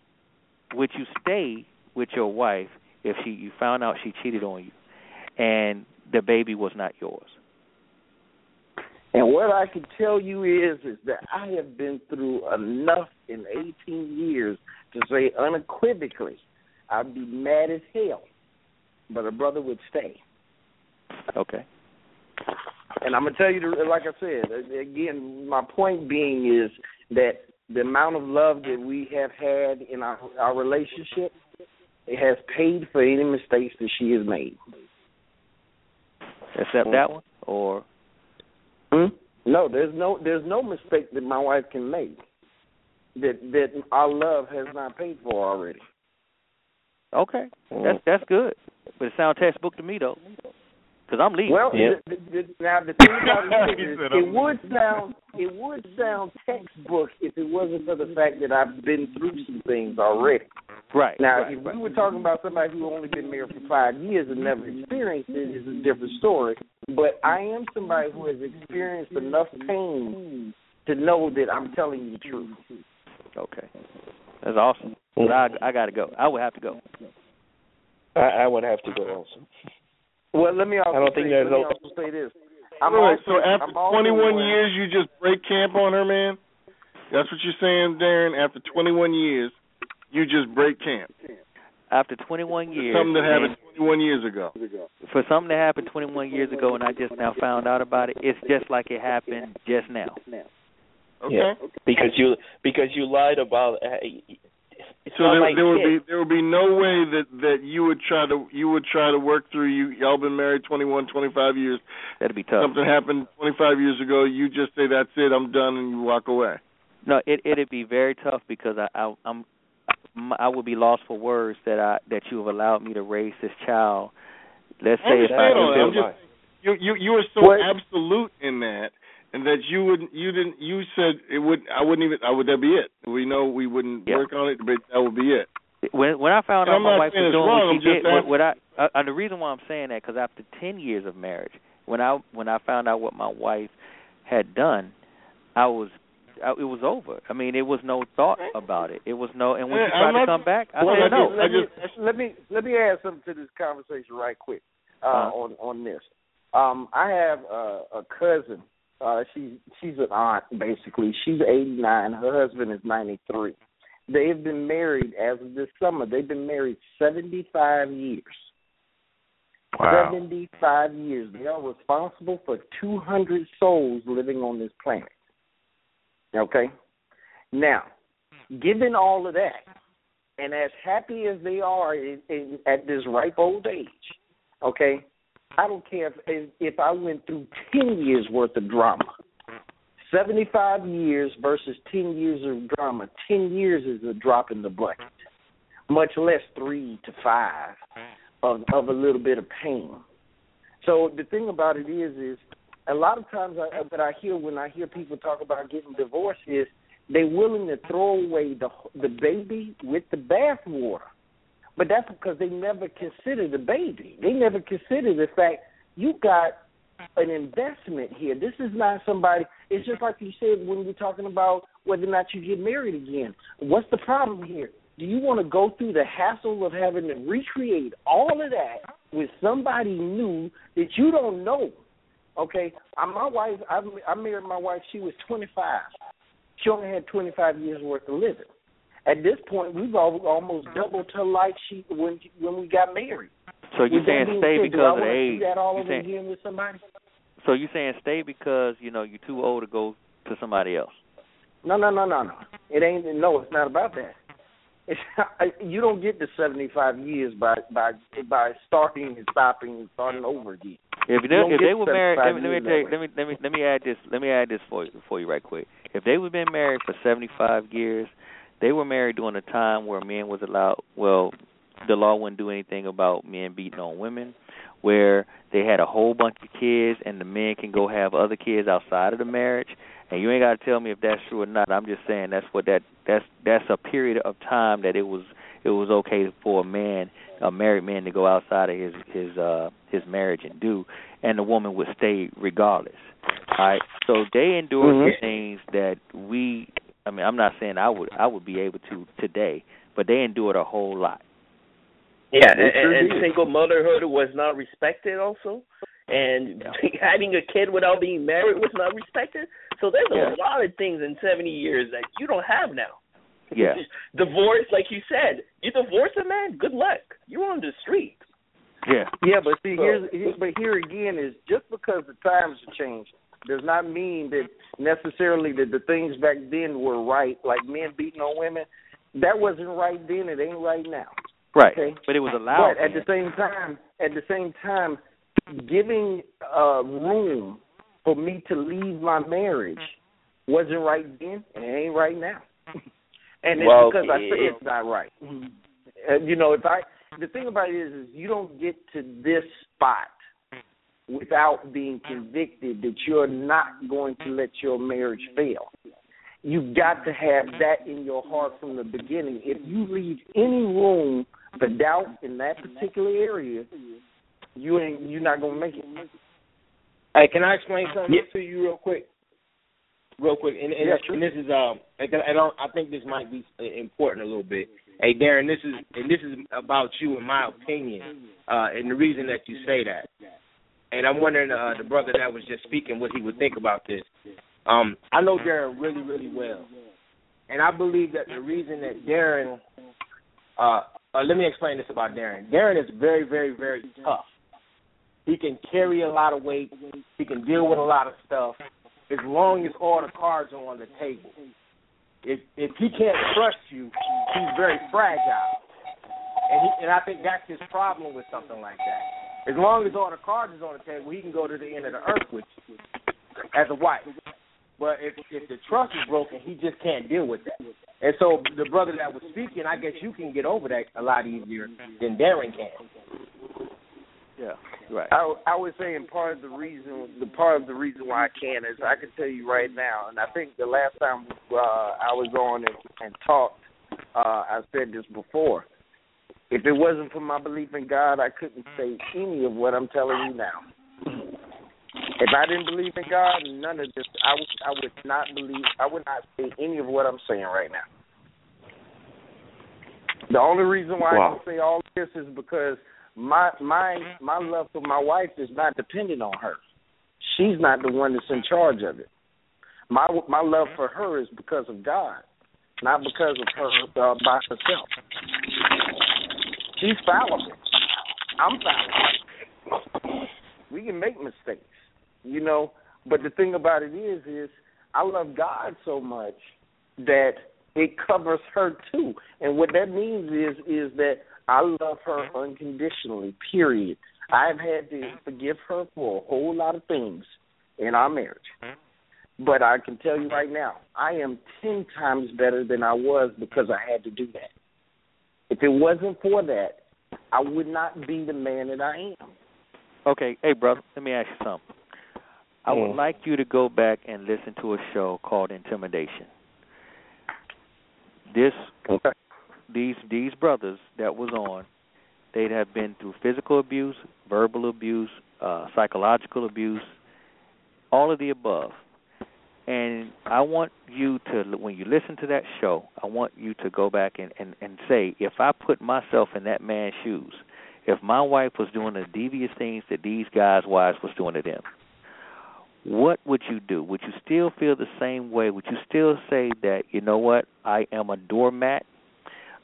[0.73, 1.65] would you stay
[1.95, 2.69] with your wife
[3.03, 4.71] if she you found out she cheated on you,
[5.37, 7.27] and the baby was not yours?
[9.13, 13.45] And what I can tell you is, is that I have been through enough in
[13.87, 14.57] 18 years
[14.93, 16.37] to say unequivocally,
[16.89, 18.23] I'd be mad as hell,
[19.09, 20.19] but a brother would stay.
[21.35, 21.65] Okay.
[23.01, 26.71] And I'm gonna tell you, the, like I said again, my point being is
[27.11, 31.31] that the amount of love that we have had in our our relationship,
[32.07, 34.57] it has paid for any mistakes that she has made.
[36.55, 37.83] Except that one, or
[38.91, 39.07] Hmm?
[39.45, 42.17] No, there's no there's no mistake that my wife can make
[43.15, 45.79] that that our love has not paid for already.
[47.13, 48.53] okay, that's that's good.
[48.99, 50.17] But it sounds textbook to me though,
[51.05, 51.53] because I'm leaving.
[51.53, 55.53] Well, the, the, the, now the thing about it is, it "I'm would sound it
[55.55, 59.97] would sound textbook if it wasn't for the fact that I've been through some things
[59.97, 60.45] already.
[60.93, 61.19] Right.
[61.19, 61.75] Now, right, if right.
[61.75, 65.29] we were talking about somebody who only been married for five years and never experienced
[65.29, 66.55] it, it, is a different story.
[66.87, 70.53] But I am somebody who has experienced enough pain
[70.87, 72.57] to know that I'm telling you the truth.
[73.37, 73.69] Okay,
[74.43, 74.95] that's awesome.
[75.15, 76.11] But I I gotta go.
[76.17, 76.81] I would have to go.
[78.15, 79.47] I, I would have to go also.
[80.33, 82.31] Well, let me also I don't think say, there's let me no- also say this.
[82.81, 86.37] I'm Wait, also, so after I'm 21 years, you just break camp on her, man?
[87.11, 88.33] That's what you're saying, Darren?
[88.43, 89.51] After 21 years,
[90.09, 91.13] you just break camp?
[91.91, 94.51] After 21 years, Something that and happened 21 years ago.
[95.11, 98.17] for something that happened 21 years ago, and I just now found out about it,
[98.21, 100.15] it's just like it happened just now.
[101.23, 101.35] Okay.
[101.35, 101.53] Yeah,
[101.85, 103.75] because you because you lied about.
[103.83, 103.97] Uh,
[105.17, 107.99] So there, like there would be there would be no way that that you would
[108.07, 111.79] try to you would try to work through you y'all been married 21 25 years
[112.19, 112.63] That'd be tough.
[112.63, 116.27] something happened 25 years ago you just say that's it I'm done and you walk
[116.27, 116.55] away
[117.05, 119.43] No, it it'd be very tough because I, I I'm
[120.37, 123.33] I would be lost for words that I that you have allowed me to raise
[123.41, 124.11] this child.
[124.81, 125.79] Let's say if I understand all that.
[125.81, 126.17] I'm if- just
[126.63, 127.59] you you you were so What?
[127.61, 128.89] absolute in that
[129.33, 132.47] and that you would you didn't you said it would I wouldn't even I would
[132.47, 134.17] that be it we know we wouldn't Yeah.
[134.17, 135.47] work on it but that would be it
[135.91, 137.85] when when I found And out I'm my wife was doing wrong, what I'm she
[137.85, 140.79] did, what, what I uh, uh, the reason why I'm saying that because after ten
[140.79, 141.53] years of marriage,
[141.85, 143.71] when I when I found out what my wife
[144.23, 144.91] had done,
[145.55, 146.00] I was I,
[146.37, 147.19] it was over.
[147.29, 149.01] I mean, it was no thought about it.
[149.05, 149.55] It was no.
[149.55, 151.29] And when Yeah, she tried I'm to not- come back, I Well, said let no.
[151.29, 151.65] Me, let, me,
[151.99, 154.61] let me let me add something to this conversation right quick
[155.03, 155.37] uh, Uh-huh.
[155.41, 156.01] on on this.
[156.53, 158.61] Um, I have uh, a cousin.
[158.99, 161.13] Uh, she she's an aunt basically.
[161.25, 162.13] She's eighty nine.
[162.13, 163.53] Her husband is ninety three.
[164.07, 166.05] They've been married as of this summer.
[166.05, 168.23] They've been married seventy five years.
[169.79, 170.09] Wow.
[170.11, 171.31] Seventy five years.
[171.33, 175.07] They are responsible for two hundred souls living on this planet.
[176.35, 176.71] Okay.
[177.51, 177.83] Now,
[178.31, 178.59] hmm.
[178.59, 179.65] given all of that,
[180.37, 183.87] and as happy as they are in, in, at this ripe old age,
[184.63, 185.05] okay,
[185.57, 189.03] I don't care if if I went through ten years worth of drama.
[190.11, 193.09] Seventy five years versus ten years of drama.
[193.27, 195.05] Ten years is a drop in the bucket.
[195.89, 198.01] Much less three to five hmm.
[198.43, 199.91] of of a little bit of pain.
[200.85, 202.37] So the thing about it is is
[202.87, 205.93] a lot of times I, that I hear when I hear people talk about getting
[205.93, 206.67] divorced is
[207.09, 210.99] they're willing to throw away the the baby with the bathwater.
[211.77, 214.17] But that's because they never consider the baby.
[214.21, 215.63] They never consider the fact
[215.95, 216.51] you got
[217.17, 218.35] an investment here.
[218.35, 219.45] This is not somebody.
[219.69, 222.95] It's just like you said when we're talking about whether or not you get married
[222.95, 223.33] again.
[223.59, 224.69] What's the problem here?
[224.99, 228.95] Do you want to go through the hassle of having to recreate all of that
[229.11, 231.71] with somebody new that you don't know?
[232.37, 233.59] Okay, I'm my wife.
[233.69, 234.81] I, I married my wife.
[234.91, 235.81] She was 25.
[236.63, 238.45] She only had 25 years worth of living.
[239.05, 240.79] At this point, we've almost mm-hmm.
[240.79, 243.31] doubled her life she when when we got married.
[243.77, 245.35] So you're saying stay said, because of age?
[245.35, 245.41] age?
[245.41, 246.79] That all you over saying, again with somebody?
[247.45, 249.95] So you're saying stay because you know you're too old to go
[250.25, 250.91] to somebody else?
[251.63, 252.33] No, no, no, no, no.
[252.69, 253.05] It ain't.
[253.17, 254.15] No, it's not about that.
[254.87, 254.99] It's
[255.63, 257.91] you don't get to 75 years by by
[258.27, 260.77] by starting and stopping and starting over again.
[261.07, 263.27] If they if they were married, let me, let me tell you, let me let
[263.27, 265.67] me let me add this let me add this for you for you right quick.
[265.93, 268.07] If they would been married for seventy five years,
[268.59, 270.81] they were married during a time where men was allowed.
[270.95, 271.31] Well,
[271.87, 274.33] the law wouldn't do anything about men beating on women,
[274.81, 278.35] where they had a whole bunch of kids and the men can go have other
[278.35, 279.69] kids outside of the marriage.
[280.11, 281.71] And you ain't got to tell me if that's true or not.
[281.71, 285.23] I'm just saying that's what that that's that's a period of time that it was
[285.63, 287.09] it was okay for a man,
[287.41, 290.85] a married man, to go outside of his his uh his marriage and do,
[291.23, 292.95] and the woman would stay regardless.
[293.57, 293.81] All right.
[294.05, 295.11] So they endured Mhm.
[295.11, 296.67] some things that we.
[297.05, 299.63] I mean, I'm not saying I would I would be able to today,
[299.95, 301.21] but they endured a whole lot.
[302.31, 305.63] Yeah, They and, and single motherhood was not respected also,
[306.07, 306.63] and
[307.01, 309.47] having a kid without being married was not respected.
[309.79, 310.33] So there's Yeah.
[310.35, 312.99] a lot of things in 70 years that you don't have now.
[313.55, 313.73] Yeah.
[314.15, 316.99] Divorce, like you said, you divorce a man, good luck.
[317.27, 318.17] You're on the street.
[318.87, 319.05] Yeah.
[319.25, 322.75] Yeah, but see, So- here's here, but here again is just because the times have
[322.75, 323.11] changed
[323.47, 324.47] does not mean that
[324.77, 328.63] necessarily that the things back then were right, like men beating on women.
[329.15, 330.29] That wasn't right then.
[330.29, 331.07] It ain't right now.
[331.55, 331.73] Right.
[331.73, 331.95] Okay.
[332.05, 332.75] But it was allowed.
[332.77, 334.97] But at the same time, at the same time,
[335.67, 336.21] giving
[336.55, 337.59] uh room
[338.03, 339.79] for me to leave my marriage
[340.47, 342.41] wasn't right then, and it ain't right now.
[343.43, 345.11] and it's Well, because I say it's not right.
[345.21, 346.81] Uh, you know, if I
[347.19, 349.43] the thing about it is, is you don't get to this
[349.75, 350.07] spot
[351.09, 355.71] without being convicted that you're not going to let your marriage fail.
[356.43, 359.41] You've got to have that in your heart from the beginning.
[359.43, 361.25] If you leave any room
[361.59, 363.63] for doubt in that particular area,
[364.55, 365.85] you ain't you're not gonna make it.
[367.15, 369.07] Hey, can I explain something to you real quick?
[370.19, 371.15] Real quick, and, and, Yeah, sure.
[371.15, 374.43] and this is um, and I don't, I think this might be important a little
[374.43, 374.69] bit.
[375.01, 378.95] Hey, Darren, this is and this is about you, in my opinion, uh, and the
[378.95, 380.09] reason that you say that.
[380.93, 383.87] And I'm wondering, uh, the brother that was just speaking, what he would think about
[383.87, 384.01] this.
[384.65, 386.65] Um, I know Darren really, really well,
[387.49, 389.59] and I believe that the reason that Darren,
[390.59, 390.81] uh,
[391.15, 392.51] uh, let me explain this about Darren.
[392.51, 394.25] Darren is very, very, very tough.
[395.25, 396.71] He can carry a lot of weight.
[397.17, 398.55] He can deal with a lot of stuff
[399.11, 401.29] as long as all the cards are on the table.
[402.23, 403.85] If if he can't trust you,
[404.33, 405.57] he's very fragile,
[406.51, 409.51] and he, and I think that's his problem with something like that.
[409.51, 411.75] As long as all the cards is on the table, he can go to the
[411.75, 412.77] end of the earth with you
[413.55, 414.01] as a wife.
[414.79, 417.57] But if if the trust is broken, he just can't deal with that.
[418.01, 421.01] And so the brother that was speaking, I guess you can get over that a
[421.01, 421.67] lot easier
[421.99, 422.69] than Darren can.
[424.39, 424.53] Yeah.
[424.89, 425.07] Right.
[425.11, 428.29] I, I was saying part of the reason, the part of the reason why I
[428.39, 431.55] can is I can tell you right now, and I think the last time uh,
[431.55, 433.59] I was on and, and talked,
[434.15, 435.65] uh, I said this before.
[436.49, 439.87] If it wasn't for my belief in God, I couldn't say any of what I'm
[439.89, 440.59] telling you now.
[442.19, 445.63] If I didn't believe in God, none of this, I would, I would not believe,
[445.79, 447.87] I would not say any of what I'm saying right now.
[450.29, 452.77] The only reason why I can say all this is because
[453.15, 456.55] my my my love for my wife is not dependent on her.
[457.37, 459.09] She's not the one that's in charge of it.
[459.89, 462.21] My my love for her is because of God,
[462.81, 464.87] not because of her uh, by herself.
[466.79, 467.51] She's fallible.
[468.39, 470.27] I'm fallible.
[470.71, 471.65] We can make mistakes,
[472.23, 472.71] you know.
[473.05, 474.49] But the thing about it is, is
[474.93, 476.35] I love God so much
[476.97, 477.33] that
[477.75, 479.13] it covers her too.
[479.39, 482.37] And what that means is is that I love her mm-hmm.
[482.37, 483.35] unconditionally.
[483.51, 483.97] Period.
[484.31, 485.17] I've had to mm-hmm.
[485.23, 487.25] forgive her for a whole lot of things
[487.77, 488.39] in our marriage.
[488.63, 489.45] Mm-hmm.
[489.45, 493.31] But I can tell you right now, I am ten times better than I was
[493.39, 494.51] because I had to do that.
[495.49, 496.83] If it wasn't for that,
[497.31, 499.29] I would not be the man that I am.
[500.05, 501.75] Okay, hey brother, let me ask you something.
[502.65, 502.95] I would Mm.
[502.95, 506.27] like you to go back and listen to a show called Intimidation.
[508.33, 508.53] This
[509.73, 511.65] these these brothers that was on,
[512.33, 513.95] they'd have been through physical abuse,
[514.29, 515.09] verbal abuse,
[515.41, 516.83] uh, psychological abuse,
[517.91, 518.71] all of the above.
[519.67, 523.69] And I want you to, when you listen to that show, I want you to
[523.69, 527.33] go back and, and, and say, if I put myself in that man's shoes,
[527.85, 531.41] if my wife was doing the devious things that these guys' wives was doing to
[531.41, 531.61] them,
[532.83, 533.83] what would you do?
[533.83, 535.51] Would you still feel the same way?
[535.51, 538.85] Would you still say that, you know what, I am a doormat?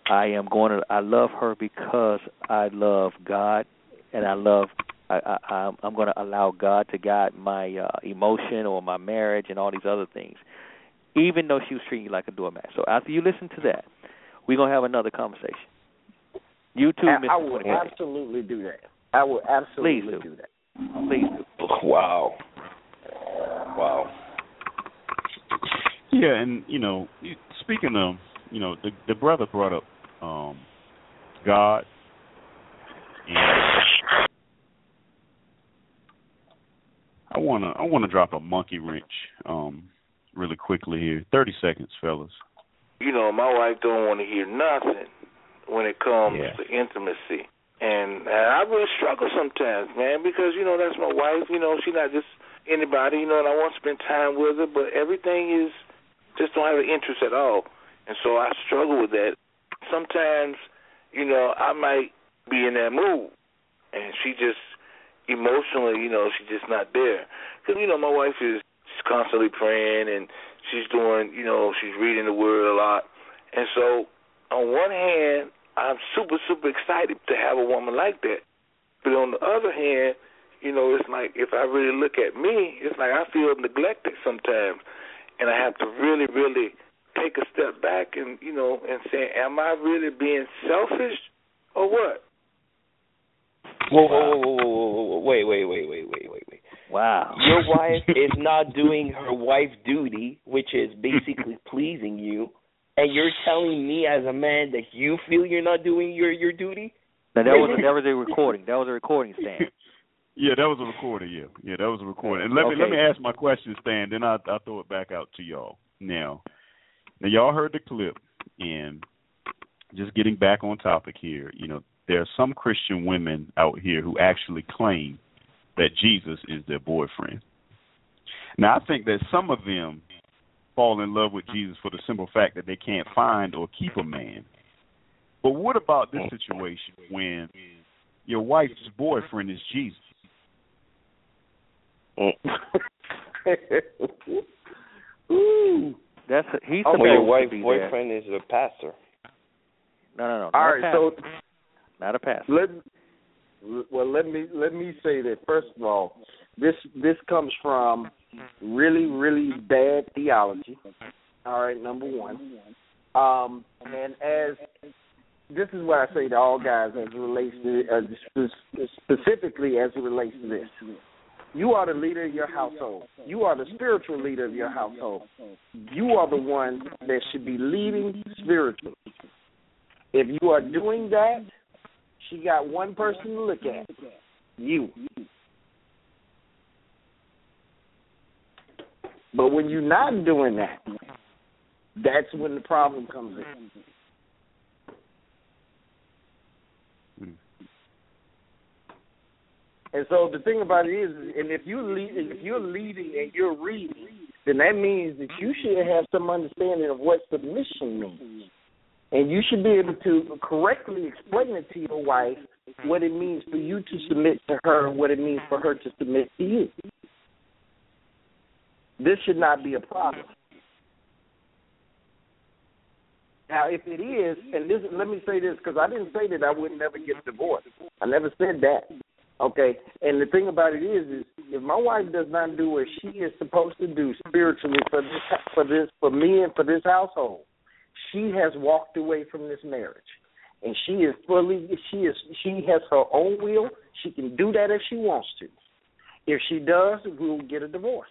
[0.10, 2.20] I am going to, I love her because
[2.50, 3.66] I love God
[4.14, 4.70] and I love
[5.10, 8.98] I, I I'm- I'm going to allow God to guide my uh, emotion or my
[8.98, 10.36] marriage and all these other things,
[11.16, 12.70] even though she was treating you like a doormat.
[12.76, 13.86] So after you listen to that,
[14.48, 15.56] we're gonna have another conversation.
[16.74, 17.30] You too, I, Mr.
[17.30, 18.82] I would absolutely do that.
[19.14, 20.30] I would absolutely Please do.
[20.30, 20.50] do that.
[21.08, 21.68] Please do.
[21.84, 22.36] Wow.
[23.78, 24.12] Wow.
[26.12, 27.08] Yeah, and you know,
[27.62, 28.16] speaking of,
[28.52, 29.84] you know, the the brother brought up
[30.22, 30.58] um
[31.46, 31.86] God
[33.28, 34.28] and
[37.32, 39.04] I wanna I wanna drop a monkey wrench
[39.46, 39.90] um
[40.36, 41.26] really quickly here.
[41.32, 42.32] Thirty seconds, fellas.
[43.00, 45.06] you know, my wife don't want to hear nothing
[45.68, 46.54] when it comes Yeah.
[46.58, 47.46] to intimacy.
[47.80, 51.46] And, and I really struggle sometimes, man, because you know that's my wife.
[51.50, 52.26] You know, she's not just
[52.66, 53.18] anybody.
[53.22, 55.70] You know, and I want to spend time with her, but everything is
[56.42, 57.66] just don't have an interest at all.
[58.08, 59.36] And so I struggle with that.
[59.92, 60.56] Sometimes,
[61.12, 62.12] you know, I might
[62.50, 63.30] be in that mood,
[63.94, 64.60] and she just
[65.28, 67.28] emotionally, you know, she's just not there.
[67.62, 70.28] Because you know, my wife is she's constantly praying and
[70.72, 73.04] she's doing, you know, she's reading the word a lot.
[73.56, 74.08] And so,
[74.52, 78.42] on one hand, I'm super, super excited to have a woman like that.
[79.04, 80.16] But on the other hand,
[80.62, 84.14] you know, it's like if I really look at me, it's like I feel neglected
[84.24, 84.82] sometimes.
[85.40, 86.74] And I have to really, really
[87.22, 91.18] take a step back and, you know, and say, am I really being selfish
[91.76, 92.24] or what?
[93.92, 96.62] Whoa, whoa, whoa, whoa, whoa, whoa, whoa, wait, wait, wait, wait, wait, wait, wait.
[96.92, 97.36] Wow.
[97.46, 102.50] Your wife is not doing her wife duty, which is basically pleasing you,
[102.98, 106.52] and you're telling me as a man that you feel you're not doing your your
[106.52, 106.94] duty?
[107.36, 108.64] Now that was that was a recording.
[108.66, 109.60] That was a recording, Stan.
[110.40, 111.32] Yeah, that was a recording.
[111.32, 112.46] Yeah, yeah, that was a recording.
[112.46, 114.12] And let me let me ask my question, Stan.
[114.12, 115.80] Then I will throw it back out to y'all.
[116.00, 116.44] Now,
[117.20, 118.18] now y'all heard the clip,
[118.60, 119.04] and
[119.96, 121.52] just getting back on topic here.
[121.56, 125.20] You know, there are some Christian women out here who actually claim
[125.78, 127.42] that Jesus is their boyfriend.
[128.58, 130.02] Now, I think that some of them
[130.76, 133.96] fall in love with Jesus for the simple fact that they can't find or keep
[133.98, 134.46] a man.
[135.44, 137.50] But what about this situation when
[138.26, 139.98] your wife's boyfriend is Jesus?
[142.18, 142.32] Oh.
[145.34, 145.96] Ooh.
[146.30, 148.94] That's a, he's Oh, supposed well, your to wife's be boyfriend is a pastor.
[150.18, 150.46] No, no, no.
[150.46, 151.12] All not right, a so
[152.00, 152.54] not a pastor.
[152.54, 152.70] let
[153.92, 156.16] well let me let me say that first of all,
[156.58, 158.10] this this comes from
[158.62, 160.78] really really bad theology.
[161.46, 162.60] All right, number one.
[163.16, 164.58] Um, and as
[165.50, 169.92] this is what I say to all guys as it relates to uh, specifically as
[169.96, 170.68] it relates to this.
[171.58, 173.06] You are the leader of your household.
[173.26, 175.24] You are the spiritual leader of your household.
[175.92, 178.94] You are the one that should be leading spiritually.
[180.14, 181.44] If you are doing that,
[182.30, 183.90] she got one person to look at.
[184.58, 184.90] You.
[189.34, 190.80] But when you're not doing that,
[191.96, 193.72] that's when the problem comes in.
[199.94, 203.32] And so the thing about it is, and if you lead, if you're leading and
[203.34, 204.08] you're reading,
[204.46, 208.44] then that means that you should have some understanding of what submission means,
[209.12, 212.38] and you should be able to correctly explain it to your wife
[212.84, 215.74] what it means for you to submit to her and what it means for her
[215.76, 216.70] to submit to you.
[219.00, 220.26] This should not be a problem.
[223.50, 226.44] Now, if it is, and this, let me say this because I didn't say that
[226.44, 227.68] I would never get divorced.
[228.02, 228.90] I never said that.
[229.40, 232.88] Okay, and the thing about it is, is if my wife does not do what
[233.02, 236.82] she is supposed to do spiritually for this, for this, for me and for this
[236.84, 237.42] household,
[238.12, 240.02] she has walked away from this marriage
[240.64, 243.70] and she is fully she is she has her own will.
[244.04, 245.48] She can do that if she wants to.
[246.26, 248.10] If she does, we'll get a divorce.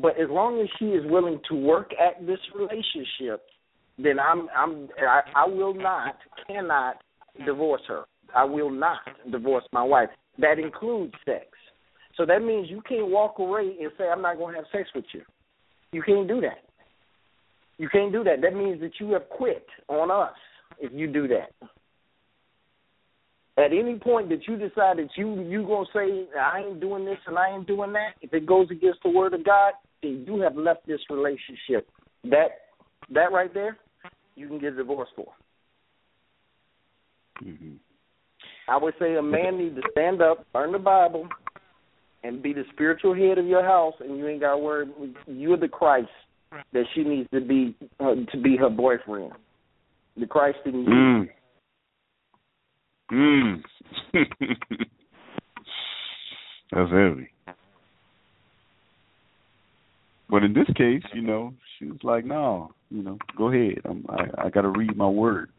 [0.00, 3.44] But as long as she is willing to work at this relationship,
[3.98, 6.16] then I'm I'm I, I will not
[6.46, 6.96] cannot
[7.44, 8.04] divorce her.
[8.34, 9.00] I will not
[9.30, 10.08] divorce my wife.
[10.38, 11.46] That includes sex.
[12.16, 14.88] So that means you can't walk away and say I'm not going to have sex
[14.94, 15.22] with you.
[15.92, 16.64] You can't do that.
[17.78, 18.42] You can't do that.
[18.42, 20.36] That means that you have quit on us
[20.80, 21.52] if you do that.
[23.56, 27.18] At any point that you decide that you you gonna say I ain't doing this
[27.26, 30.40] and I ain't doing that, if it goes against the word of God, then you
[30.40, 31.88] have left this relationship.
[32.24, 32.48] That
[33.10, 33.76] that right there,
[34.36, 35.32] you can get a divorce for.
[37.42, 37.74] Mm-hmm.
[38.68, 41.28] I would say a man needs to stand up, learn the Bible,
[42.22, 44.86] and be the spiritual head of your house, and you ain't got to worry.
[45.26, 46.08] You're the Christ
[46.72, 49.32] that she needs to be uh, to be her boyfriend.
[50.16, 50.88] The Christ in you.
[50.88, 51.28] Mm.
[53.12, 53.62] Mm.
[56.72, 57.30] That's heavy.
[60.30, 63.78] But in this case, you know, she was like, "No, you know, go ahead.
[63.84, 65.50] I'm, I I got to read my word."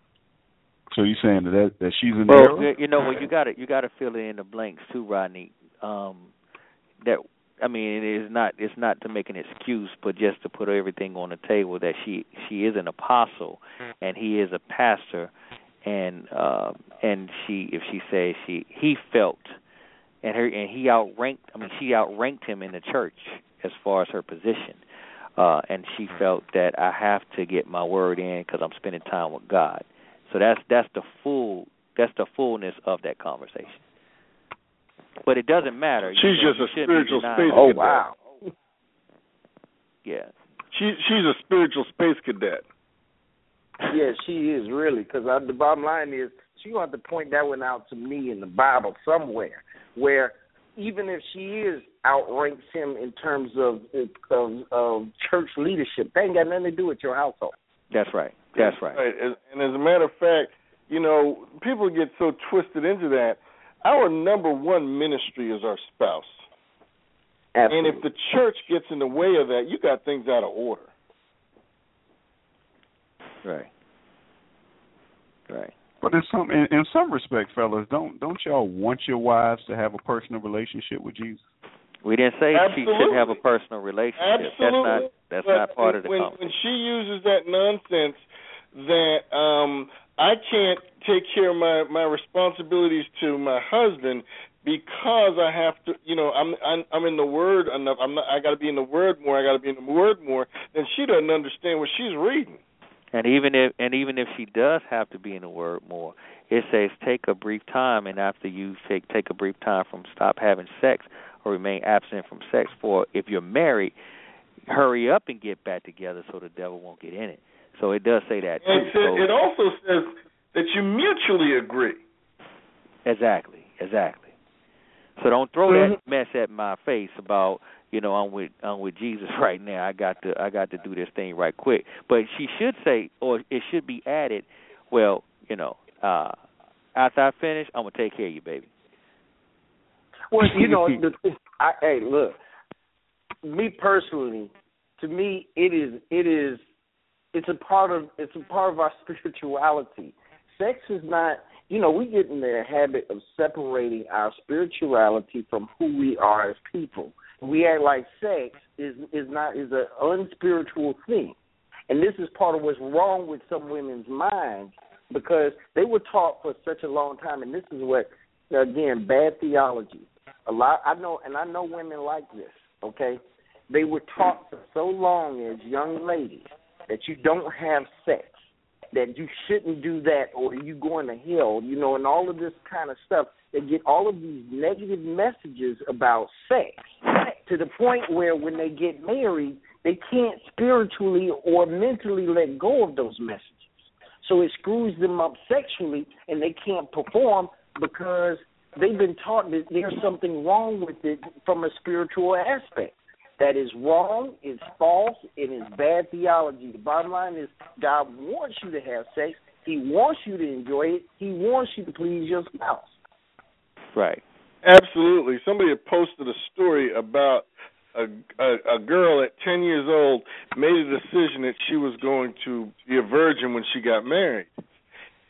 [0.96, 2.76] So you saying that that she's in well, error?
[2.78, 5.52] you know, well, you got to you got to fill in the blanks too, Rodney.
[5.82, 6.18] Um,
[7.06, 7.20] that
[7.62, 10.70] I mean, it is not it's not to make an excuse, but just to put
[10.70, 13.62] everything on the table that she she is an apostle
[14.02, 15.30] and he is a pastor,
[15.86, 16.72] and uh,
[17.02, 19.40] and she if she says she he felt
[20.24, 23.18] and her and he outranked I mean she outranked him in the church
[23.64, 24.76] as far as her position,
[25.38, 29.02] uh, and she felt that I have to get my word in because I'm spending
[29.02, 29.84] time with God.
[30.32, 33.70] So that's that's the full that's the fullness of that conversation.
[35.26, 36.14] But it doesn't matter.
[36.16, 38.16] She's you know, just you a spiritual denying- space Oh wow.
[40.04, 40.30] Yeah.
[40.78, 42.64] She she's a spiritual space cadet.
[43.94, 46.30] Yeah, she is really because the bottom line is
[46.62, 49.64] she gonna have to point that one out to me in the Bible somewhere
[49.96, 50.34] where
[50.78, 53.82] even if she is outranks him in terms of
[54.32, 57.54] of, of church leadership, that ain't got nothing to do with your household.
[57.94, 58.34] That's right.
[58.58, 58.96] That's right.
[58.96, 59.14] Right.
[59.22, 60.52] And and as a matter of fact,
[60.90, 63.36] you know, people get so twisted into that.
[63.86, 66.24] Our number one ministry is our spouse.
[67.56, 70.52] And if the church gets in the way of that, you got things out of
[70.56, 70.84] order.
[73.44, 73.66] Right.
[75.50, 75.74] Right.
[76.02, 79.76] But in some in, in some respects, fellas, don't don't y'all want your wives to
[79.76, 81.42] have a personal relationship with Jesus?
[82.06, 84.22] We didn't say she should have a personal relationship.
[84.22, 84.90] Absolutely.
[84.90, 88.18] That's not that's But not part of the when, when she uses that nonsense
[88.76, 94.24] that um I can't take care of my my responsibilities to my husband
[94.66, 97.98] because I have to, you know, I'm I'm, I'm in the word enough.
[98.02, 98.26] I'm not.
[98.30, 99.40] I got to be in the word more.
[99.40, 100.48] I got to be in the word more.
[100.74, 102.58] Then she doesn't understand what she's reading.
[103.14, 106.14] And even if and even if she does have to be in the word more,
[106.50, 110.04] it says take a brief time and after you take take a brief time from
[110.14, 111.06] stop having sex
[111.46, 113.94] or remain absent from sex for if you're married,
[114.68, 117.40] hurry up and get back together so the devil won't get in it.
[117.80, 119.00] So it does say that And too.
[119.00, 120.04] it, So- it also says
[120.56, 121.94] that you mutually agree.
[123.06, 124.30] Exactly, exactly.
[125.24, 125.92] So don't throw Mm-hmm.
[125.94, 127.60] that mess at my face about
[127.92, 129.86] you know I'm with I'm with Jesus right now.
[129.86, 131.86] I got to I got to do this thing right quick.
[132.08, 134.46] But she should say, or it should be added.
[134.92, 136.32] Well, you know, uh
[136.96, 138.68] after I finish, I'm gonna take care of you, baby.
[140.32, 141.12] Well, you know, the,
[141.60, 142.34] I, hey, look,
[143.44, 144.50] me personally,
[145.02, 146.60] to me, it is it is
[147.34, 150.14] it's a part of it's a part of our spirituality.
[150.58, 151.38] Sex is not,
[151.70, 156.50] you know, we get in the habit of separating our spirituality from who we are
[156.50, 157.14] as people.
[157.42, 161.34] We act like sex is is not is an unspiritual thing,
[161.88, 164.74] and this is part of what's wrong with some women's minds
[165.14, 168.10] because they were taught for such a long time, and this is what
[168.52, 170.02] again bad theology.
[170.48, 172.52] A lot I know, and I know women like this.
[172.84, 173.20] Okay,
[173.70, 176.46] they were taught for so long as young ladies
[176.88, 178.24] that you don't have sex,
[178.94, 182.38] that you shouldn't do that, or you going to hell, you know, and all of
[182.38, 183.28] this kind of stuff.
[183.52, 186.72] They get all of these negative messages about sex
[187.48, 192.88] to the point where when they get married, they can't spiritually or mentally let go
[192.88, 193.44] of those messages.
[194.28, 197.50] So it screws them up sexually, and they can't perform
[197.80, 198.38] because
[198.80, 202.96] they've been taught that there's something wrong with it from a spiritual aspect.
[203.40, 206.74] That is wrong, it's false, it is bad theology.
[206.74, 207.48] The bottom line is
[207.82, 209.34] God wants you to have sex.
[209.66, 211.04] He wants you to enjoy it.
[211.18, 212.84] He wants you to please your spouse.
[213.96, 214.22] Right.
[214.66, 215.38] Absolutely.
[215.46, 217.44] Somebody had posted a story about
[217.96, 218.04] a,
[218.40, 220.24] a a girl at 10 years old
[220.58, 224.48] made a decision that she was going to be a virgin when she got married.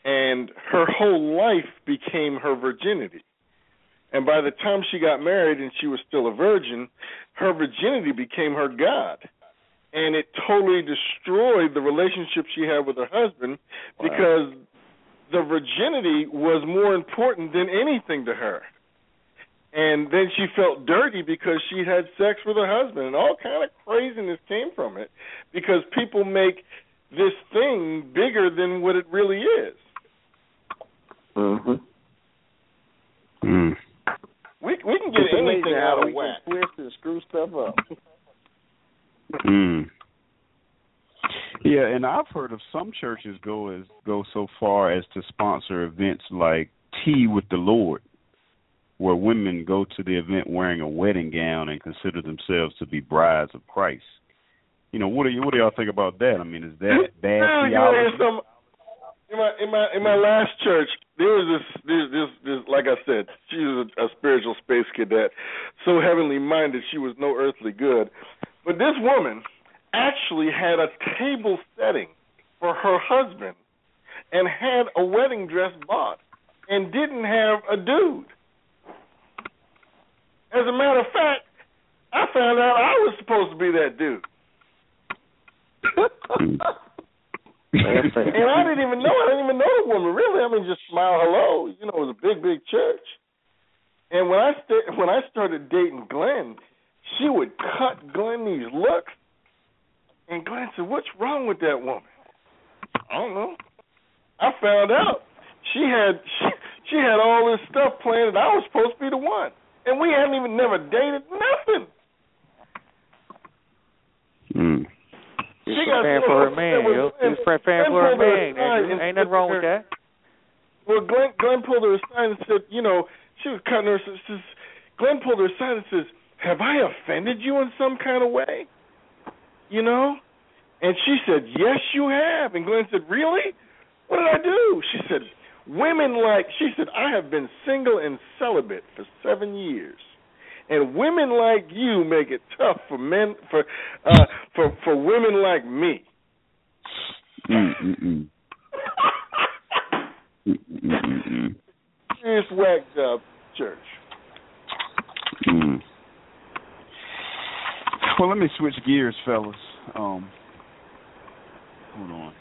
[0.04, 3.22] And her whole life became her virginity.
[4.12, 6.88] And by the time she got married and she was still a virgin,
[7.34, 9.18] her virginity became her God.
[9.92, 13.58] And it totally destroyed the relationship she had with her husband
[13.98, 14.08] Wow.
[14.08, 14.54] because
[15.32, 18.62] the virginity was more important than anything to her.
[19.72, 23.62] And then she felt dirty because she had sex with her husband and all kind
[23.62, 25.10] of craziness came from it
[25.52, 26.64] because people make
[27.12, 29.74] this thing bigger than what it really is.
[31.36, 31.80] Mhm.
[33.42, 33.76] Mm.
[34.62, 36.36] We we can get It's amazing anything how out we of whack.
[36.44, 37.74] can twist and screw stuff up.
[39.46, 39.86] Mm.
[41.64, 45.84] Yeah, and I've heard of some churches go as go so far as to sponsor
[45.84, 46.70] events like
[47.04, 48.02] Tea with the Lord,
[48.98, 53.00] where women go to the event wearing a wedding gown and consider themselves to be
[53.00, 54.02] brides of Christ.
[54.92, 56.38] You know, what do you what do y'all think about that?
[56.40, 58.18] I mean, is that bad Yeah, you know, there's theology?
[58.18, 58.40] some
[59.30, 60.88] in my in my in my last church
[61.18, 64.86] there was this this this, this like I said, she was a, a spiritual space
[64.94, 65.30] cadet,
[65.84, 68.10] so heavenly minded she was no earthly good.
[68.64, 69.42] But this woman
[69.92, 70.88] actually had a
[71.18, 72.08] table setting
[72.58, 73.54] for her husband
[74.32, 76.20] and had a wedding dress bought
[76.68, 78.26] and didn't have a dude.
[80.52, 81.46] As a matter of fact,
[82.12, 84.24] I found out I was supposed to be that dude.
[87.72, 89.14] and I didn't even know.
[89.14, 90.42] I didn't even know the woman really.
[90.42, 91.66] I mean, just smile hello.
[91.66, 93.06] You know, it was a big, big church.
[94.10, 96.56] And when I sta- when I started dating Glenn,
[97.18, 99.12] she would cut Glenn these looks.
[100.28, 102.02] And Glenn said, "What's wrong with that woman?"
[103.10, 103.56] I don't know.
[104.40, 105.22] I found out
[105.72, 106.46] she had she,
[106.90, 109.52] she had all this stuff planned, and I was supposed to be the one.
[109.86, 111.86] And we hadn't even never dated nothing.
[114.54, 114.86] Mm.
[115.74, 117.10] She's preparing for her man, yo.
[117.20, 118.56] She's preparing for her man.
[118.56, 119.86] aside Ain't nothing wrong with that.
[120.86, 123.06] Well, Glenn Glenn pulled her aside and said, you know,
[123.42, 124.00] she was cutting her.
[124.04, 124.40] Says,
[124.98, 126.06] Glenn pulled her aside and says,
[126.38, 128.66] "Have I offended you in some kind of way?"
[129.68, 130.16] You know,
[130.82, 133.54] and she said, "Yes, you have." And Glenn said, "Really?
[134.08, 135.22] What did I do?" She said,
[135.66, 140.00] "Women like," she said, "I have been single and celibate for seven years."
[140.70, 143.64] And women like you make it tough for men for
[144.06, 144.24] uh
[144.54, 146.04] for for women like me.
[147.48, 148.28] Mm, mm, mm.
[150.46, 151.54] Mm, mm, mm, mm.
[152.22, 153.20] Serious whack job,
[153.58, 153.78] church.
[155.48, 155.80] Mm.
[158.18, 159.56] Well, let me switch gears, fellas.
[159.94, 160.30] Um,
[161.94, 162.34] hold on.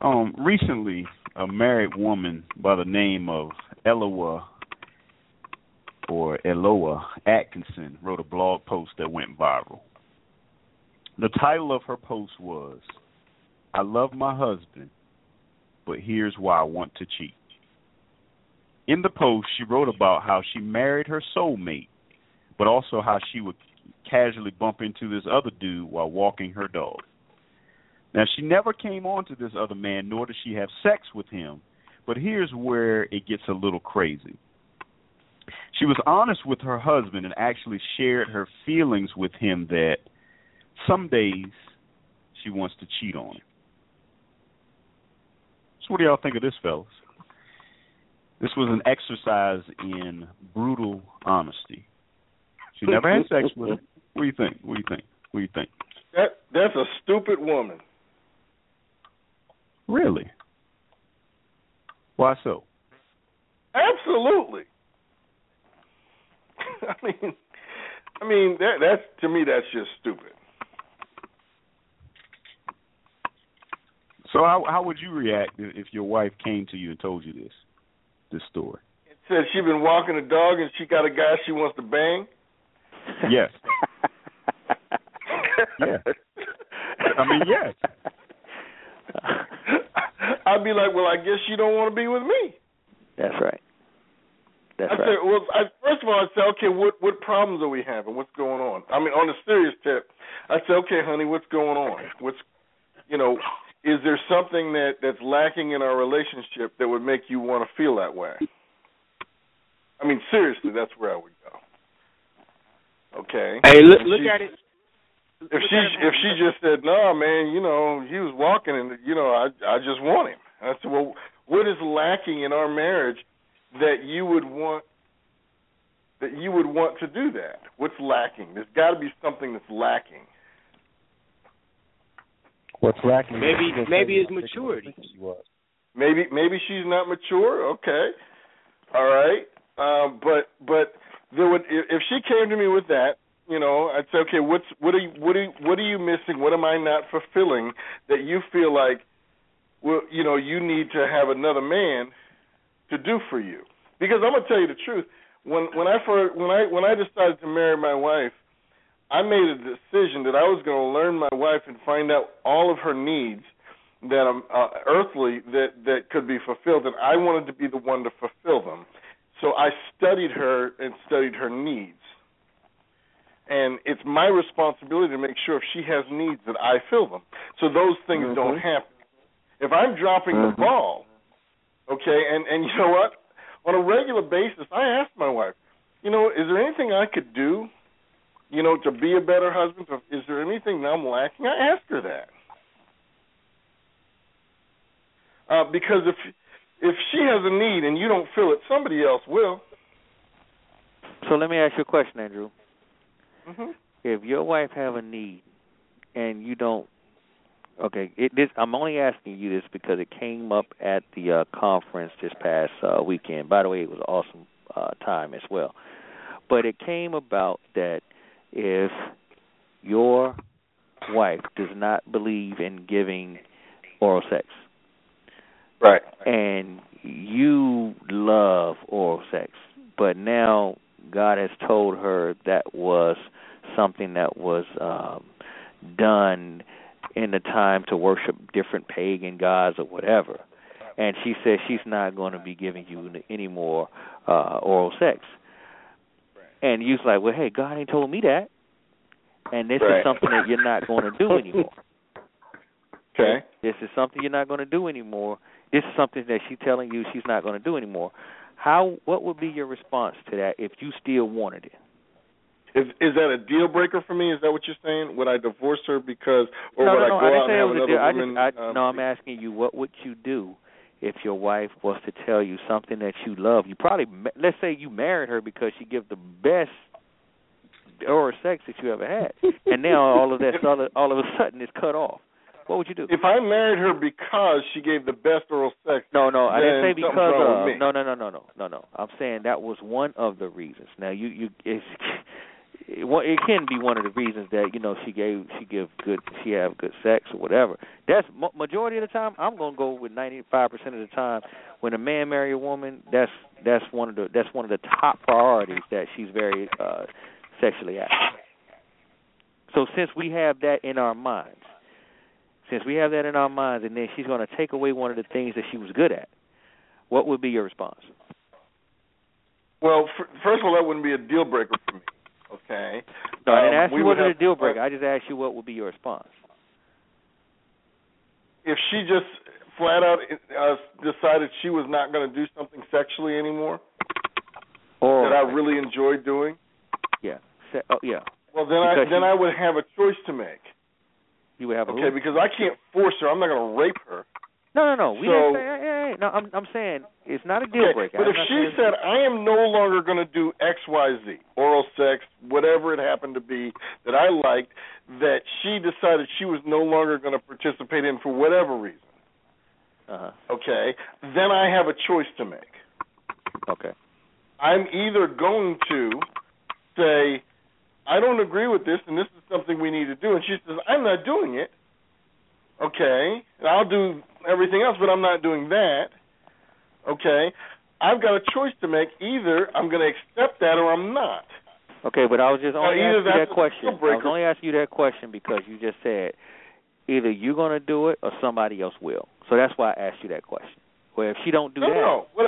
[0.00, 1.06] Um, recently,
[1.36, 3.50] a married woman by the name of
[3.84, 4.44] Eloa
[6.08, 9.80] or Eloa Atkinson wrote a blog post that went viral.
[11.18, 12.78] The title of her post was,
[13.74, 14.90] I love my husband,
[15.86, 17.34] but here's why I want to cheat.
[18.86, 21.88] In the post, she wrote about how she married her soulmate,
[22.56, 23.56] but also how she would
[24.08, 27.00] casually bump into this other dude while walking her dog.
[28.14, 31.28] Now, she never came on to this other man, nor did she have sex with
[31.28, 31.60] him,
[32.06, 34.38] but here's where it gets a little crazy.
[35.78, 39.96] She was honest with her husband and actually shared her feelings with him that
[40.86, 41.52] some days
[42.42, 43.42] she wants to cheat on him.
[45.82, 46.86] So, what do y'all think of this, fellas?
[48.40, 51.86] This was an exercise in brutal honesty.
[52.78, 53.78] She never had sex with him.
[54.12, 54.58] What do you think?
[54.62, 55.02] What do you think?
[55.30, 55.68] What do you think?
[56.12, 57.78] That that's a stupid woman.
[59.88, 60.30] Really?
[62.16, 62.64] Why so?
[63.74, 64.62] Absolutely.
[66.82, 67.34] I mean,
[68.20, 70.32] I mean that that's to me that's just stupid.
[74.32, 77.24] So how how would you react if if your wife came to you and told
[77.24, 77.52] you this
[78.30, 78.80] this story?
[79.28, 82.26] Said she been walking a dog and she got a guy she wants to bang.
[83.30, 83.50] Yes.
[85.80, 85.98] yeah.
[87.18, 87.74] I mean, yes.
[90.46, 92.54] I'd be like, well, I guess you don't want to be with me.
[93.18, 93.60] That's right.
[94.78, 95.08] That's I right.
[95.08, 98.14] said, well, I, first of all, I said, okay, what what problems are we having?
[98.14, 98.82] What's going on?
[98.90, 100.08] I mean, on a serious tip,
[100.48, 102.04] I said, okay, honey, what's going on?
[102.20, 102.38] What's,
[103.08, 103.38] you know,
[103.82, 107.70] is there something that that's lacking in our relationship that would make you want to
[107.76, 108.34] feel that way?
[110.00, 113.20] I mean, seriously, that's where I would go.
[113.20, 113.60] Okay.
[113.64, 114.52] Hey, look, look she- at it.
[115.40, 118.74] If look she it if she just said, "No, man, you know, he was walking,
[118.74, 121.14] and you know, I I just want him," I said, "Well,
[121.46, 123.18] what is lacking in our marriage
[123.74, 124.84] that you would want
[126.20, 127.60] that you would want to do that?
[127.76, 128.54] What's lacking?
[128.54, 130.26] There's got to be something that's lacking.
[132.80, 133.40] What's lacking?
[133.40, 134.94] Maybe maybe it's maturity.
[135.94, 137.70] Maybe maybe she's not mature.
[137.72, 138.10] Okay,
[138.94, 139.46] all right.
[139.78, 140.94] Um, but but
[141.36, 143.14] there would if if she came to me with that,
[143.48, 145.98] you know, I'd say, okay, what's what are you what are you, what are you
[145.98, 146.40] missing?
[146.40, 147.72] What am I not fulfilling
[148.08, 149.00] that you feel like,
[149.82, 152.12] well, you know, you need to have another man
[152.90, 153.62] to do for you?
[153.98, 155.06] Because I'm gonna tell you the truth.
[155.44, 158.32] When when I first when I when I decided to marry my wife,
[159.10, 162.30] I made a decision that I was going to learn my wife and find out
[162.44, 163.42] all of her needs
[164.02, 167.78] that um, uh, earthly that that could be fulfilled, and I wanted to be the
[167.78, 168.86] one to fulfill them.
[169.40, 171.98] So I studied her and studied her needs.
[173.48, 177.22] And it's my responsibility to make sure if she has needs that I fill them.
[177.60, 178.34] So those things Mhm.
[178.34, 178.92] don't happen.
[179.60, 180.56] If I'm dropping the Mhm.
[180.56, 181.06] ball,
[181.90, 183.12] okay, and and you know what?
[183.66, 185.54] On a regular basis, I ask my wife,
[186.02, 187.66] you know, is there anything I could do,
[188.50, 189.86] you know, to be a better husband?
[190.10, 191.46] Is there anything that I'm lacking?
[191.46, 192.28] I ask her that.
[195.52, 196.14] Uh, because if
[196.80, 199.60] if she has a need and you don't fill it, somebody else will.
[201.28, 202.50] So let me ask you a question, Andrew.
[203.46, 203.72] hmm
[204.04, 205.42] If your wife have a need
[206.14, 206.86] and you don't
[207.82, 211.44] okay, it, this I'm only asking you this because it came up at the uh,
[211.58, 213.48] conference this past uh, weekend.
[213.48, 215.74] By the way, it was an awesome uh, time as well.
[216.48, 218.00] But it came about that
[218.52, 218.90] if
[219.82, 220.36] your
[221.10, 223.38] wife does not believe in giving
[224.00, 224.46] oral sex,
[225.80, 229.52] right, and you love oral sex,
[229.96, 230.76] but now
[231.10, 233.16] God has told her that was
[233.76, 235.24] something that was um,
[235.96, 236.62] done
[237.14, 240.38] in the time to worship different pagan gods or whatever,
[240.96, 243.88] and she says she's not going to be giving you any more
[244.26, 245.20] uh, oral sex.
[246.60, 248.48] And you's like, well, hey, God ain't told me that,
[249.52, 249.98] and this Right.
[250.00, 251.70] is something that you're not going to do anymore.
[253.14, 253.44] Okay.
[253.62, 255.38] This is something you're not going to do anymore.
[255.72, 258.12] This is something that she's telling you she's not going to do anymore.
[258.56, 258.96] How?
[259.04, 261.72] What would be your response to that if you still wanted it?
[262.74, 264.32] Is is that a deal breaker for me?
[264.32, 265.16] Is that what you're saying?
[265.16, 266.46] Would I divorce her because,
[266.76, 267.20] or no, would no, I no.
[267.20, 267.98] go I out and have another deal.
[267.98, 268.34] I woman?
[268.34, 270.54] just, I, um, no, I'm asking you, what would you do
[271.00, 273.66] if your wife was to tell you something that you love?
[273.66, 276.70] You probably, let's say you married her because she gives the best
[278.06, 279.32] oral sex that you ever had,
[279.66, 282.20] and now all of that, all of, all of a sudden, is cut off.
[282.68, 283.06] What would you do?
[283.08, 286.84] If I married her because she gave the best oral sex, No, no, I didn't
[286.84, 287.78] say because of.
[287.78, 288.84] No, no, no, no, no, no, no.
[288.94, 290.88] I'm saying that was one of the reasons.
[290.98, 291.84] Now you, you, it's,
[292.86, 295.88] it, it can be one of the reasons that you know she gave, she give
[296.04, 297.76] good, she have good sex or whatever.
[298.06, 299.34] That's ma- majority of the time.
[299.38, 301.42] I'm gonna go with 95 percent of the time.
[301.80, 303.32] When a man marry a woman, that's
[303.64, 307.04] that's one of the that's one of the top priorities that she's very uh
[307.60, 308.40] sexually active.
[309.74, 311.60] So since we have that in our minds,
[312.70, 315.16] since we have that in our minds, and then she's to take away one of
[315.16, 316.28] the things that she was good at,
[317.08, 318.00] what would be your response?
[319.80, 320.08] Well,
[320.42, 322.02] first of all, that wouldn't be a deal breaker for me.
[322.52, 323.02] Okay.
[323.46, 324.80] No, I didn't Um, ask we you would was it a deal breaker.
[324.80, 326.28] I just asked you what would be your response.
[328.64, 329.26] If she just
[329.76, 330.18] flat out
[330.58, 333.80] uh, decided she was not going to do something sexually anymore
[335.00, 336.56] Or that I really enjoyed doing,
[337.22, 337.38] yeah,
[337.72, 338.20] Se- oh yeah,
[338.52, 340.60] well then I Because then I would have a choice to make.
[341.58, 343.28] you would have a Okay, because I can't force her.
[343.28, 344.26] I'm not going to rape her.
[344.78, 345.12] No, no, no.
[345.18, 345.64] We So- didn't say.
[345.64, 346.16] Hey, hey, hey.
[346.20, 348.18] No, I'm I'm saying it's not a deal Okay, breaker.
[348.18, 351.16] But I'm if she saying- said, I am no longer going to do X, Y,
[351.26, 353.72] Z, oral sex, whatever it happened to be
[354.06, 354.72] that I liked,
[355.18, 359.00] that she decided she was no longer going to participate in for whatever reason,
[360.08, 360.30] uh-huh.
[360.50, 362.72] okay, then I have a choice to make.
[363.68, 363.90] Okay.
[364.60, 366.10] I'm either going to
[366.96, 367.42] say,
[368.06, 370.56] I don't agree with this and this is something we need to do, and she
[370.66, 371.70] says, I'm not doing it,
[372.82, 376.08] okay, and I'll do everything else, but I'm not doing that,
[377.08, 377.52] okay,
[378.00, 379.08] I've got a choice to make.
[379.20, 381.44] Either I'm going to accept that or I'm not.
[382.04, 383.88] Okay, but I was just only asking you that question.
[383.88, 386.32] I was only asking you that question because you just said
[387.08, 389.26] either you're going to do it or somebody else will.
[389.50, 390.78] So that's why I asked you that question.
[391.16, 392.26] Well, if she don't do no, that, no.
[392.34, 392.46] When,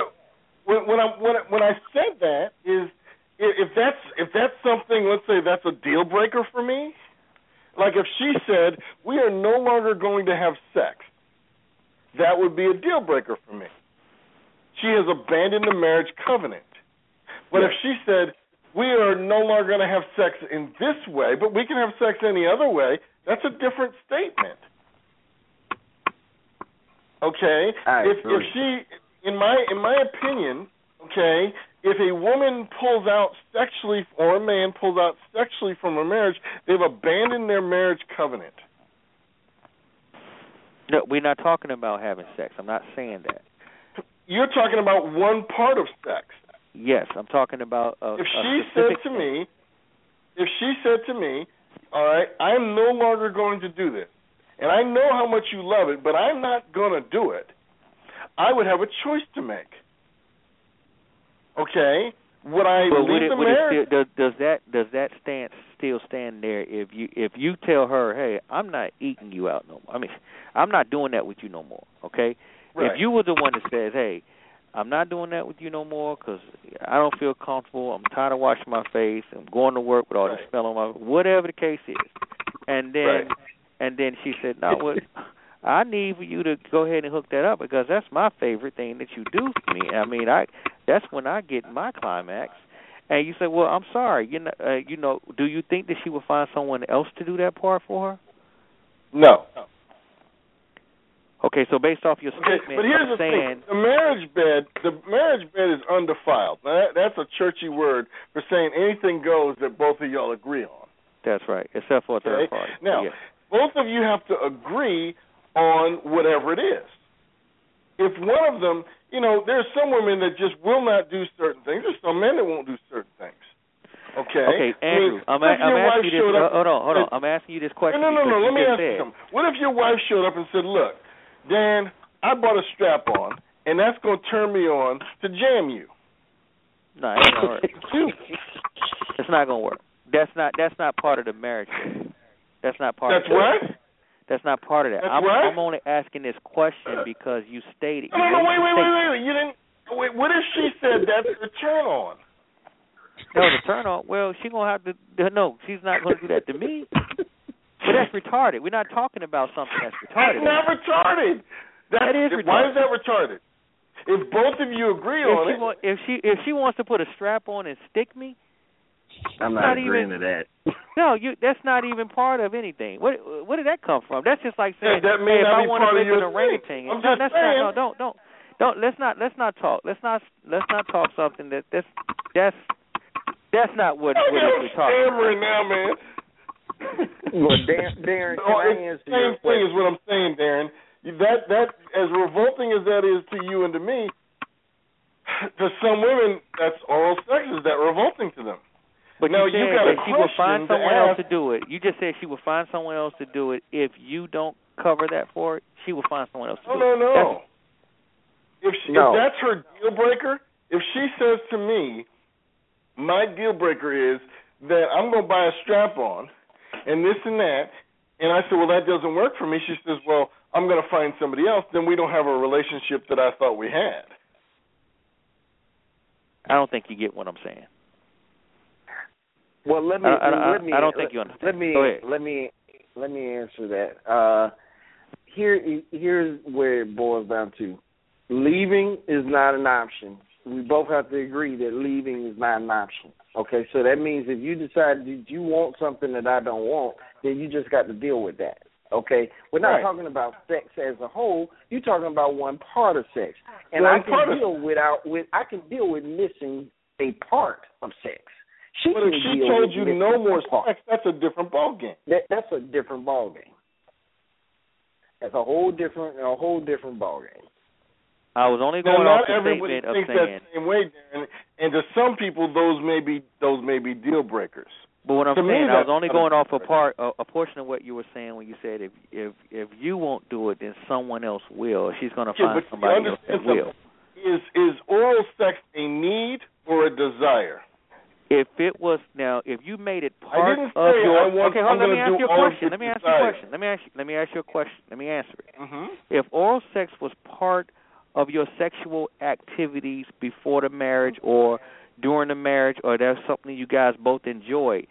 [0.63, 2.87] when, when, I, when, I, when I said that is
[3.39, 6.93] if that's if that's something, let's say that's a deal breaker for me.
[7.81, 10.97] Like if she said we are no longer going to have sex,
[12.15, 13.65] that would be a deal breaker for me.
[14.79, 16.61] She has abandoned the marriage covenant.
[17.51, 18.33] But if she said
[18.75, 21.89] we are no longer going to have sex in this way, but we can have
[21.97, 24.61] sex any other way, that's a different statement.
[27.23, 27.71] Okay?
[27.87, 28.35] I if agree.
[28.35, 30.67] if she in my in my opinion,
[31.05, 31.51] okay,
[31.83, 36.37] if a woman pulls out sexually or a man pulls out sexually from a marriage,
[36.67, 38.53] they've abandoned their marriage covenant.
[40.91, 42.53] No, we're not talking about having sex.
[42.59, 43.41] I'm not saying that.
[44.27, 46.27] You're talking about one part of sex.
[46.73, 47.97] Yes, I'm talking about.
[48.01, 49.47] A, if she said to me,
[50.37, 51.45] if she said to me,
[51.91, 54.07] "All right, I'm no longer going to do this,
[54.59, 57.47] and I know how much you love it, but I'm not going to do it,"
[58.37, 59.67] I would have a choice to make.
[61.59, 62.13] Okay,
[62.45, 63.87] would I But leave would it, the would it marriage?
[63.87, 67.87] still, does, does that does that stand still stand there if you if you tell
[67.87, 69.95] her, hey, I'm not eating you out no more.
[69.95, 70.11] I mean,
[70.55, 71.85] I'm not doing that with you no more.
[72.03, 72.35] Okay.
[72.73, 72.91] Right.
[72.91, 74.23] If you were the one that says, hey,
[74.73, 76.39] I'm not doing that with you no more because
[76.87, 77.91] I don't feel comfortable.
[77.91, 79.25] I'm tired of washing my face.
[79.35, 81.95] I'm going to work with all this smell on my whatever the case is,
[82.67, 83.27] and then Right.
[83.81, 84.97] and then she said, no, what.
[85.63, 88.75] I need for you to go ahead and hook that up because that's my favorite
[88.75, 89.81] thing that you do for me.
[89.95, 90.47] I mean, I
[90.91, 92.51] that's when I get my climax.
[93.09, 94.27] And you say, "Well, I'm sorry.
[94.27, 97.23] You know, uh, you know, do you think that she would find someone else to
[97.25, 98.19] do that part for her?"
[99.13, 99.45] No.
[101.43, 104.29] Okay, so based off your Okay, statement, but here's you're the saying thing: the marriage
[104.35, 106.59] bed, the marriage bed is undefiled.
[106.63, 110.63] Now, that, that's a churchy word for saying anything goes that both of y'all agree
[110.63, 110.87] on.
[111.25, 112.47] that's right, except for a third Okay?
[112.49, 112.71] party.
[112.83, 113.09] Now, yeah.
[113.49, 115.15] both of you have to agree
[115.55, 116.85] on whatever it is.
[118.05, 121.61] If one of them, you know, there's some women that just will not do certain
[121.63, 121.83] things.
[121.83, 123.37] There's some men that won't do certain things.
[124.17, 124.43] Okay.
[124.43, 126.43] Okay, I Andrew, I'm, what if a- I'm asking you this.
[126.43, 127.07] up Hold on, hold on.
[127.11, 128.01] I'm asking you this question.
[128.01, 128.43] No, no, no, no.
[128.43, 129.19] Let me ask you something.
[129.31, 130.99] What if your wife showed up and said, "Look,
[131.47, 131.91] Dan,
[132.21, 135.87] I bought a strap on, and that's going to turn me on to jam you."
[136.99, 137.63] No, it ain't gonna work.
[139.19, 139.79] it's not gonna work.
[140.11, 140.53] That's not.
[140.57, 141.69] That's not part of the marriage.
[142.61, 143.15] That's not part.
[143.15, 143.80] That's of what?
[144.31, 145.03] That's not part of that.
[145.03, 145.27] I'm?
[145.27, 148.11] I'm only asking this question because you stated.
[148.15, 149.27] No, no, made Wait, wait, wait, wait.
[149.27, 149.55] You didn't.
[149.91, 152.15] Wait, what if she said that's the turn on?
[153.35, 154.07] No, the turn on.
[154.07, 154.95] Well, she gonna have to.
[155.35, 156.85] No, she's not gonna do that to me.
[157.83, 158.61] But that's retarded.
[158.61, 160.39] We're not talking about something that's retarded.
[160.39, 161.41] That's not retarded.
[161.91, 163.43] That, That is Why is that retarded?
[164.07, 166.77] If both of you agree if on she it, want, if she if she wants
[166.77, 168.37] to put a strap on and stick me,
[169.39, 170.45] I'm not not agreeing even- to that.
[170.97, 172.99] no, you that's not even part of anything.
[172.99, 173.17] What
[173.47, 174.21] where did that come from?
[174.25, 176.01] That's just like saying, That- that may hey, if not I want to part of
[176.01, 177.57] make your an orangutan, I'm no, just that's saying.
[177.57, 177.75] not.
[177.75, 178.15] No, don't don't
[178.59, 178.77] don't.
[178.79, 179.81] Let's not let's not talk.
[179.83, 181.87] Let's not let's not talk something that that's
[182.35, 182.55] that's
[183.51, 184.95] that's not what what we're talking.
[185.01, 185.91] stammering now, man.
[187.33, 190.35] Well, Darren, Darren Oh, can I answer the your same thing is what I'm saying,
[190.37, 190.67] Darren.
[191.17, 191.67] That that
[191.97, 194.09] as revolting as that is to you and to me,
[195.57, 198.57] to some women, that's oral sex is that revolting to them.
[199.21, 201.27] But now you said got a that she will find question to someone else to
[201.29, 201.63] do it.
[201.69, 203.61] You just said she will find someone else to do it.
[203.71, 206.79] If you don't cover that for it, she will find someone else to No, do
[206.81, 207.15] no, it.
[207.15, 207.41] no.
[208.63, 209.13] If she, No.
[209.13, 210.41] if that's her deal breaker,
[210.71, 212.05] if she says to me,
[212.97, 214.19] my deal breaker is
[214.67, 216.29] that I'm going to buy a strap on
[216.87, 217.69] and this and that,
[218.19, 219.59] and I said, well, that doesn't work for me.
[219.67, 221.65] She says, well, I'm going to find somebody else.
[221.73, 224.05] Then we don't have a relationship that I thought we had.
[226.49, 227.65] I don't think you get what I'm saying.
[229.65, 230.09] Well, let me.
[230.09, 231.45] I- I- let me I don't think you understand.
[231.45, 232.51] Let me let me
[232.95, 234.11] let me answer that.
[234.11, 234.49] Uh,
[235.25, 237.77] here here's where it boils down to:
[238.29, 240.17] leaving is not an option.
[240.45, 243.11] We both have to agree that leaving is not an option.
[243.35, 246.97] Okay, so that means if you decide that you want something that I don't want,
[247.23, 248.63] then you just got to deal with that.
[248.91, 249.81] Okay, we're not Right.
[249.83, 251.49] talking about sex as a whole.
[251.69, 253.35] You're talking about one part of sex,
[253.71, 256.69] and One I can deal without with I can deal with missing
[256.99, 258.21] a part of sex.
[258.83, 260.67] She But if she told you no more part.
[260.67, 261.95] sex, that's a different ballgame.
[262.07, 263.53] That that's a different ball game.
[265.19, 267.47] That's a whole different a whole different ball game.
[268.35, 270.07] I was only going not off the statement of saying.
[270.07, 271.25] that same way, Darren.
[271.59, 274.71] And to some people, those may be those may be deal breakers.
[275.05, 277.25] But what I'm To me, saying, I was only going off a part, a, a
[277.25, 280.49] portion of what you were saying when you said if if if you won't do
[280.51, 281.91] it, then someone else will.
[281.99, 283.73] She's going to find but you somebody else that understand will.
[284.15, 287.61] Is is oral sex a need or a desire?
[288.31, 291.89] If it was now, if you made it part of your want- okay, hold on,
[291.89, 292.69] let me ask you a question.
[292.69, 293.49] Let me ask you a question.
[293.51, 294.77] Let me ask you, let me ask you a question.
[294.89, 295.55] Let me answer it.
[295.59, 295.85] Mm-hmm.
[296.09, 297.71] If oral sex was part
[298.15, 301.59] of your sexual activities before the marriage or
[302.01, 304.87] during the marriage, or that's something you guys both enjoyed,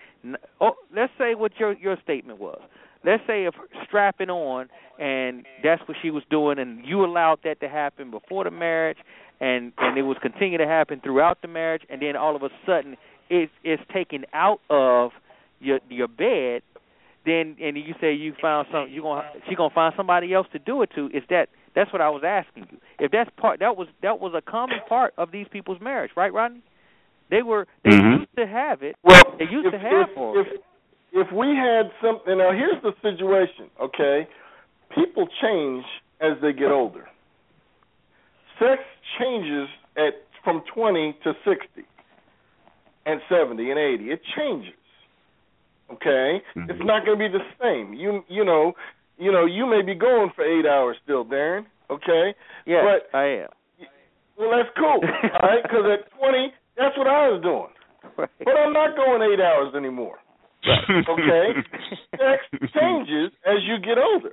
[0.61, 2.61] oh, let's say what your your statement was.
[3.05, 3.55] Let's say if
[3.87, 4.69] strapping on
[4.99, 8.99] and that's what she was doing, and you allowed that to happen before the marriage,
[9.41, 12.51] and and it was continue to happen throughout the marriage, and then all of a
[12.67, 12.99] sudden
[13.31, 15.12] it's it's taken out of
[15.61, 16.62] your your bed,
[17.24, 20.59] then and you say you found some you gonna she gonna find somebody else to
[20.59, 21.07] do it to.
[21.07, 22.78] Is that that's what I was asking you?
[22.98, 26.32] If that's part that was that was a common part of these people's marriage, right,
[26.32, 26.62] Rodney?
[27.31, 28.19] They were they Mhm.
[28.20, 28.97] used to have it.
[29.05, 30.61] Well, they used if, to have if, oral if
[31.12, 34.27] if we had something now here's the situation, okay?
[34.94, 35.85] People change
[36.20, 37.09] as they get older.
[38.59, 38.82] Sex
[39.19, 41.85] changes at from 20 to 60
[43.06, 44.05] and 70 and 80.
[44.10, 44.74] It changes.
[45.93, 46.40] Okay?
[46.56, 47.94] It's not going to be the same.
[47.94, 48.72] You you know,
[49.18, 52.35] you know, you may be going for 8 hours still, Darren, okay?
[52.66, 53.48] Yes, But I am.
[54.39, 55.62] well, that's cool, all right?
[55.62, 57.72] Because at 20, that's what I was doing.
[58.16, 58.31] Right.
[58.44, 60.16] But I'm not going eight hours anymore.
[60.64, 61.47] Okay?
[62.16, 62.40] Sex
[62.72, 64.32] changes as you get older.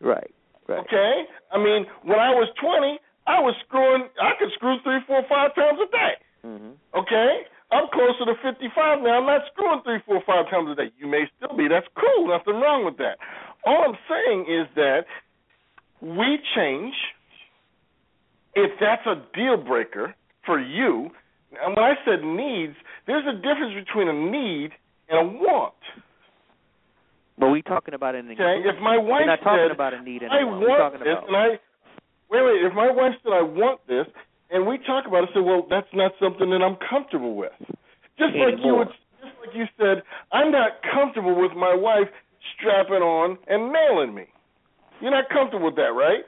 [0.00, 0.30] Right.
[0.68, 0.80] Right.
[0.80, 1.22] Okay?
[1.52, 5.54] I mean, when I was 20, I was screwing, I could screw three, four, five
[5.54, 6.14] times a day.
[6.44, 6.72] Mm-hmm.
[6.98, 7.32] Okay?
[7.70, 9.20] I'm closer to 55 now.
[9.20, 10.90] I'm not screwing three, four, five times a day.
[10.98, 11.68] You may still be.
[11.68, 12.28] That's cool.
[12.28, 13.18] Nothing wrong with that.
[13.64, 15.04] All I'm saying is that
[16.00, 16.94] we change.
[18.54, 20.14] If that's a deal breaker
[20.46, 21.10] for you,
[21.62, 22.74] and when I said needs,
[23.06, 24.70] there's a difference between a need
[25.08, 25.74] and a want.
[27.38, 30.02] But we talking about an Okay, if my wife We're not talking said, about a
[30.02, 30.58] need I anymore.
[30.58, 31.48] We're want talking this, about and I
[32.30, 32.64] wait, wait.
[32.66, 34.06] If my wife said I want this,
[34.50, 37.52] and we talk about it, say, well, that's not something that I'm comfortable with.
[38.18, 38.88] Just like you would,
[39.22, 40.02] just like you said,
[40.32, 42.08] I'm not comfortable with my wife
[42.58, 44.26] strapping on and mailing me.
[45.00, 46.24] You're not comfortable with that, right?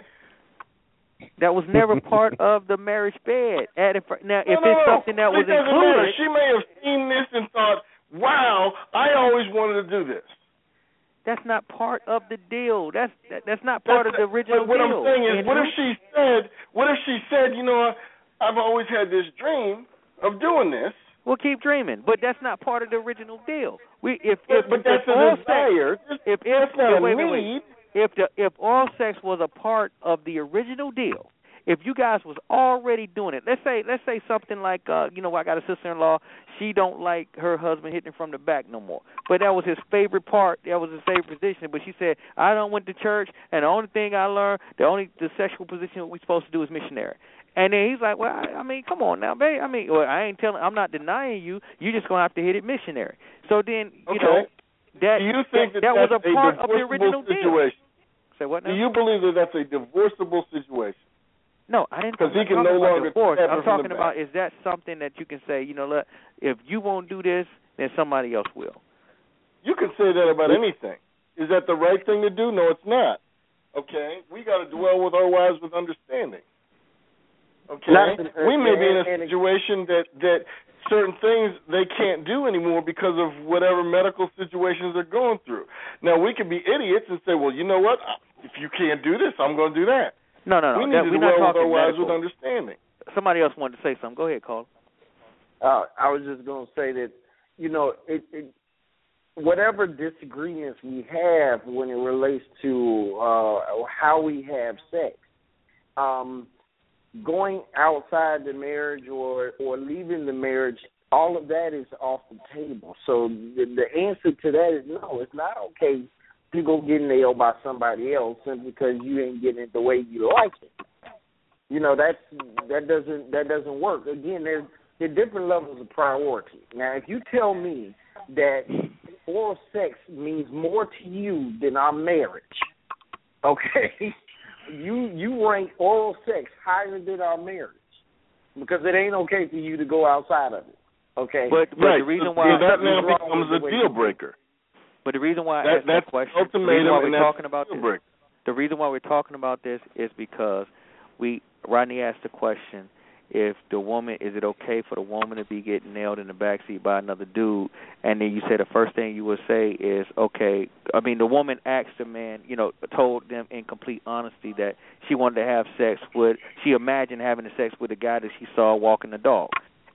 [1.41, 3.67] that was never part of the marriage bed.
[3.77, 4.95] At if, now, if no, no, it's no.
[4.97, 6.05] something that it was doesn't matter.
[6.05, 7.83] included, She may have seen this and thought,
[8.13, 10.25] "Wow, I always wanted to do this."
[11.27, 12.91] that's not part of the deal.
[12.91, 14.89] That's that, that's not part That's- of the original But what deal.
[14.89, 17.93] I'm saying is, what if she said, what if she said, you know,
[18.41, 19.87] I've always had this dream
[20.23, 20.93] of doing this.
[21.25, 23.79] We'll keep dreaming, but that's not part of the original deal.
[24.03, 25.97] We if But, if but that's if a desire.
[26.09, 27.63] sex, if if a wait, wait, wait.
[27.95, 31.31] if the if oral sex was a part of the original deal,
[31.67, 35.21] if you guys was already doing it, let's say let's say something like uh you
[35.21, 36.19] know I got a sister in law,
[36.59, 39.03] she don't like her husband hitting from the back no more.
[39.29, 41.69] But that was his favorite part, that was his favorite position.
[41.71, 44.85] But she said, I don't went to church and the only thing I learned the
[44.85, 47.17] only the sexual position we're supposed to do is missionary.
[47.61, 49.61] And then he's like, Well, I, I mean, come on now, babe.
[49.63, 52.43] I mean, well, I ain't telling I'm not denying you, You're just gonna have to
[52.43, 53.17] hit it missionary.
[53.51, 54.25] So then, you Okay.
[54.25, 54.47] know,
[55.03, 57.37] that Do you think that, that, was a part of the original deal.
[57.37, 57.85] situation?
[58.39, 58.71] Say what now?
[58.71, 61.05] Do you believe that that's a divorceable situation?
[61.69, 62.19] No, I didn't.
[62.19, 63.39] Because he can no longer divorce.
[63.39, 66.07] I'm talking about is that something that you can say, you know, look,
[66.41, 67.47] if you won't do this,
[67.77, 68.81] then somebody else will.
[69.63, 70.97] You can say that about anything.
[71.37, 72.51] Is that the right thing to do?
[72.51, 73.21] No, it's not.
[73.77, 76.41] Okay, we got to dwell with our wives with understanding.
[77.71, 80.45] Okay, Not- we may be in a and- and- situation that that
[80.89, 85.67] certain things they can't do anymore because of whatever medical situations they're going through.
[86.03, 88.01] Now we can be idiots and say, well, you know what?
[88.43, 90.15] If you can't do this, I'm going to do that.
[90.47, 90.79] No, no, no.
[90.79, 92.77] we need that, to we're dwell not with our talking wives with understanding.
[93.15, 94.15] Somebody else wanted to say something.
[94.17, 94.67] Go ahead, Carl.
[95.61, 97.11] Uh, I was just going to say that,
[97.59, 98.47] you know, it, it
[99.35, 103.61] whatever disagreements we have when it relates to uh,
[104.01, 105.17] how we have sex,
[105.97, 106.47] um,
[107.25, 110.79] going outside the marriage or or leaving the marriage,
[111.13, 112.95] all of that is off the table.
[113.07, 115.21] So the, the answer to that is no.
[115.21, 116.05] It's not okay
[116.53, 120.05] to go get nailed by somebody else simply because you ain't getting it the way
[120.09, 120.87] you like it.
[121.69, 122.19] You know that's
[122.69, 124.07] that doesn't that doesn't work.
[124.07, 124.65] Again, there's
[124.99, 126.61] there are different levels of priority.
[126.75, 127.95] Now, if you tell me
[128.35, 128.63] that
[129.27, 132.45] oral sex means more to you than our marriage,
[133.45, 134.15] okay,
[134.73, 137.77] you you rank oral sex higher than our marriage
[138.59, 140.77] because it ain't okay for you to go outside of it.
[141.19, 144.37] Okay, But but the reason why that now Something's wrong becomes a deal breaker.
[145.05, 147.23] But the reason why I That, asked that's that question, the reason why we're that's
[147.23, 148.03] talking about this, breaker.
[148.47, 150.67] the reason why we're talking about this is because
[151.19, 152.89] we Rodney asked the question:
[153.31, 156.33] If the woman, is it okay for the woman to be getting nailed in the
[156.33, 157.71] backseat by another dude?
[158.03, 160.69] And then you say the first thing you would say is, okay.
[160.93, 164.75] I mean, the woman asked the man, you know, told them in complete honesty that
[165.09, 166.39] she wanted to have sex with.
[166.65, 169.51] She imagined having the sex with a guy that she saw walking the dog,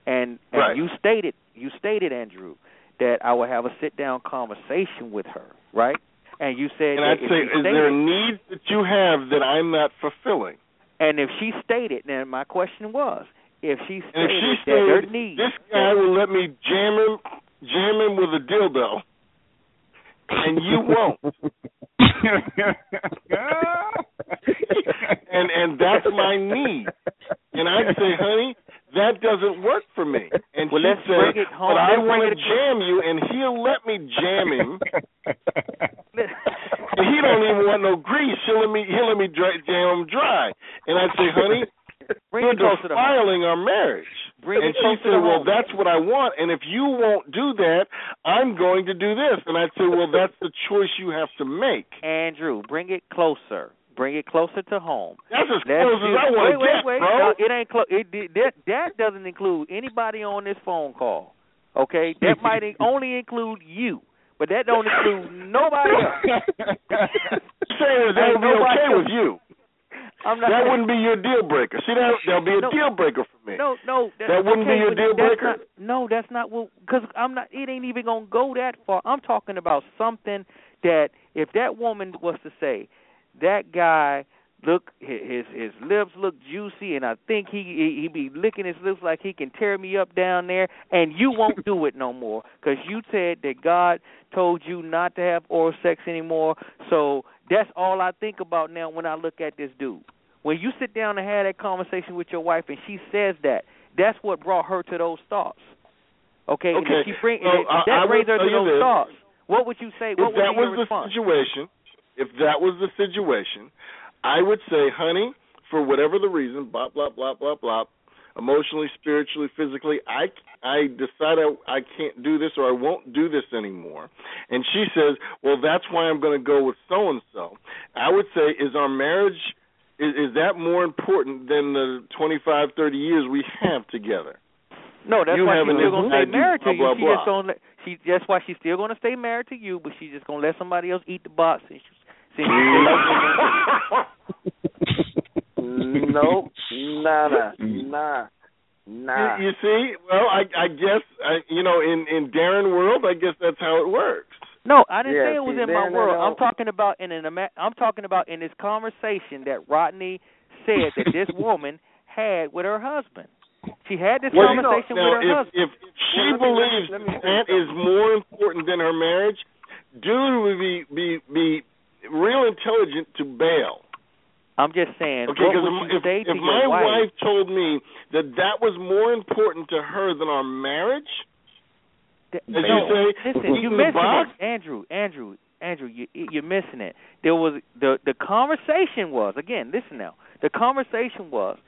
[0.06, 0.76] and and Right.
[0.76, 2.54] you stated, you stated, Andrew,
[3.00, 5.96] that I would have a sit down conversation with her, right?
[6.40, 9.70] And you said And I'd say, is there a need that you have that I'm
[9.70, 10.56] not fulfilling?
[11.00, 13.24] And if she stated, then my question was,
[13.62, 16.48] if she And stated if she that her said, need, this guy will let me
[16.68, 17.18] jam him,
[17.62, 19.02] jam him with a dildo,
[20.28, 21.20] and you won't,
[25.32, 26.86] and and that's my need,
[27.52, 28.56] and I'd say, honey,
[28.94, 30.28] that doesn't work for me.
[30.54, 31.70] And Well, she'd let's say, bring it home.
[31.74, 34.80] but I Let's want to jam you, and he'll let me jam him.
[36.96, 38.38] He don't even want no grease.
[38.46, 40.52] He'll let me he'll let me dry, jam him dry.
[40.86, 41.64] And I'd say, honey,
[42.30, 42.88] Bring you're it to home.
[42.88, 44.06] defiling our marriage.
[44.42, 45.46] Bring and she said, "Well, home.
[45.46, 47.86] that's what I want, and if you won't do that,
[48.24, 51.44] I'm going to do this." And I said, "Well, that's the choice you have to
[51.44, 53.72] make." Andrew, bring it closer.
[53.96, 55.16] Bring it closer to home.
[55.30, 56.98] That's as Let's close as I want to get, wait, wait.
[57.00, 57.18] bro.
[57.18, 57.86] No, it ain't close.
[57.88, 61.34] It, it that that doesn't include anybody on this phone call.
[61.74, 64.00] Okay, that might only include you,
[64.38, 66.40] but that don't include nobody else.
[67.78, 68.96] saying that would be okay else.
[69.04, 69.38] with you.
[70.24, 70.50] I'm not.
[70.50, 71.78] That wouldn't be your deal breaker.
[71.86, 72.70] See, that that'll be a No.
[72.70, 73.56] deal breaker for me.
[73.56, 75.56] No, no, That wouldn't be okay, your but deal breaker?
[75.56, 76.68] Not, no, that's not what.
[76.80, 77.48] Because I'm not.
[77.52, 79.02] It ain't even gonna go that far.
[79.04, 80.44] I'm talking about something
[80.82, 82.88] that if that woman was to say,
[83.40, 84.24] that guy
[84.66, 89.00] look his his lips look juicy, and I think he he, be licking his lips
[89.02, 92.42] like he can tear me up down there, and you won't do it no more
[92.60, 94.00] because you said that God
[94.34, 96.56] told you not to have oral sex anymore.
[96.90, 100.02] So that's all I think about now when I look at this dude.
[100.42, 103.64] When you sit down and have that conversation with your wife, and she says that,
[103.98, 105.58] that's what brought her to those thoughts.
[106.48, 108.80] Okay, and Okay, if she bring I- that I brings her to those this.
[108.80, 109.10] thoughts.
[109.48, 110.12] What would you say?
[110.12, 111.10] if What would that be your was the response?
[111.12, 111.68] situation,
[112.16, 113.70] if that was the situation,
[114.26, 115.32] I would say, honey,
[115.70, 117.84] for whatever the reason, blah blah blah blah blah,
[118.36, 120.26] emotionally, spiritually, physically, I
[120.62, 124.10] I decide I I can't do this or I won't do this anymore.
[124.50, 127.56] And she says, well, that's why I'm going to go with so and so.
[127.94, 129.40] I would say, is our marriage
[129.98, 134.38] is, is that more important than the 25, 30 years we have together?
[135.08, 136.76] No, that's You why she's still gonna stay married to you.
[136.78, 137.14] blah, she blah.
[137.14, 137.54] just gonna
[137.84, 140.58] she that's why she's still gonna stay married to you, but she's just gonna let
[140.58, 141.92] somebody else eat the box and she,
[142.36, 142.48] since
[145.56, 147.90] nope, nah, nah, mm.
[147.90, 148.26] nah,
[148.86, 149.38] nah.
[149.38, 153.14] You, you see, well, I I guess I, you know in in Darren world, I
[153.14, 154.28] guess that's how it works.
[154.64, 156.16] No, I didn't Yeah, say it was see, in my world.
[156.20, 160.20] I'm talking about in an ima- I'm talking about in this conversation that Rodney
[160.66, 163.28] said that this woman had with her husband.
[163.88, 165.62] She had this Well, you know, conversation now, with her if, husband.
[165.62, 165.70] if
[166.14, 169.38] she Well, believes let me- me that is more important than her marriage,
[170.02, 171.62] dude would be be be
[172.12, 173.82] real intelligent to bail.
[174.58, 176.84] I'm just saying, Okay, what because would you if, say to if your my wife?
[176.84, 177.80] wife told me
[178.12, 181.08] that that was more important to her than our marriage,
[182.32, 184.30] Th- as you say, listen, you eating the missing box?
[184.40, 184.82] it, Andrew.
[184.90, 186.96] Andrew, Andrew, you you're missing it.
[187.22, 189.70] There was the the conversation was again.
[189.72, 190.14] Listen now.
[190.42, 191.58] The conversation was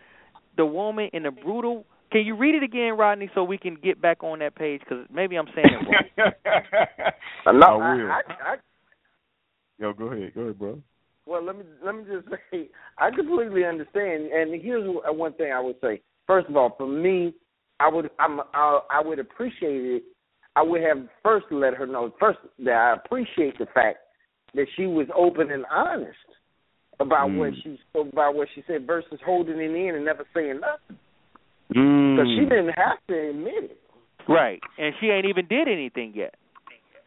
[0.56, 1.85] the woman in the brutal.
[2.10, 4.81] Can you read it again, Rodney, so we can get back on that page?
[4.81, 6.32] Because maybe I'm saying it wrong.
[7.47, 8.10] Uh, no, I I, will.
[8.10, 8.56] I, I,
[9.79, 10.81] Yo, go ahead, go ahead, bro.
[11.27, 12.69] well, let me let me just say,
[12.99, 14.31] I completely understand.
[14.33, 16.01] And here's one thing I would say.
[16.27, 17.35] First of all, for me,
[17.81, 20.03] I would I'm I, I would appreciate it.
[20.57, 23.99] I would have first let her know first that I appreciate the fact
[24.55, 26.17] that she was open and honest
[27.01, 27.63] about what Mm.
[27.63, 30.99] she about what she said versus holding it in and never saying nothing.
[31.75, 32.17] Mm.
[32.17, 33.81] Because she didn't have to admit it.
[34.29, 36.35] right, and she ain't even did anything yet.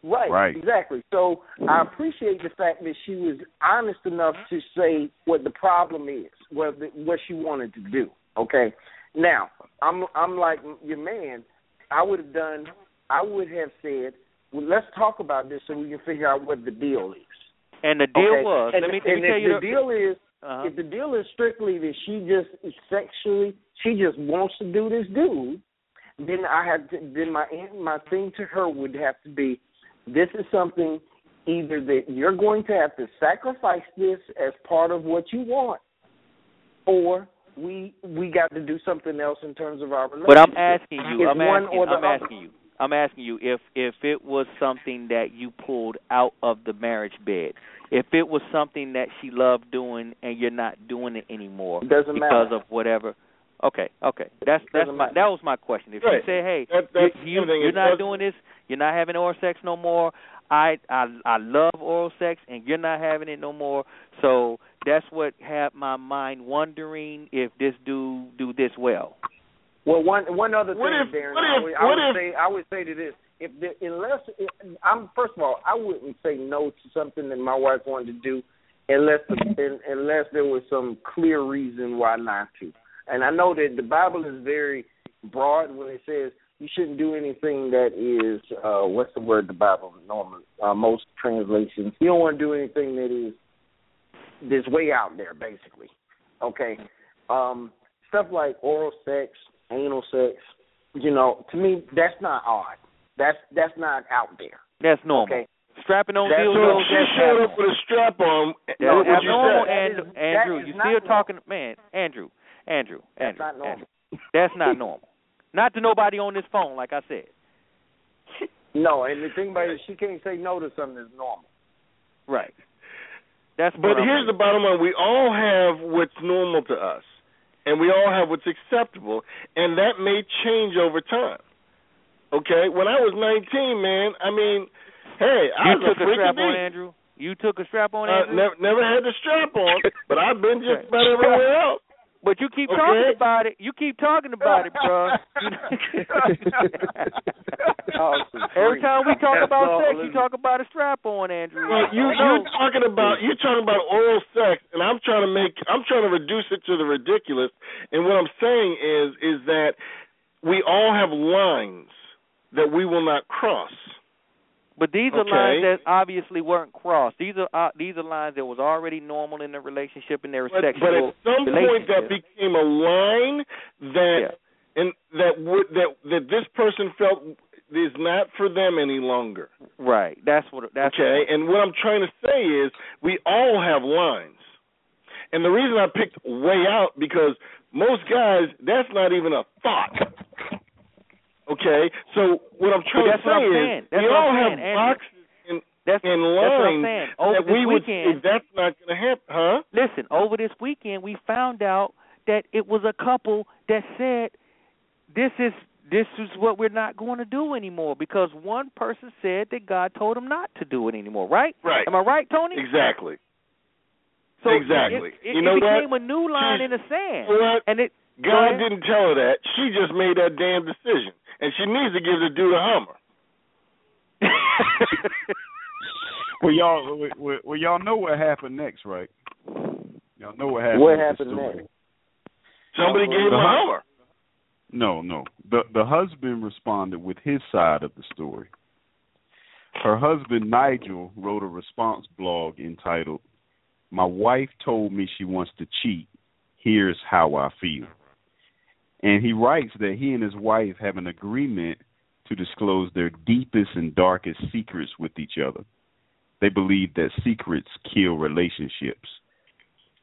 [0.03, 0.55] Right, Right.
[0.55, 1.03] exactly.
[1.11, 6.09] So I appreciate the fact that she was honest enough to say what the problem
[6.09, 8.09] is, what the, what she wanted to do.
[8.37, 8.73] Okay.
[9.15, 9.49] Now
[9.81, 11.43] I'm I'm like your man.
[11.91, 12.65] I would have done.
[13.09, 14.13] I would have said,
[14.53, 17.27] well, let's talk about this so we can figure out what the deal is.
[17.83, 18.43] And the deal okay?
[18.43, 18.71] was.
[18.73, 21.13] and, let me, let and me tell you the deal is uh if the deal
[21.15, 23.53] is strictly that she just is sexually,
[23.83, 25.61] she just wants to do this dude,
[26.17, 27.45] then I have to, then my
[27.77, 29.59] my thing to her would have to be,
[30.07, 30.99] this is something
[31.47, 35.81] either that you're going to have to sacrifice this as part of what you want,
[36.85, 40.27] or we we got to do something else in terms of our relationship.
[40.27, 41.27] But I'm asking you.
[41.29, 41.85] I'm asking.
[41.89, 42.49] I'm asking you.
[42.79, 47.13] I'm asking you if if it was something that you pulled out of the marriage
[47.25, 47.53] bed,
[47.91, 51.89] if it was something that she loved doing and you're not doing it anymore It
[51.89, 52.55] doesn't because matter.
[52.55, 53.15] of whatever.
[53.63, 54.25] Okay, okay.
[54.45, 55.93] That's that's my that was my question.
[55.93, 56.15] If Right.
[56.15, 58.33] you say, hey, That- that's you, you, you're not doing this,
[58.67, 60.11] you're not having oral sex no more.
[60.49, 63.85] I I I love oral sex and you're not having it no more.
[64.21, 69.17] So that's what had my mind wondering if this dude do this well.
[69.85, 72.15] Well, one one other What thing, if- Darren, what I if- would, I would if-
[72.15, 74.21] say I would say to this: if the, unless
[74.83, 78.19] I'm first of all, I wouldn't say no to something that my wife wanted to
[78.21, 78.41] do,
[78.89, 82.73] unless the, unless there was some clear reason why not to.
[83.11, 84.85] And I know that the Bible is very
[85.31, 89.53] broad when it says you shouldn't do anything that is uh what's the word the
[89.53, 91.93] Bible normally uh, most translations.
[91.99, 93.33] You don't want to do anything that is
[94.49, 95.87] this way out there, basically.
[96.41, 96.77] Okay.
[97.29, 97.71] Um,
[98.09, 99.31] stuff like oral sex,
[99.71, 100.35] anal sex,
[100.95, 102.75] you know, to me that's not odd.
[103.17, 104.59] That's that's not out there.
[104.81, 105.35] That's normal.
[105.35, 105.47] Okay.
[105.83, 106.77] Strapping on That's- dildos.
[106.77, 108.53] So she that's showed up with a strap on.
[108.67, 109.65] That's what would you abnormal.
[109.65, 110.57] That and is- Andrew.
[110.57, 111.07] You still normal.
[111.07, 112.29] talking, man, Andrew.
[112.67, 113.71] Andrew, That's Andrew, not normal.
[113.71, 113.87] Andrew.
[114.33, 115.07] That's not normal.
[115.53, 117.25] Not to nobody on this phone, like I said.
[118.73, 121.43] No, and the thing about it, she can't say no to something that's normal.
[122.25, 122.53] Right.
[123.57, 127.03] That's But I'm here's the bottom line: we all have what's normal to us,
[127.65, 129.23] and we all have what's acceptable,
[129.57, 131.43] and that may change over time.
[132.31, 134.67] Okay, when I was 19, man, I mean,
[135.19, 136.55] hey, I You was took a a strap on.
[136.55, 136.93] Andrew.
[137.17, 138.35] You took a strap on, Uh, Andrew.
[138.39, 141.81] never, never had the strap on, but I've been just about everywhere else.
[142.23, 142.77] But you keep Okay.
[142.77, 143.55] talking about it.
[143.57, 145.09] You keep talking about it, bro.
[148.55, 151.67] Every time we talk That's about all, sex, you talk about a strap on, Andrew.
[151.69, 155.33] Well, you I you're talking about you're talking about oral sex, and I'm trying to
[155.33, 157.49] make I'm trying to reduce it to the ridiculous.
[157.91, 159.73] And what I'm saying is is that
[160.43, 161.89] we all have lines
[162.53, 163.71] that we will not cross.
[164.81, 167.19] But these are lines that obviously weren't crossed.
[167.19, 170.49] These are uh, these are lines that was already normal in the relationship and their
[170.49, 173.45] But, sexual but at some point that became a line
[173.93, 174.41] that
[174.75, 177.21] and that would that that this person felt
[177.69, 179.49] is not for them any longer.
[179.77, 180.17] right.
[180.25, 180.63] That's what.
[180.73, 181.25] That's okay.
[181.29, 182.71] And what I'm trying to say is
[183.03, 184.41] we all have lines.
[185.31, 187.35] And the reason I picked way out because
[187.71, 190.10] most guys that's not even a thought.
[191.49, 191.91] Okay?
[192.15, 193.83] So what I'm trying that's to say is.
[193.91, 197.09] That's we all have saying, boxes and That's, and that's what I'm lines saying.
[197.19, 199.61] Over that this we would weekend, say that's not going to happen, huh?
[199.73, 201.93] Listen, over this weekend we found out
[202.27, 204.31] that it was a couple that said
[205.15, 205.53] this is
[205.89, 209.91] this is what we're not going to do anymore because one person said that God
[209.97, 211.53] told them not to do it anymore, right?
[211.63, 211.85] Right.
[211.85, 212.55] Am I right, Tony?
[212.57, 213.17] Exactly.
[214.43, 215.09] So exactly.
[215.21, 216.01] It, it, you know it became what?
[216.01, 217.27] a new line She's- in the sand.
[217.27, 217.63] What?
[217.67, 217.91] And it
[218.23, 219.39] God didn't tell her that.
[219.55, 221.11] She just made that damn decision,
[221.41, 222.97] and she needs to give the dude a Hummer.
[226.41, 229.09] Well, y'all, well, well, well, y'all know what happened next, right?
[230.17, 230.81] Y'all know what happened.
[230.81, 231.55] What happened story.
[231.57, 231.69] next?
[232.75, 233.83] Somebody uh, gave him a Hummer.
[234.71, 235.23] No, no.
[235.49, 238.47] The the husband responded with his side of the story.
[239.83, 243.21] Her husband Nigel wrote a response blog entitled
[243.91, 246.07] "My wife told me she wants to cheat.
[246.57, 247.85] Here's how I feel."
[249.03, 251.79] And he writes that he and his wife have an agreement
[252.27, 255.63] to disclose their deepest and darkest secrets with each other.
[256.39, 259.09] They believe that secrets kill relationships.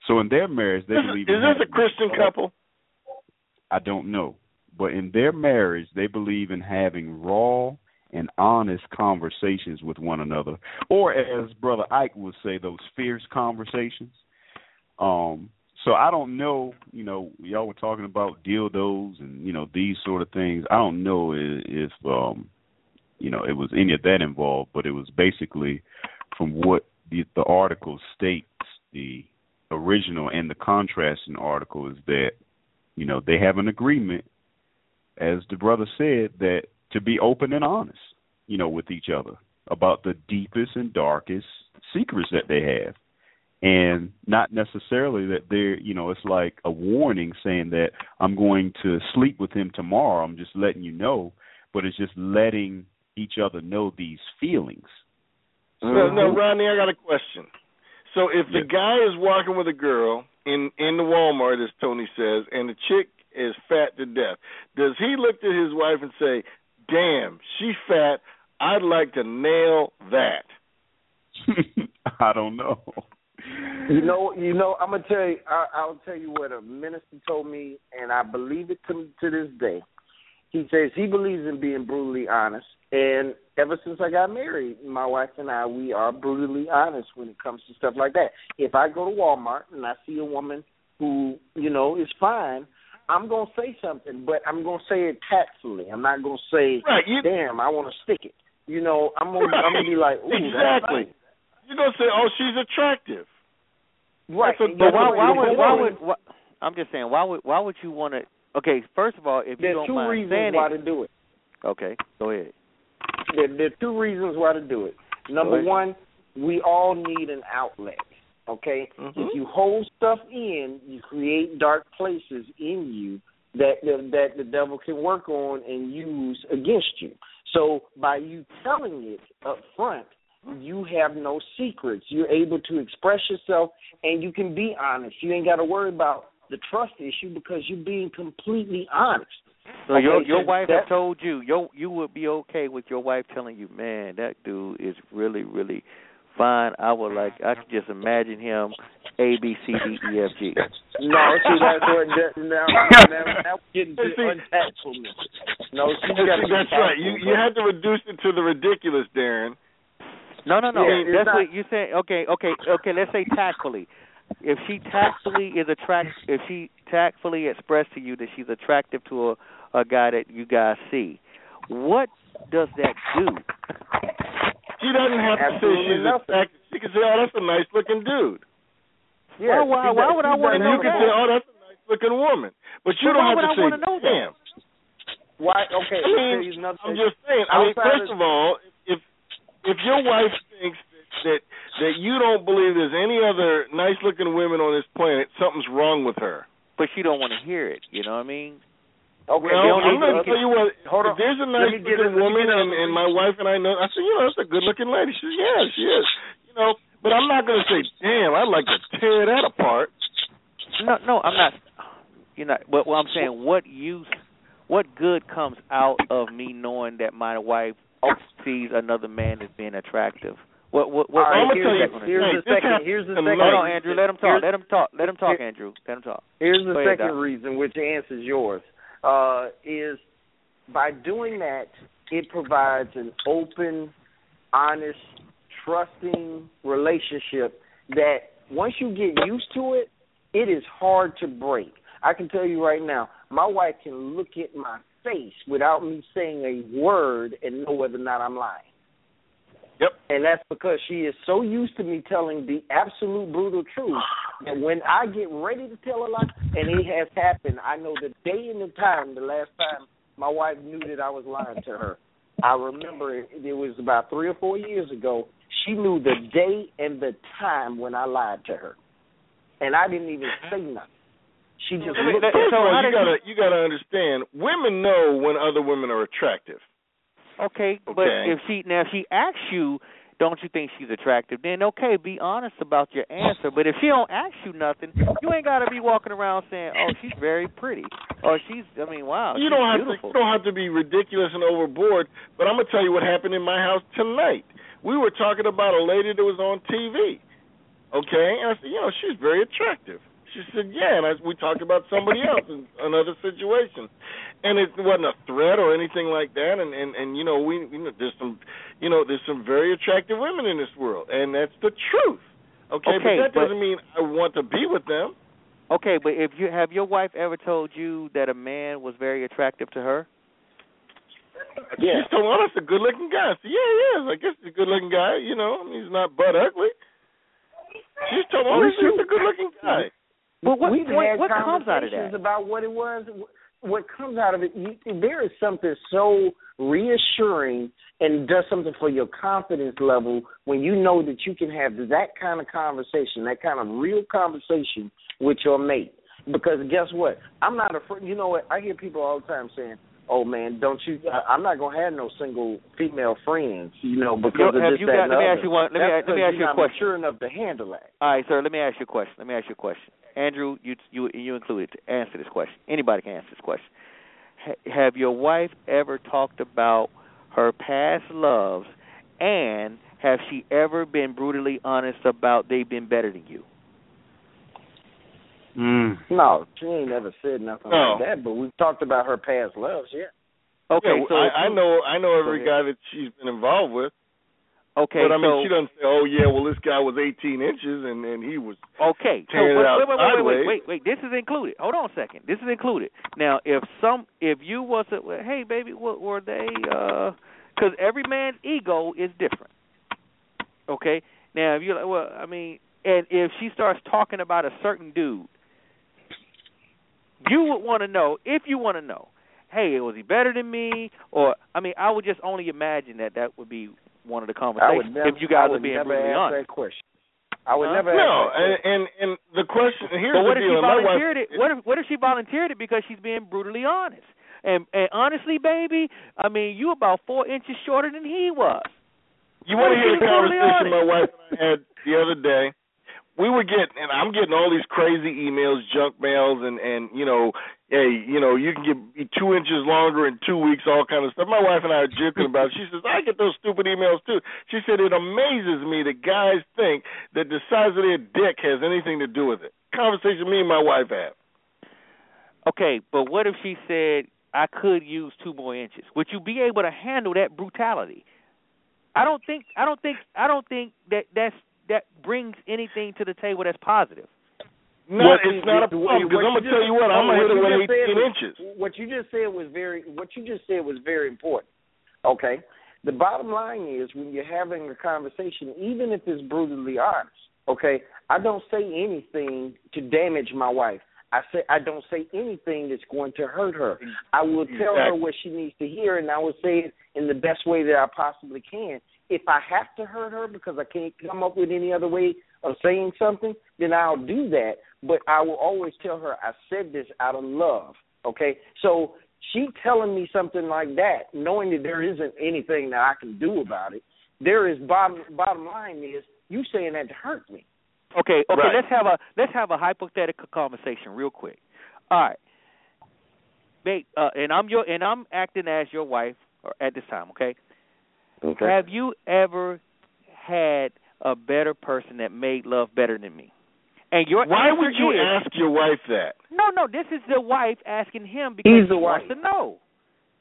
[0.07, 2.53] So in their marriage, they believe is this a Christian couple?
[3.71, 4.37] I don't know.
[4.77, 7.73] But in their marriage, they believe in having raw
[8.13, 10.57] and honest conversations with one another,
[10.89, 14.13] or as Brother Ike would say, those fierce conversations.
[14.99, 15.51] Um,
[15.85, 16.75] so I don't know.
[16.93, 20.65] You know, y'all were talking about dildos and you know these sort of things.
[20.71, 22.49] I don't know if, if um,
[23.19, 25.83] you know it was any of that involved, but it was basically
[26.37, 28.47] from what the, the article states.
[28.93, 29.25] The
[29.71, 32.31] original and the contrasting article is that
[32.97, 34.25] you know they have an agreement
[35.19, 37.99] as the brother said that to be open and honest
[38.47, 39.37] you know with each other
[39.71, 41.47] about the deepest and darkest
[41.95, 42.95] secrets that they have
[43.63, 47.89] and not necessarily that they're you know it's like a warning saying that
[48.21, 51.33] i'm going to sleep with him tomorrow i'm just letting you know
[51.73, 52.87] but it's just letting
[53.17, 54.87] each other know these feelings
[55.83, 57.47] No, no, Rodney, I got a question.
[58.15, 62.09] So if the guy is walking with a girl in in the Walmart, as Tony
[62.17, 64.39] says, and the chick is fat to death,
[64.77, 66.43] does he look at his wife and say,
[66.89, 68.17] "Damn, she's fat.
[68.61, 70.47] I'd like to nail that."
[72.21, 72.83] i don't know
[73.89, 74.77] You know, you know.
[74.81, 75.37] I'm gonna tell you.
[75.49, 79.31] I, I'll tell you what a minister told me, and I believe it to to
[79.31, 79.83] this day.
[80.51, 85.07] He says he believes in being brutally honest, and ever since I got married, my
[85.07, 88.31] wife and I we are brutally honest when it comes to stuff like that.
[88.59, 90.65] If I go to Walmart and I see a woman
[90.99, 92.67] who you know is fine,
[93.09, 95.87] I'm gonna say something, but I'm gonna say it tactfully.
[95.91, 98.35] I'm not gonna say, Right, you- "Damn, I want to stick it."
[98.67, 101.05] You know, I'm gonna I'm gonna be like, "Ooh, exactly.
[101.05, 101.15] nice."
[101.67, 103.27] You're gonna say, "Oh, she's attractive."
[104.29, 104.55] Right.
[104.59, 106.15] That's what- But why, why you're would why would why,
[106.61, 108.23] I'm just saying why would why would you want to?
[108.57, 110.79] Okay, first of all, if you There's don't two mind reasons saying why it, to
[110.79, 111.11] do it.
[111.65, 112.53] okay, go ahead.
[113.37, 114.95] There, there are two reasons why to do it.
[115.31, 115.95] Number one,
[116.37, 117.99] we all need an outlet.
[118.49, 119.21] Okay, Mm-hmm.
[119.21, 123.21] if you hold stuff in, you create dark places in you
[123.55, 127.11] that the, that the devil can work on and use against you.
[127.53, 130.07] So by you telling it up front,
[130.61, 132.05] you have no secrets.
[132.09, 133.71] You're able to express yourself,
[134.03, 135.17] and you can be honest.
[135.21, 139.31] You ain't got to worry about the trust issue because you're being completely honest.
[139.87, 142.69] So your Okay, your so wife that- have told you your you would be okay
[142.69, 145.85] with your wife telling you, man, that dude is really really
[146.39, 146.73] fine.
[146.79, 147.35] I would like.
[147.45, 148.73] I could just imagine him
[149.19, 150.55] A B C D E F G.
[151.01, 152.65] No, see that's what that, now,
[153.11, 155.13] now, now we're getting to untactfulness.
[155.75, 156.97] No, she's See, got to that's right.
[156.97, 157.45] You tactful, you bro.
[157.45, 159.53] had to reduce it to the ridiculous, Darren.
[160.49, 160.89] No, no, no.
[160.89, 161.93] Yeah, That's not- what you say.
[161.93, 162.93] Okay, okay, okay.
[162.93, 163.87] Let's say tactfully.
[164.41, 169.31] If she tactfully is attract, if she tactfully expressed to you that she's attractive to
[169.31, 171.21] a, a guy that you guys see,
[171.69, 172.09] what
[172.51, 173.25] does that do?
[174.81, 176.61] She doesn't have to say she's attractive.
[176.73, 178.45] She can say, "Oh, that's a nice looking dude,"
[179.41, 180.77] Yeah, why- she why would I wanna know that?
[180.77, 182.53] and you can say, "Oh, that's a nice looking woman."
[182.85, 184.09] But you But don't why have would to I say, wanna know that?
[184.13, 184.33] "Damn."
[185.39, 185.65] Why?
[185.73, 187.47] Okay, I I'll mean, tell you another I'm just saying.
[187.51, 188.73] I mean, first of- of all, if
[189.69, 191.41] if your wife thinks that, that
[191.79, 196.03] that you don't believe there's any other nice looking women on this planet, something's wrong
[196.03, 196.47] with her.
[196.77, 197.83] But she don't want to hear it.
[197.91, 198.63] You know what I mean?
[199.29, 200.31] Okay, well, I'm going to okay.
[200.33, 200.73] tell you what.
[200.89, 201.21] Hold if on.
[201.21, 203.37] there's a nice me get looking it- let me woman, get and, and my wife
[203.37, 205.13] and I know, I said, you know, that's a good looking lady.
[205.13, 206.07] She said, yeah, she is.
[206.49, 206.71] You know,
[207.05, 209.93] but I'm not going to say, damn, I'd like to tear that apart.
[210.83, 211.53] No, no, I'm not.
[212.37, 212.63] You're not.
[212.71, 214.07] But what I'm saying, what use,
[214.67, 217.75] what good comes out of me knowing that my wife
[218.45, 220.37] sees another man as being attractive?
[220.71, 221.25] What what what?
[221.27, 222.41] All right, what here's is the- gonna here's do?
[222.43, 223.95] the second- here's the second- Hold on, Andrew.
[223.95, 224.23] Let him talk.
[224.23, 224.91] here's- Let him talk.
[224.99, 225.73] Let him talk, Andrew.
[225.87, 226.23] Let him talk.
[226.41, 227.17] Here's the Go second Doc.
[227.17, 228.63] reason, which answers yours,
[229.03, 229.99] uh, is
[230.69, 231.69] by doing that,
[232.11, 233.93] it provides an open,
[234.53, 234.99] honest,
[235.65, 238.19] trusting relationship that
[238.51, 239.89] once you get used to it,
[240.35, 241.73] it is hard to break.
[242.03, 246.03] I can tell you right now, my wife can look at my face without me
[246.15, 248.63] saying a word and know whether or not I'm lying.
[249.81, 249.91] Yep.
[250.11, 254.03] And that's because she is so used to me telling the absolute brutal truth
[254.45, 256.25] that when I get ready to tell a lie,
[256.57, 260.29] and it has happened, I know the day and the time, the last time my
[260.29, 261.99] wife knew that I was lying to her.
[262.43, 265.29] I remember it, it was about three or four years ago.
[265.65, 268.77] She knew the day and the time when I lied to her.
[269.61, 270.91] And I didn't even say nothing.
[271.67, 274.81] She just I mean, looked at first of all, you gotta you gotta understand, women
[274.83, 276.61] know when other women are attractive.
[277.41, 278.31] Okay, but Okay.
[278.33, 279.81] if she now if she asks you,
[280.19, 281.41] don't you think she's attractive?
[281.43, 283.51] Then okay, be honest about your answer.
[283.51, 286.73] But if she don't ask you nothing, you ain't got to be walking around saying,
[286.77, 287.85] "Oh, she's very pretty,"
[288.23, 290.13] or "She's." I mean, wow, you don't have beautiful.
[290.13, 292.09] to you don't have to be ridiculous and overboard.
[292.37, 294.45] But I'm gonna tell you what happened in my house tonight.
[294.83, 297.21] We were talking about a lady that was on TV.
[297.95, 300.01] Okay, and I said, you know, she's very attractive.
[300.35, 303.89] She said, yeah, and I, we talked about somebody else in another situation,
[304.45, 306.57] and it wasn't a threat or anything like that.
[306.61, 308.39] And and and you know, we you know, there's some,
[308.81, 312.21] you know, there's some very attractive women in this world, and that's the truth.
[312.71, 315.15] Okay, Okay, but that but- doesn't mean I want to be with them.
[315.71, 319.25] Okay, but if you have your wife ever told you that a man was very
[319.25, 320.07] attractive to her?
[321.79, 322.01] Yeah.
[322.03, 323.33] She's told me, oh, that's a good looking guy.
[323.33, 324.03] I said, yeah, he is.
[324.09, 325.17] I guess he's a good looking guy.
[325.21, 326.73] You know, I mean, he's not butt ugly.
[328.11, 329.91] She's told me, oh, he's just a good looking guy.
[330.43, 332.21] But what We've what, had what comes out of conversations that?
[332.21, 333.05] about what it was.
[333.61, 338.89] What comes out of it, you, there is something so reassuring and does something for
[338.89, 343.43] your confidence level when you know that you can have that kind of conversation, that
[343.43, 345.93] kind of real conversation with your mate.
[346.31, 347.19] Because guess what?
[347.43, 348.07] I'm not afraid.
[348.07, 348.47] You know what?
[348.49, 349.77] I hear people all the time saying,
[350.09, 351.01] "Oh man, don't you?
[351.11, 354.81] I- I'm not gonna have no single female friends." You know, because of have this,
[354.81, 356.49] you that, got- let me ask you one- let me That's let me ask you
[356.49, 356.79] a question.
[356.79, 357.91] Sure enough to handle that.
[358.01, 358.43] All right, sir.
[358.43, 359.15] Let me ask you a question.
[359.19, 359.93] Let me ask you a question.
[360.17, 362.57] Andrew, you you you included to answer this question.
[362.67, 363.69] Anybody can answer this question.
[364.45, 366.91] Ha- have your wife ever talked about
[367.31, 368.67] her past loves,
[369.21, 373.45] and have she ever been brutally honest about they've been better than you?
[375.59, 375.99] Mm.
[376.11, 377.99] No, she ain't never said nothing No.
[377.99, 378.25] like that.
[378.25, 379.89] But we've talked about her past loves.
[379.93, 380.15] Yeah.
[380.71, 383.93] Okay, Yeah, so I, I know I know every guy that she's been involved with.
[384.77, 387.43] Okay, but I mean, so she doesn't say, "Oh yeah, well this guy was 18
[387.43, 390.85] inches and and he was." Okay, so wait, wait, wait, wait, wait, wait, wait.
[390.85, 391.57] This is included.
[391.59, 392.21] Hold on a second.
[392.29, 392.91] This is included.
[393.17, 396.47] Now, if some, if you was, a, well, hey, baby, what were they?
[396.71, 397.11] Uh,
[397.57, 399.51] because every man's ego is different.
[400.69, 401.03] Okay.
[401.35, 404.93] Now, if you're like, well, I mean, and if she starts talking about a certain
[404.93, 405.27] dude,
[407.31, 409.09] you would want to know if you want to know.
[409.51, 410.91] Hey, was he better than me?
[411.11, 413.71] Or I mean, I would just only imagine that that would be
[414.05, 415.09] one of the I conversations would never.
[415.09, 416.47] if you guys I are being brutally honest.
[416.49, 416.85] that question.
[417.47, 417.75] I would Huh?
[417.81, 417.95] never.
[417.97, 420.53] No, and and and the question here's but what the if deal.
[420.53, 421.29] she and my wife- volunteered it?
[421.37, 424.05] What if what if she volunteered it because she's being brutally honest?
[424.45, 425.89] And and honestly, baby,
[426.19, 428.63] I mean, you about four inches shorter than he was.
[429.47, 432.53] You want to hear the conversation my wife and I had the other day?
[433.19, 437.05] We were getting, and I'm getting all these crazy emails, junk mails, and and you
[437.05, 437.33] know,
[437.69, 441.13] hey, you know, you can get two inches longer in two weeks, all kind of
[441.13, 441.27] stuff.
[441.27, 442.47] My wife and I are joking about.
[442.47, 442.53] it.
[442.55, 444.21] She says I get those stupid emails too.
[444.51, 446.85] She said it amazes me that guys think
[447.15, 449.53] that the size of their dick has anything to do with it.
[449.75, 451.19] Conversation me and my wife have.
[452.47, 455.85] Okay, but what if she said I could use two more inches?
[455.97, 458.05] Would you be able to handle that brutality?
[458.95, 461.35] I don't think I don't think I don't think that that's
[461.69, 464.07] that brings anything to the table that's positive.
[464.91, 467.19] No, What it's not a what- problem because I'm gonna tell you what, I'm gonna
[467.21, 468.35] hit what it you with just said 18 was- inches.
[468.57, 469.83] What you just said was very.
[469.83, 471.51] What you just said was very important.
[472.05, 472.41] Okay.
[472.85, 477.13] The bottom line is when you're having a conversation, even if it's brutally honest.
[477.49, 477.83] Okay.
[478.09, 480.81] I don't say anything to damage my wife.
[481.13, 483.79] I say I don't say anything that's going to hurt her.
[484.15, 487.09] I will tell her what she needs to hear, and I will say it in
[487.09, 488.81] the best way that I possibly can.
[489.11, 492.15] If I have to hurt her because I can't come up with any other way
[492.45, 494.55] of saying something, then I'll do that.
[494.83, 497.75] But I will always tell her I said this out of love.
[498.05, 498.93] Okay, so
[499.33, 503.41] she telling me something like that, knowing that there isn't anything that I can do
[503.41, 503.83] about it.
[504.21, 507.45] There is bottom bottom line is you saying that to hurt me.
[507.99, 508.55] Okay, okay, Right.
[508.55, 511.39] let's have a let's have a hypothetical conversation real quick.
[511.91, 512.19] All right.
[513.65, 517.11] Babe, uh, and I'm your and I'm acting as your wife or at this time,
[517.11, 517.35] okay?
[518.25, 518.45] Okay.
[518.47, 519.61] Have you ever
[520.15, 520.73] had
[521.03, 523.33] a better person that made love better than me?
[523.91, 526.17] And your Why would you is, ask your wife that?
[526.31, 529.17] No, no, this is the wife asking him because He's he the wants wife.
[529.17, 529.59] to know.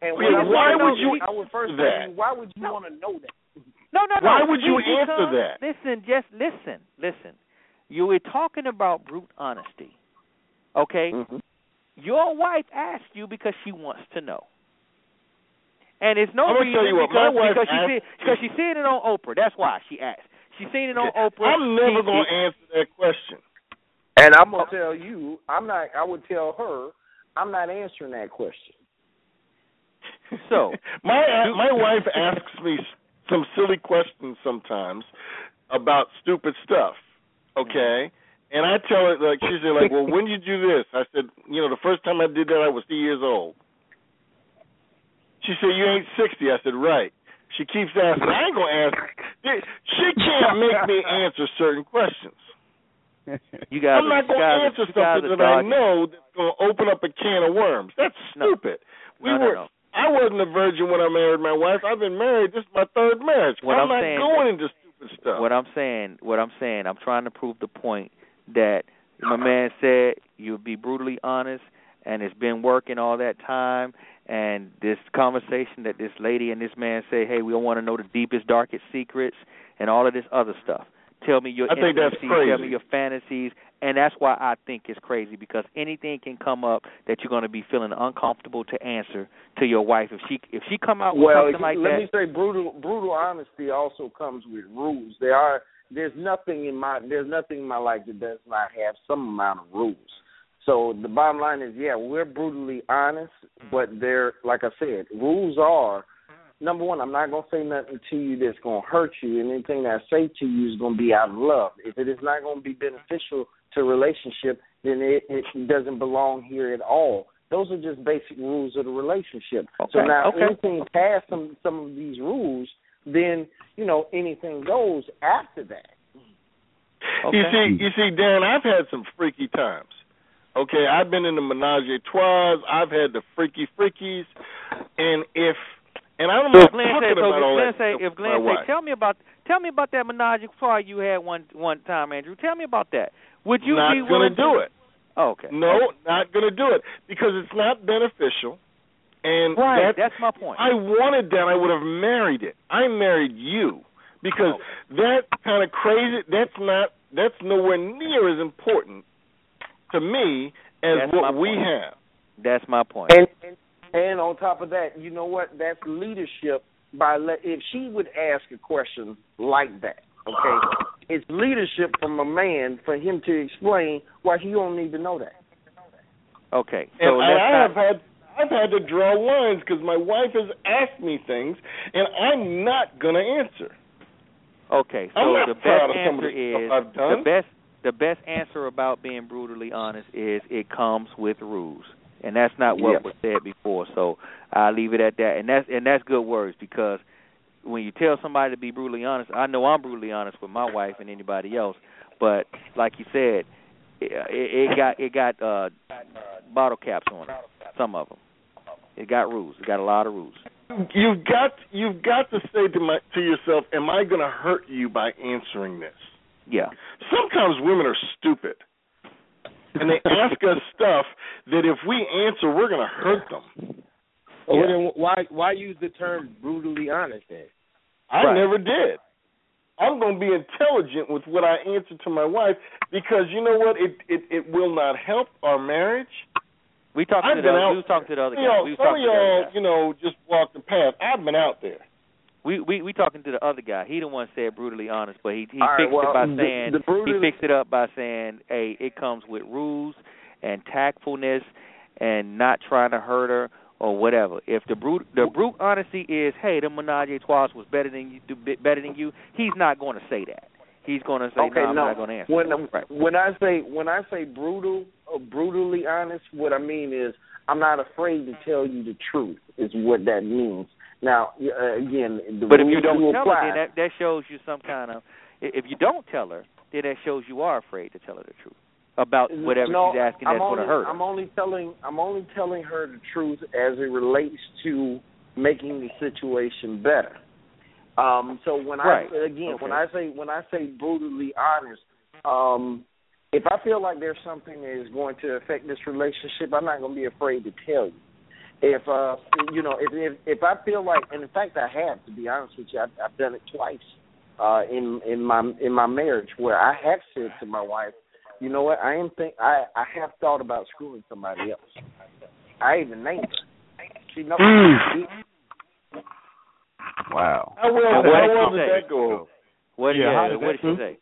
[0.01, 2.15] And Wait, what I why would know- you I would first do say, that?
[2.15, 3.63] why would you want to know that?
[3.91, 4.25] No, no, no.
[4.27, 5.61] Why would you See, answer because- that?
[5.61, 7.35] Listen, just listen, listen.
[7.89, 9.97] You were talking about brute honesty.
[10.75, 11.11] Okay?
[11.13, 11.37] Mm-hmm.
[11.95, 14.43] Your wife asked you because she wants to know.
[16.01, 17.99] And it's no I'm reason tell you what, because, my wife because she asked- see,
[18.19, 19.35] because she's seeing it on Oprah.
[19.35, 20.29] That's why she asked.
[20.57, 21.53] She's seen it on Oprah.
[21.53, 23.37] I'm never gonna answer that question.
[24.17, 25.89] And I'm gonna tell you, I'm not.
[25.95, 26.89] I would tell her,
[27.35, 28.73] I'm not answering that question.
[30.49, 32.77] So my my wife asks me
[33.29, 35.03] some silly questions sometimes
[35.69, 36.95] about stupid stuff.
[37.57, 38.11] Okay,
[38.51, 40.85] and I tell her like she's like, well, when did you do this?
[40.93, 43.55] I said, you know, the first time I did that, I was three years old.
[45.47, 46.51] She said, you ain't sixty.
[46.51, 47.11] I said, right.
[47.57, 48.27] She keeps asking.
[48.27, 49.07] I ain't gonna answer.
[49.95, 52.35] She can't make me answer certain questions.
[53.69, 56.47] You guys, I'm not you going guys, to answer something that I know that's going
[56.57, 57.91] to open up a can of worms.
[57.97, 58.79] That's stupid.
[59.19, 59.55] we No, no, were.
[59.55, 59.67] no.
[59.93, 61.81] I wasn't a virgin when I married my wife.
[61.85, 62.51] I've been married.
[62.53, 63.57] This is my third marriage.
[63.63, 65.41] What I'm, I'm not saying- going into stupid stuff.
[65.41, 68.13] What I'm saying, what I'm saying, I'm trying to prove the point
[68.53, 68.83] that
[69.21, 71.63] my man said you'll be brutally honest,
[72.05, 73.93] and it's been working all that time.
[74.27, 77.81] And this conversation that this lady and this man say, hey, we don't want to
[77.81, 79.37] know the deepest, darkest secrets,
[79.79, 80.85] and all of this other stuff.
[81.25, 83.51] Tell me your I think that's intimacies, tell me your fantasies,
[83.81, 87.43] and that's why I think it's crazy because anything can come up that you're going
[87.43, 89.27] to be feeling uncomfortable to answer
[89.57, 91.97] to your wife if she if she come out with Well, something like let that.
[91.99, 95.15] me say, brutal brutal honesty also comes with rules.
[95.19, 98.95] There are there's nothing in my there's nothing in my life that does not have
[99.07, 99.97] some amount of rules.
[100.67, 103.69] So the bottom line is, yeah, we're brutally honest, mm-hmm.
[103.71, 106.03] but there, like I said, rules are
[106.59, 106.99] number one.
[106.99, 110.09] I'm not gonna say nothing to you that's gonna hurt you, and anything that I
[110.09, 111.71] say to you is gonna be out of love.
[111.85, 112.95] If it is not gonna be mm-hmm.
[112.97, 117.27] beneficial to a relationship, then it, it doesn't belong here at all.
[117.49, 119.67] Those are just basic rules of the relationship.
[119.79, 119.91] Okay.
[119.93, 120.47] so now okay.
[120.49, 122.67] anything past some some of these rules,
[123.05, 125.95] then you know anything goes after that.
[127.25, 127.37] Okay.
[127.37, 129.87] You see, you see, Dan, I've had some freaky times.
[130.57, 132.57] Okay, I've been in the menage a trois.
[132.65, 134.25] I've had the freaky freakies,
[134.97, 135.55] and if
[136.19, 138.15] and I'm So not if Glenn talking so about if all Glenn that say, if
[138.15, 141.45] Glenn say, tell me about, tell me about that menage a trois you had one
[141.53, 142.35] one time, Andrew.
[142.35, 143.13] Tell me about that.
[143.45, 144.71] Would you not be willing do it.
[145.15, 145.49] Oh, okay.
[145.51, 148.59] No, not going to do it because it's not beneficial.
[149.23, 150.59] And Right, that, that's my point.
[150.59, 151.45] I wanted that.
[151.49, 152.55] I would have married it.
[152.69, 153.81] I married you
[154.21, 154.95] because oh.
[154.95, 156.21] that kind of crazy.
[156.29, 156.93] That's not.
[157.13, 159.05] That's nowhere near as important
[159.91, 160.53] to me
[160.83, 161.59] as That's what we point.
[161.67, 161.93] have.
[162.43, 163.11] That's my point.
[163.15, 163.57] And, and
[163.93, 165.57] and on top of that, you know what?
[165.57, 166.63] That's leadership.
[166.93, 172.25] By le- if she would ask a question like that, okay, it's leadership from a
[172.25, 175.33] man for him to explain why he don't need to know that.
[176.53, 178.01] Okay, so And let's I not, have had.
[178.39, 181.57] I've had to draw lines because my wife has asked me things,
[181.93, 183.73] and I'm not going to answer.
[184.71, 187.17] Okay, so the best of some of answer is I've done.
[187.19, 187.47] the best
[187.83, 191.83] the best answer about being brutally honest is it comes with rules.
[192.23, 192.99] And that's not what Yeah.
[192.99, 193.85] was said before.
[193.93, 194.17] So
[194.51, 195.37] I'll leave it at that.
[195.37, 196.99] And that's and that's good words because
[197.63, 200.69] when you tell somebody to be brutally honest, I know I'm brutally honest with my
[200.71, 201.77] wife and anybody else,
[202.19, 203.45] but like you said,
[204.01, 204.11] it,
[204.71, 205.69] it got it got uh
[206.53, 207.35] bottle caps on it.
[207.77, 208.17] Some of them.
[208.95, 209.55] It got rules.
[209.59, 210.33] It got a lot of rules.
[210.93, 214.67] You've got you've got to say to my to yourself, "Am I going to hurt
[214.67, 215.93] you by answering this?"
[216.49, 216.69] Yeah.
[217.11, 218.55] Sometimes women are stupid,
[219.75, 221.05] and they ask us stuff
[221.47, 221.95] that if we
[222.25, 223.83] answer, we're going to hurt them.
[224.47, 227.45] Well, then why why use the term brutally honest then?
[228.09, 228.33] I Right.
[228.35, 228.99] never did.
[229.79, 232.55] I'm going to be intelligent with what I answer to my wife
[232.91, 233.75] because you know what?
[233.77, 236.07] It it it will not help our marriage.
[236.95, 238.55] We talked I've to been the out- we was talking to the other You guy.
[238.57, 240.95] know, we was some of to the other y'all, you know, just walk the path.
[240.99, 241.77] I've been out there.
[242.47, 243.83] We we we talking to the other guy.
[243.85, 246.25] He the one said brutally honest, but he he All right, fixed well, it by
[246.27, 249.95] the- saying the brutally- he fixed it up by saying, "Hey, it comes with rules
[250.41, 251.43] and tactfulness
[251.97, 253.49] and not trying to hurt her
[253.79, 257.65] or whatever." If the brute the brute honesty is, "Hey, the menage a trois was
[257.69, 260.47] better than you, do better than you," he's not going to say that.
[260.85, 261.85] He's going to say, okay, "No, I'm no.
[261.87, 262.89] not going to answer." When right.
[262.89, 267.13] when I say when I say brutal, or brutally honest, what I mean is
[267.49, 269.37] I'm not afraid to tell you the truth.
[269.57, 270.67] Is what that means.
[271.01, 273.41] Now, uh, again, the But if you don't do tell apply.
[273.41, 275.03] her, then that that shows you some kind of.
[275.41, 278.33] If you don't tell her, then that shows you are afraid to tell her the
[278.41, 278.55] truth
[278.97, 280.89] about whatever no, she's asking I'm that's going only, to hurt her.
[280.89, 284.99] I'm only telling I'm only telling her the truth as it relates to
[285.35, 287.15] making the situation better.
[287.97, 289.07] Um, so when Right.
[289.11, 289.63] I again Okay.
[289.63, 291.81] when I say when I say brutally honest,
[292.25, 292.83] um,
[293.33, 296.79] if I feel like there's something that is going to affect this relationship, I'm not
[296.79, 297.93] going to be afraid to tell you.
[298.61, 299.17] If uh,
[299.53, 302.27] you know, if if if I feel like, and in fact I have to be
[302.27, 303.77] honest with you, I've, I've done it twice
[304.39, 307.93] uh, in in my in my marriage where I have said to my wife,
[308.39, 311.85] you know what, I am think I I have thought about screwing somebody else.
[312.59, 313.85] I even named her.
[314.15, 314.39] She knows.
[317.11, 317.53] Wow.
[317.57, 319.27] How well, how did well did that go?
[319.75, 320.99] What Yeah, yeah, how did what did that- she say?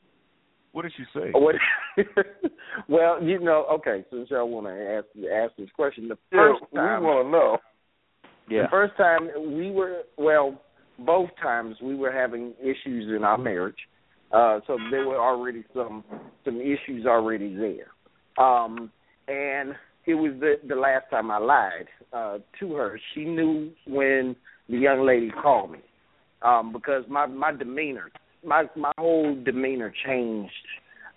[0.76, 1.32] What did she say?
[2.90, 4.04] Well, you know, okay.
[4.12, 7.58] Since y'all want to ask ask this question, the Yeah, first we want to know.
[8.50, 8.64] Yeah.
[8.64, 10.62] the first time we were well,
[11.00, 13.78] both times we were having issues in our marriage,
[14.34, 16.04] uh, so there were already some
[16.44, 17.88] some issues already there,
[18.46, 18.92] um,
[19.30, 19.76] and
[20.06, 23.00] it was the the last time I lied uh, to her.
[23.14, 24.36] She knew when
[24.68, 25.80] the young lady called me,
[26.42, 28.12] um, because my my demeanor,
[28.45, 30.51] my my whole demeanor changed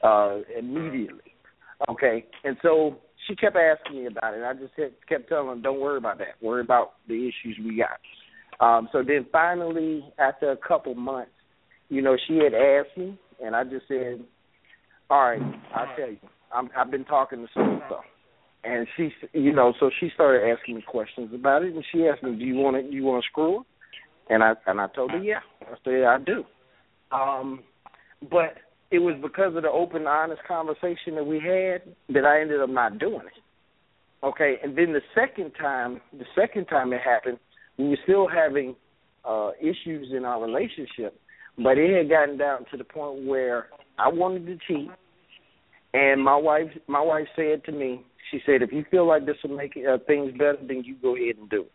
[0.02, 1.34] uh, immediately.
[1.88, 4.42] Okay, and so she kept asking me about it.
[4.42, 4.74] I just
[5.08, 6.40] kept, telling her, "Don't worry about that.
[6.40, 7.98] Worry about the issues we got."
[8.60, 11.30] Um, so then finally, after a couple months,
[11.88, 14.24] you know, she had asked me, and I just said,
[15.10, 15.42] "All right,
[15.74, 16.18] I'll tell you.
[16.52, 18.00] I'm, I've been talking to so and so."
[18.64, 22.22] And she, you know, so she started asking me questions about it, and she asked
[22.22, 25.12] me, "Do you want to, you want to screw her?" And I and I told
[25.12, 26.44] her, "Yeah." I said, I do."
[27.12, 27.60] Um,
[28.30, 28.54] but
[28.90, 31.82] it was because of the open, honest conversation that we had
[32.14, 34.24] that I ended up not doing it.
[34.24, 37.38] Okay, and then the second time, the second time it happened,
[37.78, 38.74] we were still having
[39.24, 41.14] uh issues in our relationship,
[41.56, 43.66] but it had gotten down to the point where
[43.98, 44.90] I wanted to cheat,
[45.94, 49.36] and my wife, my wife said to me, she said, "If you feel like this
[49.44, 51.72] will make uh, things better, then you go ahead and do it."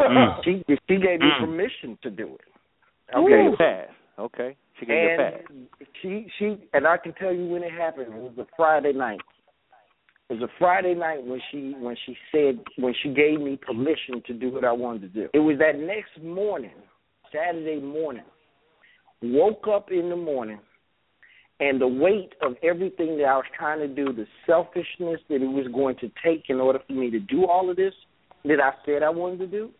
[0.00, 0.44] Mm.
[0.44, 1.40] She she gave me Mm.
[1.40, 3.16] permission to do it.
[3.16, 3.88] Okay, pass.
[4.18, 5.40] Okay, she gave you a pass.
[5.48, 5.66] and
[6.00, 8.14] she she and I can tell you when it happened.
[8.14, 9.20] It was a Friday night.
[10.28, 14.22] It was a Friday night when she when she said when she gave me permission
[14.26, 15.28] to do what I wanted to do.
[15.34, 16.72] It was that next morning,
[17.32, 18.24] Saturday morning.
[19.22, 20.60] Woke up in the morning
[21.60, 25.50] and the weight of everything that I was trying to do, the selfishness that it
[25.50, 27.94] was going to take in order for me to do all of this
[28.44, 29.70] that I said I wanted to do,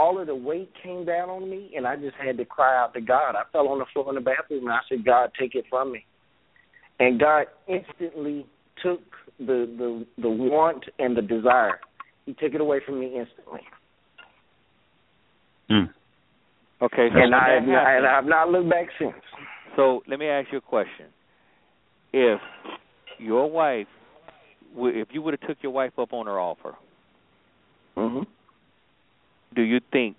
[0.00, 2.94] all of the weight came down on me, and I just had to cry out
[2.94, 3.34] to God.
[3.36, 5.92] I fell on the floor in the bathroom, and I said, God, take it from
[5.92, 6.06] me.
[6.98, 8.46] And God instantly
[8.82, 9.02] took
[9.38, 11.80] the the the want and the desire.
[12.24, 13.60] He took it away from me instantly,
[16.82, 19.12] Okay, so and when I that and I've not looked back since.
[19.76, 21.06] So let me ask you a question:
[22.12, 22.40] If
[23.18, 23.86] your wife,
[24.76, 26.74] if you would have took your wife up on her offer,
[27.96, 28.22] hmm
[29.54, 30.16] do you think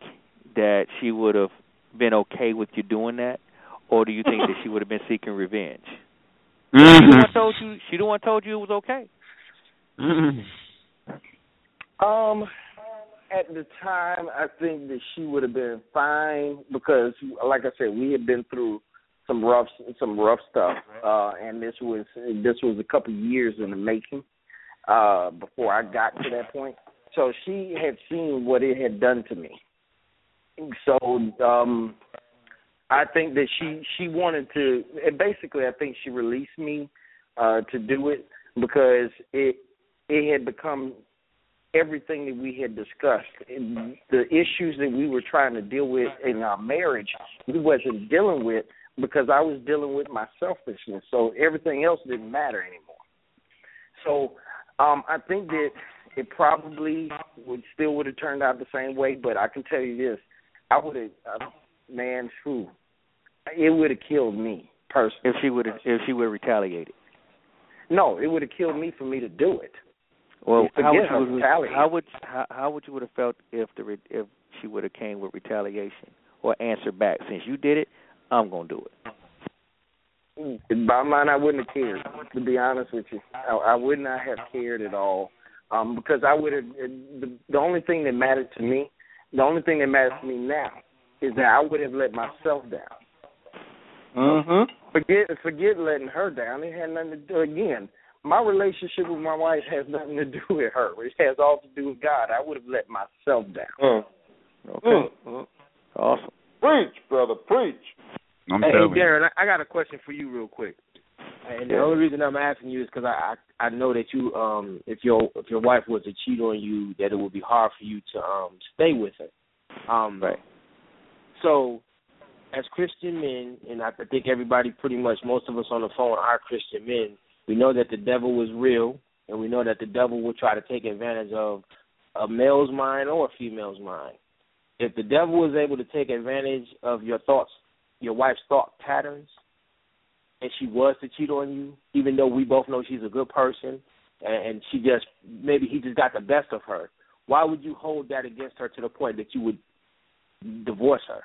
[0.55, 1.51] that she would have
[1.97, 3.39] been okay with you doing that,
[3.89, 5.85] or do you think that she would have been seeking revenge?
[6.73, 7.75] She the one told you.
[7.89, 9.07] She the one told you it was okay.
[11.99, 12.47] Um,
[13.31, 17.13] at the time, I think that she would have been fine because,
[17.45, 18.81] like I said, we had been through
[19.27, 19.67] some rough,
[19.99, 24.23] some rough stuff, uh, and this was this was a couple years in the making
[24.87, 26.75] uh, before I got to that point.
[27.15, 29.61] So she had seen what it had done to me.
[30.85, 30.97] So
[31.43, 31.95] um,
[32.89, 34.83] I think that she she wanted to.
[35.05, 36.89] and Basically, I think she released me
[37.37, 39.55] uh, to do it because it
[40.09, 40.93] it had become
[41.73, 43.25] everything that we had discussed.
[43.49, 47.09] And the issues that we were trying to deal with in our marriage,
[47.47, 48.65] we wasn't dealing with
[48.99, 51.03] because I was dealing with my selfishness.
[51.09, 52.97] So everything else didn't matter anymore.
[54.05, 54.33] So
[54.83, 55.69] um I think that
[56.17, 57.09] it probably
[57.45, 60.19] would still would have turned out the same way, but I can tell you this:
[60.69, 61.45] I would have, uh,
[61.91, 62.67] man, who
[63.57, 66.93] it would have killed me personally if she would have if she would have retaliated.
[67.89, 69.73] No, it would have killed me for me to do it.
[70.45, 71.73] Well, how would you retaliate.
[71.73, 74.25] how would how, how would you would have felt if the if
[74.59, 76.09] she would have came with retaliation
[76.41, 77.19] or answered back?
[77.29, 77.87] Since you did it,
[78.31, 79.11] I'm gonna do it.
[80.69, 82.01] In my mind, I wouldn't have cared.
[82.33, 85.29] To be honest with you, I, I would not have cared at all,
[85.71, 86.65] um, because I would have.
[87.19, 88.89] The, the only thing that mattered to me,
[89.33, 90.71] the only thing that matters to me now,
[91.21, 93.01] is that I would have let myself down.
[94.15, 94.71] Mm-hmm.
[94.91, 96.63] Forget forget letting her down.
[96.63, 97.39] It had nothing to do.
[97.41, 97.87] Again,
[98.23, 100.91] my relationship with my wife has nothing to do with her.
[101.03, 102.27] It has all to do with God.
[102.29, 103.65] I would have let myself down.
[103.81, 104.03] Mm.
[104.69, 105.15] Okay.
[105.27, 105.47] Mm.
[105.95, 106.29] Awesome.
[106.59, 107.75] Preach, brother, preach.
[108.51, 108.91] I'm hey, telling.
[108.91, 110.75] Darren, I, I got a question for you, real quick.
[111.59, 114.33] And the only reason I'm asking you is because I, I I know that you
[114.33, 117.41] um if your if your wife was to cheat on you, that it would be
[117.41, 119.93] hard for you to um stay with her.
[119.93, 120.39] Um, right.
[121.41, 121.81] So,
[122.57, 126.17] as Christian men, and I think everybody, pretty much most of us on the phone
[126.17, 127.17] are Christian men.
[127.47, 130.55] We know that the devil is real, and we know that the devil will try
[130.55, 131.63] to take advantage of
[132.15, 134.17] a male's mind or a female's mind.
[134.79, 137.51] If the devil was able to take advantage of your thoughts,
[137.99, 139.29] your wife's thought patterns,
[140.41, 143.29] and she was to cheat on you, even though we both know she's a good
[143.29, 143.79] person,
[144.25, 146.89] and, and she just maybe he just got the best of her.
[147.27, 149.57] Why would you hold that against her to the point that you would
[150.65, 151.23] divorce her?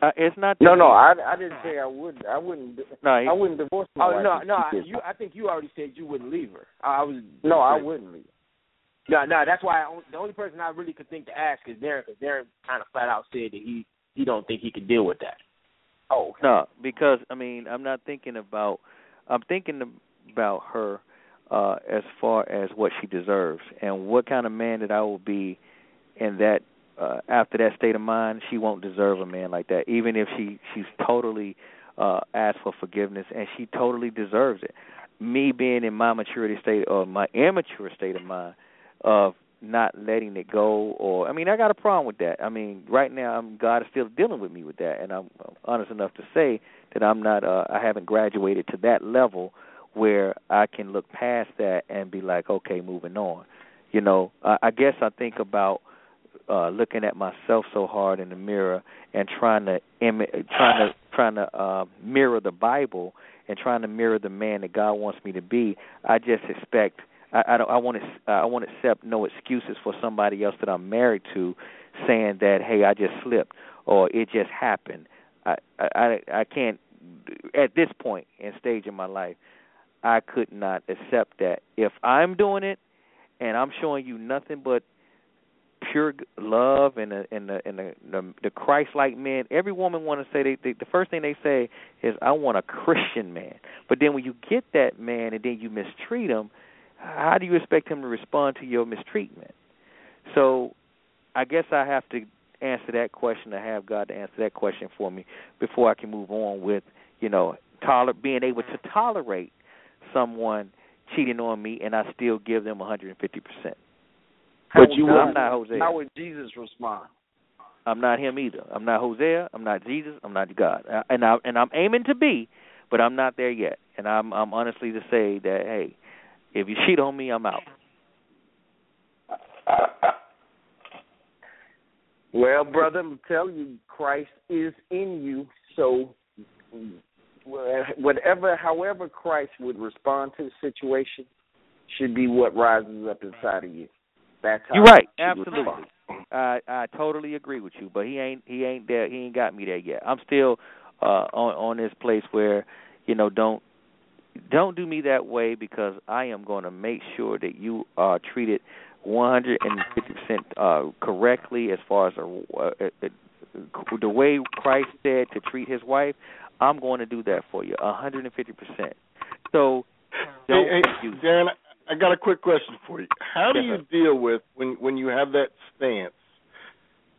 [0.00, 0.56] Uh, it's not.
[0.60, 2.24] No, no, I I didn't say I would.
[2.26, 2.76] I wouldn't.
[3.04, 4.24] No, he- I wouldn't divorce my Oh wife.
[4.24, 4.98] no, no, she did you.
[5.06, 6.66] I think you already said you wouldn't leave her.
[6.82, 7.22] I was.
[7.44, 8.26] No, I wouldn't leave.
[9.08, 11.76] No, no, that's why I, the only person I really could think to ask is
[11.76, 14.88] Darren, because Darren kind of flat out said that he he don't think he could
[14.88, 15.36] deal with that.
[16.12, 18.80] Oh, No, because I mean, I'm not thinking about.
[19.28, 19.80] I'm thinking
[20.32, 21.00] about her
[21.50, 25.18] uh as far as what she deserves and what kind of man that I will
[25.18, 25.58] be
[26.16, 26.60] in that
[27.00, 30.28] uh after that state of mind, she won't deserve a man like that even if
[30.36, 31.56] she she's totally
[31.98, 34.74] uh asked for forgiveness and she totally deserves it.
[35.20, 38.54] Me being in my maturity state or my immature state of mind
[39.04, 42.42] of not letting it go or I mean I got a problem with that.
[42.42, 45.30] I mean right now I'm God is still dealing with me with that and I'm,
[45.40, 46.60] I'm honest enough to say
[46.92, 49.52] that I'm not uh I haven't graduated to that level
[49.94, 53.44] where I can look past that and be like okay moving on.
[53.92, 55.80] You know, I, I guess I think about
[56.48, 58.82] uh looking at myself so hard in the mirror
[59.14, 63.14] and trying to imi- trying to trying to uh mirror the Bible
[63.48, 65.76] and trying to mirror the man that God wants me to be.
[66.04, 67.00] I just expect
[67.32, 67.70] I, I don't.
[67.70, 68.32] I want to.
[68.32, 71.54] Uh, I want to accept no excuses for somebody else that I'm married to,
[72.06, 73.54] saying that hey, I just slipped
[73.86, 75.08] or it just happened.
[75.44, 76.78] I I I can't.
[77.54, 79.36] At this point and stage in my life,
[80.04, 81.62] I could not accept that.
[81.76, 82.78] If I'm doing it,
[83.40, 84.84] and I'm showing you nothing but
[85.90, 89.44] pure love and the and the and the the, the Christ-like man.
[89.50, 91.68] Every woman want to say they, they the first thing they say
[92.02, 93.54] is I want a Christian man.
[93.88, 96.50] But then when you get that man and then you mistreat him,
[97.02, 99.52] how do you expect him to respond to your mistreatment?
[100.34, 100.74] So,
[101.34, 102.20] I guess I have to
[102.60, 103.52] answer that question.
[103.52, 105.26] I have God to answer that question for me
[105.58, 106.84] before I can move on with
[107.20, 109.52] you know toler- being able to tolerate
[110.14, 110.70] someone
[111.14, 113.76] cheating on me and I still give them 150 percent.
[114.74, 115.78] But you I'm not Hosea.
[115.80, 117.08] How would Jesus respond?
[117.84, 118.64] I'm not him either.
[118.72, 119.48] I'm not Hosea.
[119.52, 120.12] I'm not Jesus.
[120.22, 120.84] I'm not God.
[121.10, 122.48] And I and I'm aiming to be,
[122.90, 123.78] but I'm not there yet.
[123.98, 125.96] And I'm I'm honestly to say that hey,
[126.54, 127.62] if you cheat on me, I'm out.
[132.32, 135.46] Well, brother, I'm telling you, Christ is in you.
[135.76, 136.14] So,
[137.44, 141.26] whatever, however Christ would respond to the situation,
[141.98, 143.88] should be what rises up inside of you.
[144.42, 145.08] That's how You're right.
[145.18, 145.84] Absolutely.
[146.30, 149.08] I I totally agree with you, but he ain't he ain't there.
[149.08, 150.02] He ain't got me there yet.
[150.06, 150.58] I'm still
[151.02, 152.64] uh on on this place where
[153.06, 153.62] you know don't
[154.50, 158.18] don't do me that way because I am going to make sure that you are
[158.18, 158.60] treated
[159.06, 159.56] 150%
[160.56, 163.08] uh correctly as far as a, uh, uh,
[164.00, 166.14] the way Christ said to treat his wife.
[166.60, 168.92] I'm going to do that for you 150%.
[169.50, 169.84] So
[170.48, 171.48] don't Hey, hey, Darren,
[171.88, 173.06] I got a quick question for you.
[173.34, 176.14] How do you deal with when when you have that stance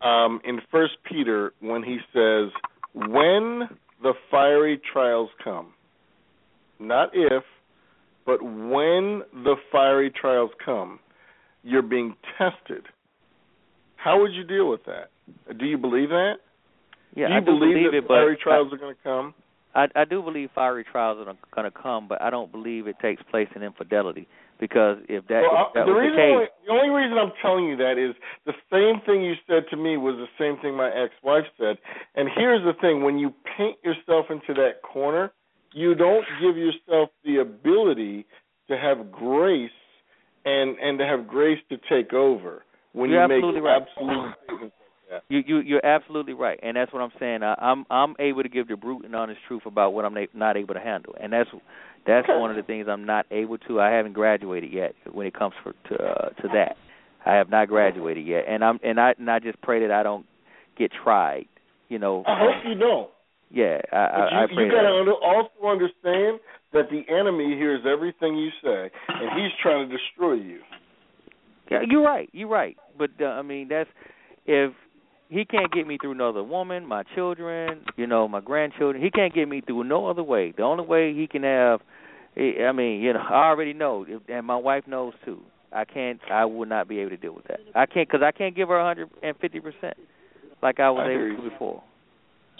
[0.02, 2.50] um, in First Peter when he says,
[2.94, 3.70] "When
[4.02, 5.30] the fiery trials
[6.94, 7.44] not if,
[8.26, 11.00] but when the fiery trials come,
[11.64, 12.84] you're being tested.
[13.96, 15.10] How would you deal with that?
[15.58, 16.36] Do you believe that?
[17.16, 19.02] Yeah, do you I do believe, believe that it, fiery trials I- are going to
[19.04, 19.34] come?
[19.76, 22.96] I, I do believe fiery trials are going to come, but I don't believe it
[23.02, 24.28] takes place in infidelity
[24.60, 27.18] because if that, well, if that the was reason the case, why, the only reason
[27.18, 28.14] I'm telling you that is
[28.46, 31.78] the same thing you said to me was the same thing my ex-wife said.
[32.14, 35.32] And here's the thing: when you paint yourself into that corner,
[35.74, 38.26] you don't give yourself the ability
[38.70, 39.72] to have grace
[40.46, 43.82] and and to have grace to take over when You're you make absolutely right.
[43.82, 45.24] absolute statements like that.
[45.30, 47.44] You you you're absolutely right, and that's what I'm saying.
[47.44, 50.26] I, I'm I'm able to give the brute and honest truth about what I'm na-
[50.34, 51.50] not able to handle, and that's
[52.06, 53.80] that's one of the things I'm not able to.
[53.80, 56.76] I haven't graduated yet when it comes for, to uh, to that.
[57.26, 60.04] I have not graduated yet, and I'm and I and I just pray that I
[60.04, 60.26] don't
[60.78, 61.46] get tried.
[61.90, 62.24] You know.
[62.26, 63.10] I hope you don't.
[63.54, 66.40] Yeah, I But I, I you, got to under, also understand
[66.74, 70.60] that the enemy hears everything you say, and he's trying to destroy you.
[71.70, 72.30] Yeah, you're right.
[72.34, 72.76] You're right.
[72.98, 73.90] But uh, I mean, that's
[74.48, 74.74] if
[75.30, 79.04] he can't get me through another woman, my children, you know, my grandchildren.
[79.04, 80.52] He can't get me through no other way.
[80.56, 81.82] The only way he can have,
[82.36, 85.42] I mean, you know, I already know, and my wife knows too.
[85.72, 86.20] I can't.
[86.32, 87.60] I would not be able to deal with that.
[87.76, 89.96] I can't because I can't give her hundred and fifty percent
[90.64, 91.84] like I was I able to before.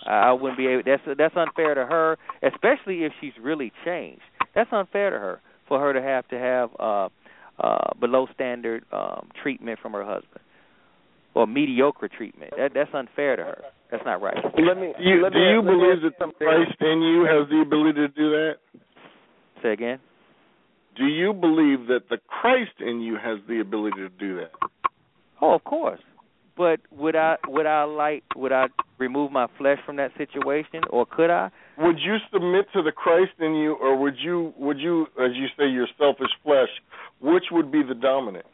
[0.06, 0.84] I I wouldn't be able.
[0.86, 4.22] That's that's unfair to her, especially if she's really changed.
[4.56, 7.10] That's unfair to her for her to have to have uh
[7.60, 10.42] uh below standard um treatment from her husband
[11.36, 12.54] or mediocre treatment.
[12.58, 13.62] That that's unfair to her.
[13.92, 14.38] That's not right.
[14.58, 14.94] Let me.
[14.98, 16.46] Do you, let do me, you let believe ask that the.
[16.46, 18.54] Christ in you has the ability to do that?
[19.62, 20.00] Say again.
[20.98, 24.52] Do you believe that the Christ in you has the ability to do that?
[25.42, 26.00] Oh, of course.
[26.56, 28.68] But would I would I like would I
[29.00, 31.50] remove my flesh from that situation or could I?
[31.80, 35.48] Would you submit to the Christ in you, or would you would you, as you
[35.58, 36.70] say, your selfish flesh?
[37.20, 38.46] Which would be the dominant?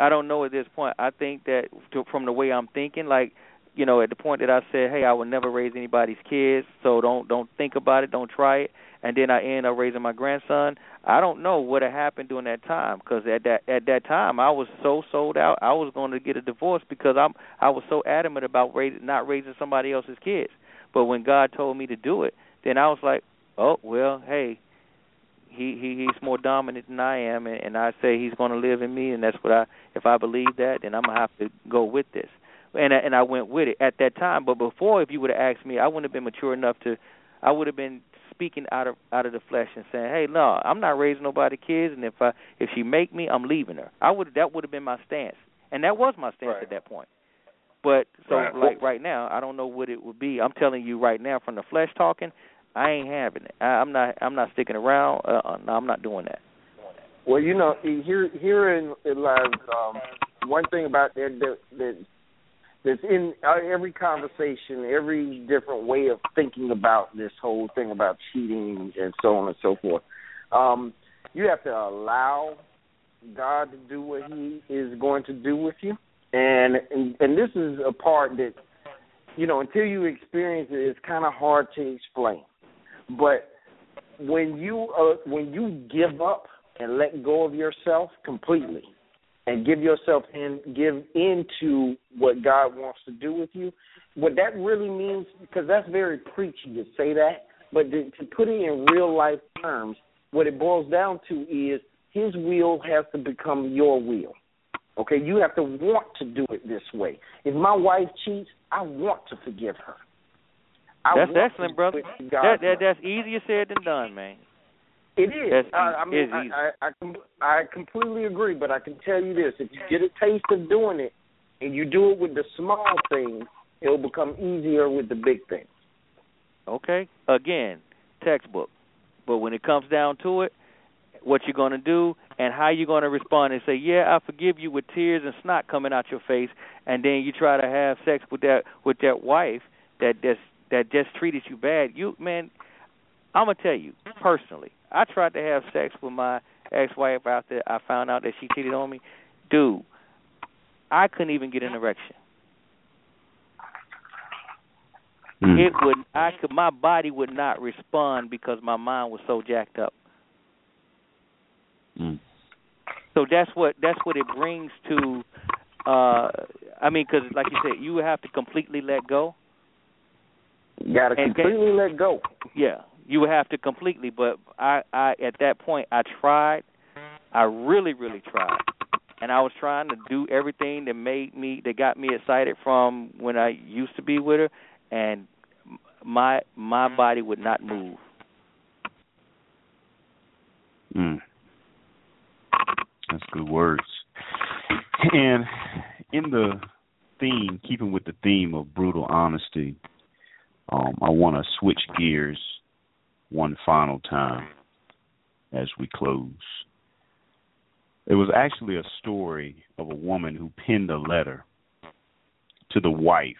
[0.00, 0.96] I don't know at this point.
[0.98, 3.32] I think that to, from the way I'm thinking, like
[3.74, 6.66] you know, at the point that I said, "Hey, I would never raise anybody's kids,
[6.82, 8.70] so don't don't think about it, don't try it,"
[9.02, 10.76] and then I end up raising my grandson.
[11.04, 14.38] I don't know what had happened during that time because at that at that time
[14.38, 15.58] I was so sold out.
[15.60, 19.04] I was going to get a divorce because I'm I was so adamant about raising,
[19.04, 20.50] not raising somebody else's kids.
[20.94, 23.24] But when God told me to do it, then I was like,
[23.58, 24.58] "Oh well, hey."
[25.54, 28.56] He he he's more dominant than I am, and, and I say he's going to
[28.56, 29.66] live in me, and that's what I.
[29.94, 32.28] If I believe that, then I'm gonna have to go with this
[32.74, 34.44] and and I went with it at that time.
[34.44, 36.96] But before, if you would have asked me, I wouldn't have been mature enough to.
[37.42, 38.00] I would have been
[38.34, 41.56] speaking out of out of the flesh and saying, "Hey, no, I'm not raising nobody
[41.56, 44.64] kids, and if I if she make me, I'm leaving her." I would that would
[44.64, 45.36] have been my stance,
[45.70, 47.08] and that was my stance at that point.
[47.82, 48.54] But so Right.
[48.54, 50.40] like right now, I don't know what it would be.
[50.40, 52.32] I'm telling you right now, from the flesh talking,
[52.74, 53.54] I ain't having it.
[53.60, 54.16] I, I'm not.
[54.20, 55.22] I'm not sticking around.
[55.24, 56.40] Uh, uh, no, I'm not doing that.
[57.26, 60.00] Well, you know, here here in, in um,
[60.46, 61.96] one thing about that that, that
[62.84, 68.18] that's in uh, every conversation, every different way of thinking about this whole thing about
[68.32, 70.02] cheating and so on and so forth.
[70.50, 70.92] Um,
[71.32, 72.56] you have to allow
[73.36, 75.96] God to do what He is going to do with you,
[76.32, 78.54] and and, and this is a part that
[79.36, 82.42] you know until you experience it, it's kind of hard to explain.
[83.18, 83.48] But
[84.18, 86.46] when you uh, when you give up
[86.80, 88.82] and let go of yourself completely
[89.46, 93.72] and give yourself in give into what God wants to do with you,
[94.14, 98.48] what that really means because that's very preachy to say that, but to, to put
[98.48, 99.96] it in real life terms,
[100.30, 101.80] what it boils down to is
[102.10, 104.34] his will has to become your will.
[104.98, 107.18] Okay, you have to want to do it this way.
[107.44, 109.94] If my wife cheats, I want to forgive her.
[111.04, 112.02] I That's excellent, brother.
[112.30, 114.36] That, that that's easier said than done, man.
[115.16, 115.50] It is.
[115.50, 116.70] That's I, I mean, I.
[116.80, 120.08] I, I, I completely agree, but I can tell you this: if you get a
[120.24, 121.12] taste of doing it,
[121.60, 123.44] and you do it with the small things,
[123.80, 125.68] it'll become easier with the big things.
[126.66, 127.08] Okay.
[127.28, 127.80] Again,
[128.24, 128.70] textbook.
[129.26, 130.52] But when it comes down to it,
[131.22, 134.24] what you're going to do and how you're going to respond and say, "Yeah, I
[134.24, 136.50] forgive you" with tears and snot coming out your face,
[136.86, 139.62] and then you try to have sex with that with that wife
[140.00, 141.90] that just that just treated you bad.
[141.94, 142.50] You man,
[143.34, 144.72] I'm gonna tell you personally.
[144.92, 146.40] I tried to have sex with my
[146.70, 149.00] ex-wife after I found out that she cheated on me.
[149.50, 149.82] Dude,
[150.90, 152.14] I couldn't even get an erection.
[155.58, 159.76] It would I could my body would not respond because my mind was so jacked
[159.78, 159.92] up.
[163.14, 165.24] So that's what that's what it brings to.
[165.84, 166.28] uh
[166.80, 169.34] I mean, because like you said, you have to completely let go.
[170.84, 172.20] You got to completely let go.
[172.54, 172.82] Yeah,
[173.12, 174.08] you would have to completely.
[174.10, 176.62] But I, I at that point, I tried.
[177.34, 178.60] I really, really tried,
[179.22, 183.10] and I was trying to do everything that made me, that got me excited from
[183.18, 184.48] when I used to be with her,
[184.90, 185.26] and
[186.04, 187.96] my my body would not move.
[190.94, 191.20] Mm.
[193.10, 193.82] That's good words.
[195.12, 195.44] And
[196.12, 196.60] in the
[197.18, 199.74] theme, keeping with the theme of brutal honesty,
[200.70, 202.38] um, I want to switch gears
[203.32, 204.48] one final time
[205.52, 206.30] as we close.
[208.06, 211.44] It was actually a story of a woman who penned a letter
[212.72, 213.36] to the wife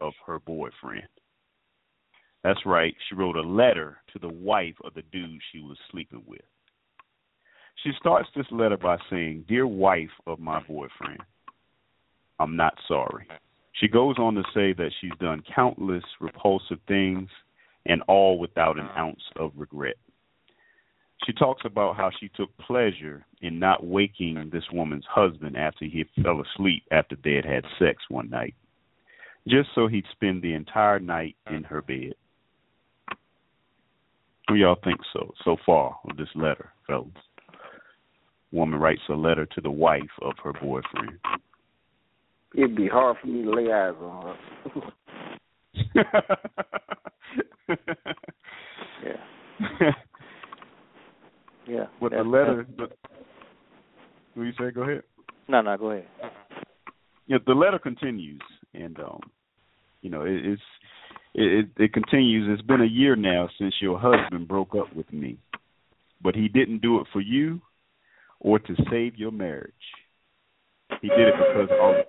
[0.00, 1.08] of her boyfriend.
[2.44, 6.22] That's right, she wrote a letter to the wife of the dude she was sleeping
[6.26, 6.40] with.
[7.82, 11.20] She starts this letter by saying, Dear wife of my boyfriend,
[12.38, 13.26] I'm not sorry.
[13.72, 17.28] She goes on to say that she's done countless repulsive things
[17.88, 19.96] and all without an ounce of regret.
[21.26, 26.04] She talks about how she took pleasure in not waking this woman's husband after he
[26.22, 28.54] fell asleep after they had had sex one night,
[29.48, 32.14] just so he'd spend the entire night in her bed.
[34.46, 37.08] What do y'all think so so far of this letter, fellas?
[38.52, 41.18] Woman writes a letter to the wife of her boyfriend.
[42.54, 44.92] It'd be hard for me to lay eyes on her.
[47.68, 49.90] yeah.
[51.66, 51.84] yeah.
[52.00, 52.92] But the letter, that-
[54.34, 54.70] what you say?
[54.70, 55.02] Go ahead.
[55.48, 56.06] no, no, go ahead.
[57.26, 58.40] Yeah, the letter continues,
[58.72, 59.20] and um,
[60.00, 60.62] you know, it, it's
[61.34, 62.48] it, it it continues.
[62.50, 65.38] It's been a year now since your husband broke up with me,
[66.22, 67.60] but he didn't do it for you
[68.40, 69.72] or to save your marriage.
[71.02, 72.04] He did it because our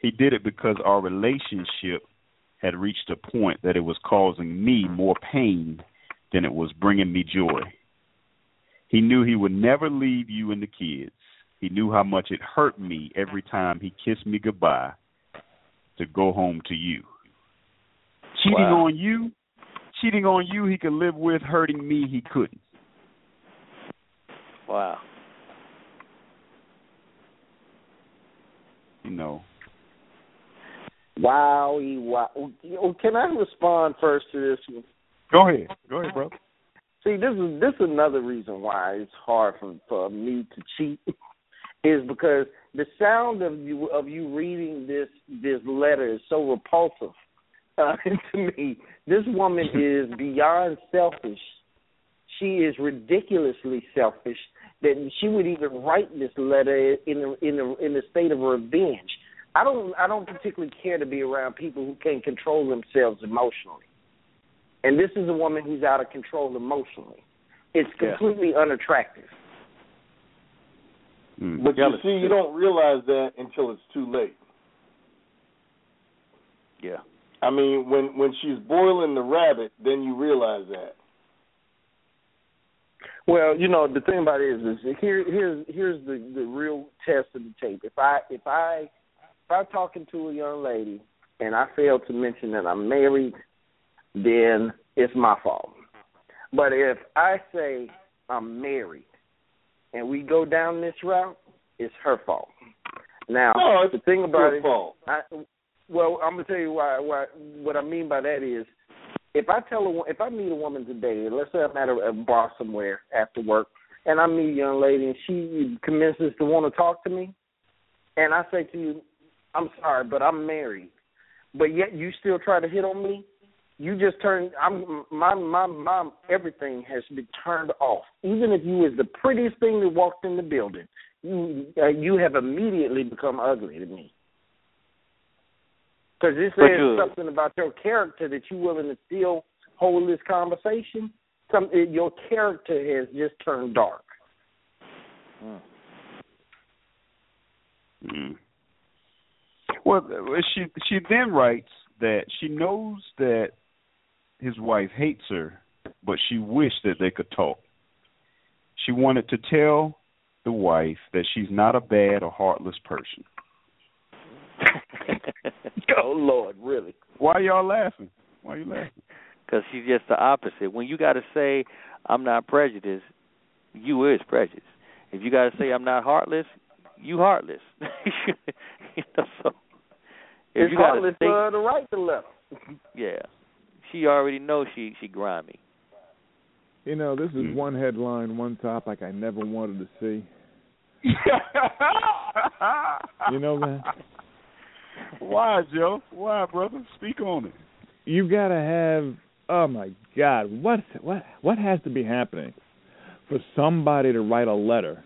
[0.00, 2.02] he did it because our relationship
[2.64, 5.82] had reached a point that it was causing me more pain
[6.32, 7.60] than it was bringing me joy.
[8.88, 11.12] He knew he would never leave you and the kids.
[11.60, 14.92] He knew how much it hurt me every time he kissed me goodbye
[15.98, 17.02] to go home to you.
[18.42, 18.86] Cheating Wow.
[18.86, 19.30] on you,
[20.00, 21.42] cheating on you, he could live with.
[21.42, 22.60] Hurting me, he couldn't.
[24.66, 24.98] Wow.
[29.02, 29.44] You know,
[31.18, 32.30] Wowie, wow.
[32.36, 34.82] Oh, Can I respond first to this
[35.30, 36.28] go ahead, go ahead, bro.
[37.04, 41.00] See, this is this is another reason why it's hard for for me to cheat,
[41.84, 45.08] is because the sound of you of you reading this
[45.42, 47.14] this letter is so repulsive
[47.78, 47.96] uh,
[48.32, 48.78] to me.
[49.06, 51.38] This woman is beyond selfish.
[52.40, 54.38] She is ridiculously selfish
[54.82, 58.40] that she would even write this letter in the, in the in the state of
[58.40, 59.10] revenge.
[59.54, 63.86] I don't I don't particularly care to be around people who can't control themselves emotionally.
[64.82, 67.22] And this is a woman who's out of control emotionally.
[67.72, 68.16] It's Yeah.
[68.16, 69.28] completely unattractive.
[71.40, 71.64] Mm.
[71.64, 74.36] But you see, you don't realize that until it's too late.
[76.80, 76.98] Yeah.
[77.42, 80.96] I mean, when when she's boiling the rabbit, then you realize that.
[83.26, 86.86] Well, you know, the thing about it is, is here here's here's the the real
[87.06, 87.80] test of the tape.
[87.84, 88.90] If I if I if
[89.50, 91.02] I'm talking to a young lady
[91.40, 93.34] and I fail to mention that I'm married,
[94.14, 95.72] then it's my fault.
[96.52, 97.88] But if I say
[98.28, 99.06] I'm married
[99.92, 101.36] and we go down this route,
[101.78, 102.48] it's her fault.
[103.28, 104.96] Now, No, it's the thing about it, fault.
[105.06, 105.20] I,
[105.88, 106.98] well, I'm gonna tell you why.
[107.00, 108.66] Why what I mean by that is,
[109.34, 112.08] if I tell a if I meet a woman today, let's say I'm at a,
[112.08, 113.68] a bar somewhere after work,
[114.06, 117.34] and I meet a young lady and she commences to want to talk to me,
[118.16, 119.02] and I say to you,
[119.54, 120.90] I'm sorry, but I'm married,
[121.54, 123.24] but yet you still try to hit on me.
[123.78, 124.50] You just turn.
[124.60, 128.04] I'm my my my everything has been turned off.
[128.22, 130.86] Even if you was the prettiest thing that walked in the building,
[131.22, 134.12] you uh, you have immediately become ugly to me.
[136.20, 139.44] Because it But says you- something about your character that you're willing to still
[139.76, 141.12] hold this conversation.
[141.50, 144.04] Some your character has just turned dark.
[145.44, 145.60] Mm.
[148.04, 148.36] Mm.
[149.84, 150.06] Well,
[150.54, 151.68] she she then writes
[152.00, 153.50] that she knows that
[154.38, 155.60] his wife hates her,
[156.04, 157.58] but she wished that they could talk.
[158.86, 159.98] She wanted to tell
[160.44, 163.24] the wife that she's not a bad or heartless person.
[166.02, 166.94] oh Lord, really?
[167.18, 168.10] Why y'all laughing?
[168.42, 169.02] Why are you laughing?
[169.44, 170.72] Because she's just the opposite.
[170.72, 171.64] When you got to say
[172.06, 173.04] I'm not prejudiced,
[173.72, 174.62] you is prejudiced.
[175.12, 176.46] If you got to say I'm not heartless,
[177.00, 177.60] you heartless.
[180.74, 181.96] you know, so if It's you got to heartless think, for her to write the
[181.96, 182.26] letter.
[182.96, 183.22] yeah,
[183.90, 185.58] she already knows she she grimy.
[186.84, 187.54] You know, this is hmm.
[187.54, 190.24] one headline, one topic I never wanted to see.
[193.30, 193.82] you know that?
[195.18, 196.02] Why, Joe?
[196.10, 196.84] Why, brother?
[196.96, 197.54] Speak on it.
[198.04, 199.14] You gotta have.
[199.48, 200.50] Oh my God!
[200.50, 202.54] What what what has to be happening
[203.28, 205.04] for somebody to write a letter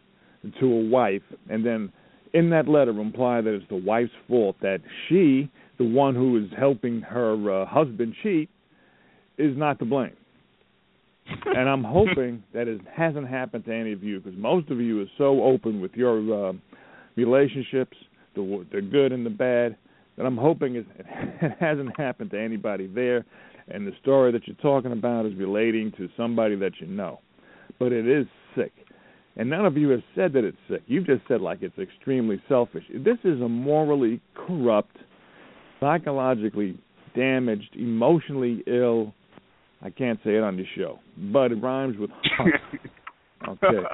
[0.60, 1.92] to a wife and then
[2.32, 6.50] in that letter imply that it's the wife's fault that she, the one who is
[6.58, 8.48] helping her uh, husband cheat,
[9.38, 10.16] is not to blame.
[11.46, 15.00] and I'm hoping that it hasn't happened to any of you because most of you
[15.02, 16.52] are so open with your uh,
[17.16, 17.96] relationships,
[18.34, 19.76] the the good and the bad,
[20.16, 23.24] that I'm hoping it, it hasn't happened to anybody there.
[23.68, 27.20] And the story that you're talking about is relating to somebody that you know,
[27.78, 28.26] but it is
[28.56, 28.72] sick.
[29.38, 30.82] And none of you have said that it's sick.
[30.88, 32.82] You've just said like it's extremely selfish.
[32.92, 34.96] This is a morally corrupt,
[35.78, 36.76] psychologically
[37.14, 39.14] damaged, emotionally ill.
[39.80, 42.10] I can't say it on the show, but it rhymes with.
[43.48, 43.86] okay.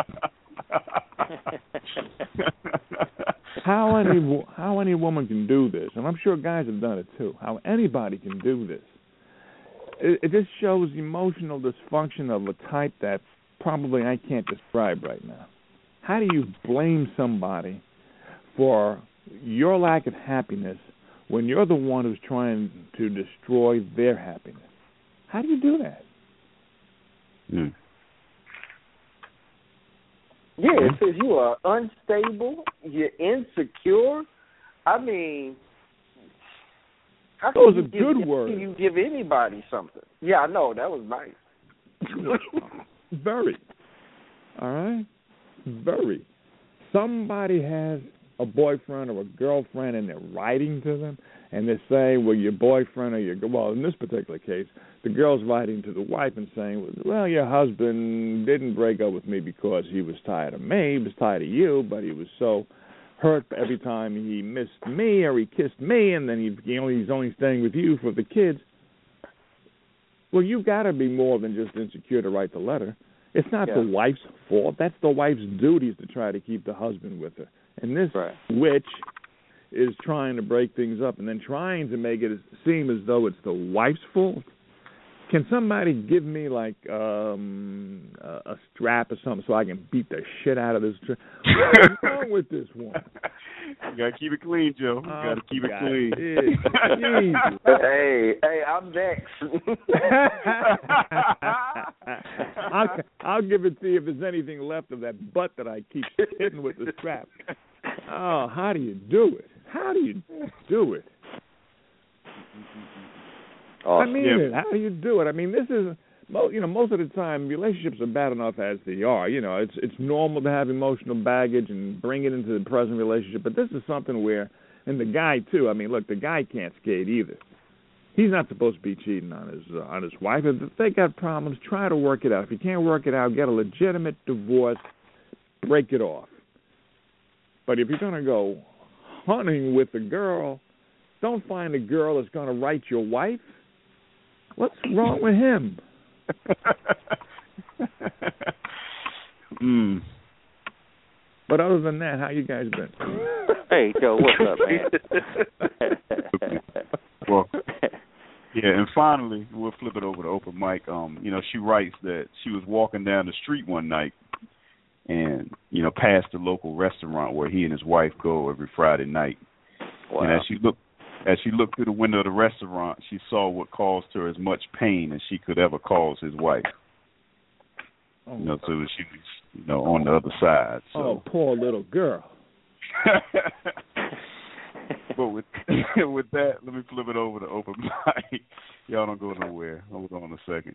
[3.64, 7.06] how any how any woman can do this, and I'm sure guys have done it
[7.18, 7.34] too.
[7.38, 8.80] How anybody can do this.
[10.00, 13.20] It, it just shows emotional dysfunction of a type that
[13.60, 15.46] probably I can't describe right now.
[16.02, 17.82] How do you blame somebody
[18.56, 19.00] for
[19.42, 20.76] your lack of happiness
[21.28, 24.60] when you're the one who's trying to destroy their happiness?
[25.28, 26.02] How do you do that?
[27.50, 27.68] Hmm.
[30.56, 34.22] Yeah, it says you are unstable, you're insecure.
[34.86, 35.56] I mean,
[37.38, 38.52] how can Those you are give, good how words.
[38.52, 40.02] Can you give anybody something?
[40.20, 41.30] Yeah, I know that was nice.
[43.12, 43.56] Very.
[44.60, 45.06] All right?
[45.66, 46.24] Very.
[46.92, 48.00] Somebody has
[48.40, 51.18] a boyfriend or a girlfriend and they're writing to them
[51.52, 54.66] and they're saying, well, your boyfriend or your, well, in this particular case,
[55.04, 59.26] the girl's writing to the wife and saying, well, your husband didn't break up with
[59.26, 62.26] me because he was tired of me, he was tired of you, but he was
[62.38, 62.66] so
[63.18, 67.00] hurt every time he missed me or he kissed me and then he, he only,
[67.00, 68.58] he's only staying with you for the kids.
[70.34, 72.96] Well, you've got to be more than just insecure to write the letter.
[73.34, 73.74] It's not Yeah.
[73.74, 74.76] the wife's fault.
[74.76, 77.46] That's the wife's duty is to try to keep the husband with her.
[77.82, 78.10] And this
[78.50, 78.86] witch
[79.70, 83.26] is trying to break things up and then trying to make it seem as though
[83.26, 84.42] it's the wife's fault.
[85.34, 90.08] Can somebody give me like um a, a strap or something so I can beat
[90.08, 90.94] the shit out of this?
[91.04, 92.94] Tra- What's wrong with this one?
[93.90, 95.00] You gotta keep it clean, Joe.
[95.02, 95.80] You gotta keep it God.
[95.80, 96.12] clean.
[96.14, 96.60] Jesus.
[97.66, 99.26] hey, hey, I'm next.
[102.72, 105.82] I'll, I'll give it to you if there's anything left of that butt that I
[105.92, 106.04] keep
[106.38, 107.26] hitting with the strap.
[108.08, 109.50] Oh, how do you do it?
[109.66, 110.22] How do you
[110.68, 111.04] do it?
[113.86, 114.36] I mean Yeah.
[114.36, 114.54] it.
[114.54, 115.26] How do you do it?
[115.26, 115.96] I mean, this is,
[116.52, 119.28] you know, most of the time relationships are bad enough as they are.
[119.28, 122.98] You know, it's it's normal to have emotional baggage and bring it into the present
[122.98, 123.42] relationship.
[123.42, 124.50] But this is something where,
[124.86, 125.68] and the guy too.
[125.68, 127.36] I mean, look, the guy can't skate either.
[128.16, 130.44] He's not supposed to be cheating on his uh, on his wife.
[130.44, 132.44] If they got problems, try to work it out.
[132.44, 134.78] If you can't work it out, get a legitimate divorce,
[135.66, 136.28] break it off.
[137.66, 138.58] But if you're gonna go
[139.26, 140.60] hunting with a girl,
[141.22, 143.40] don't find a girl that's gonna write your wife.
[144.56, 145.78] What's wrong with him?
[149.62, 150.00] mm.
[151.48, 152.90] But other than that, how you guys been?
[153.70, 154.90] Hey Joe, what's up, man?
[157.28, 157.48] Well,
[158.54, 160.86] yeah, and finally, we'll flip it over to open mic.
[160.88, 164.12] Um, you know, she writes that she was walking down the street one night,
[165.08, 169.06] and you know, past the local restaurant where he and his wife go every Friday
[169.06, 169.38] night.
[170.10, 170.24] Wow.
[170.24, 170.78] And as she looked,
[171.26, 174.38] as she looked through the window of the restaurant, she saw what caused her as
[174.38, 176.64] much pain as she could ever cause his wife.
[178.26, 179.20] Oh, You know, so she was,
[179.54, 180.80] you know, on the other side.
[180.92, 180.98] So.
[180.98, 182.30] oh poor little girl.
[185.16, 185.44] but with
[185.96, 187.74] with that, let me flip it over to open
[188.32, 188.42] mic.
[188.86, 189.84] Y'all don't go nowhere.
[189.90, 190.74] Hold on a second.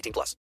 [0.01, 0.35] 18 plus.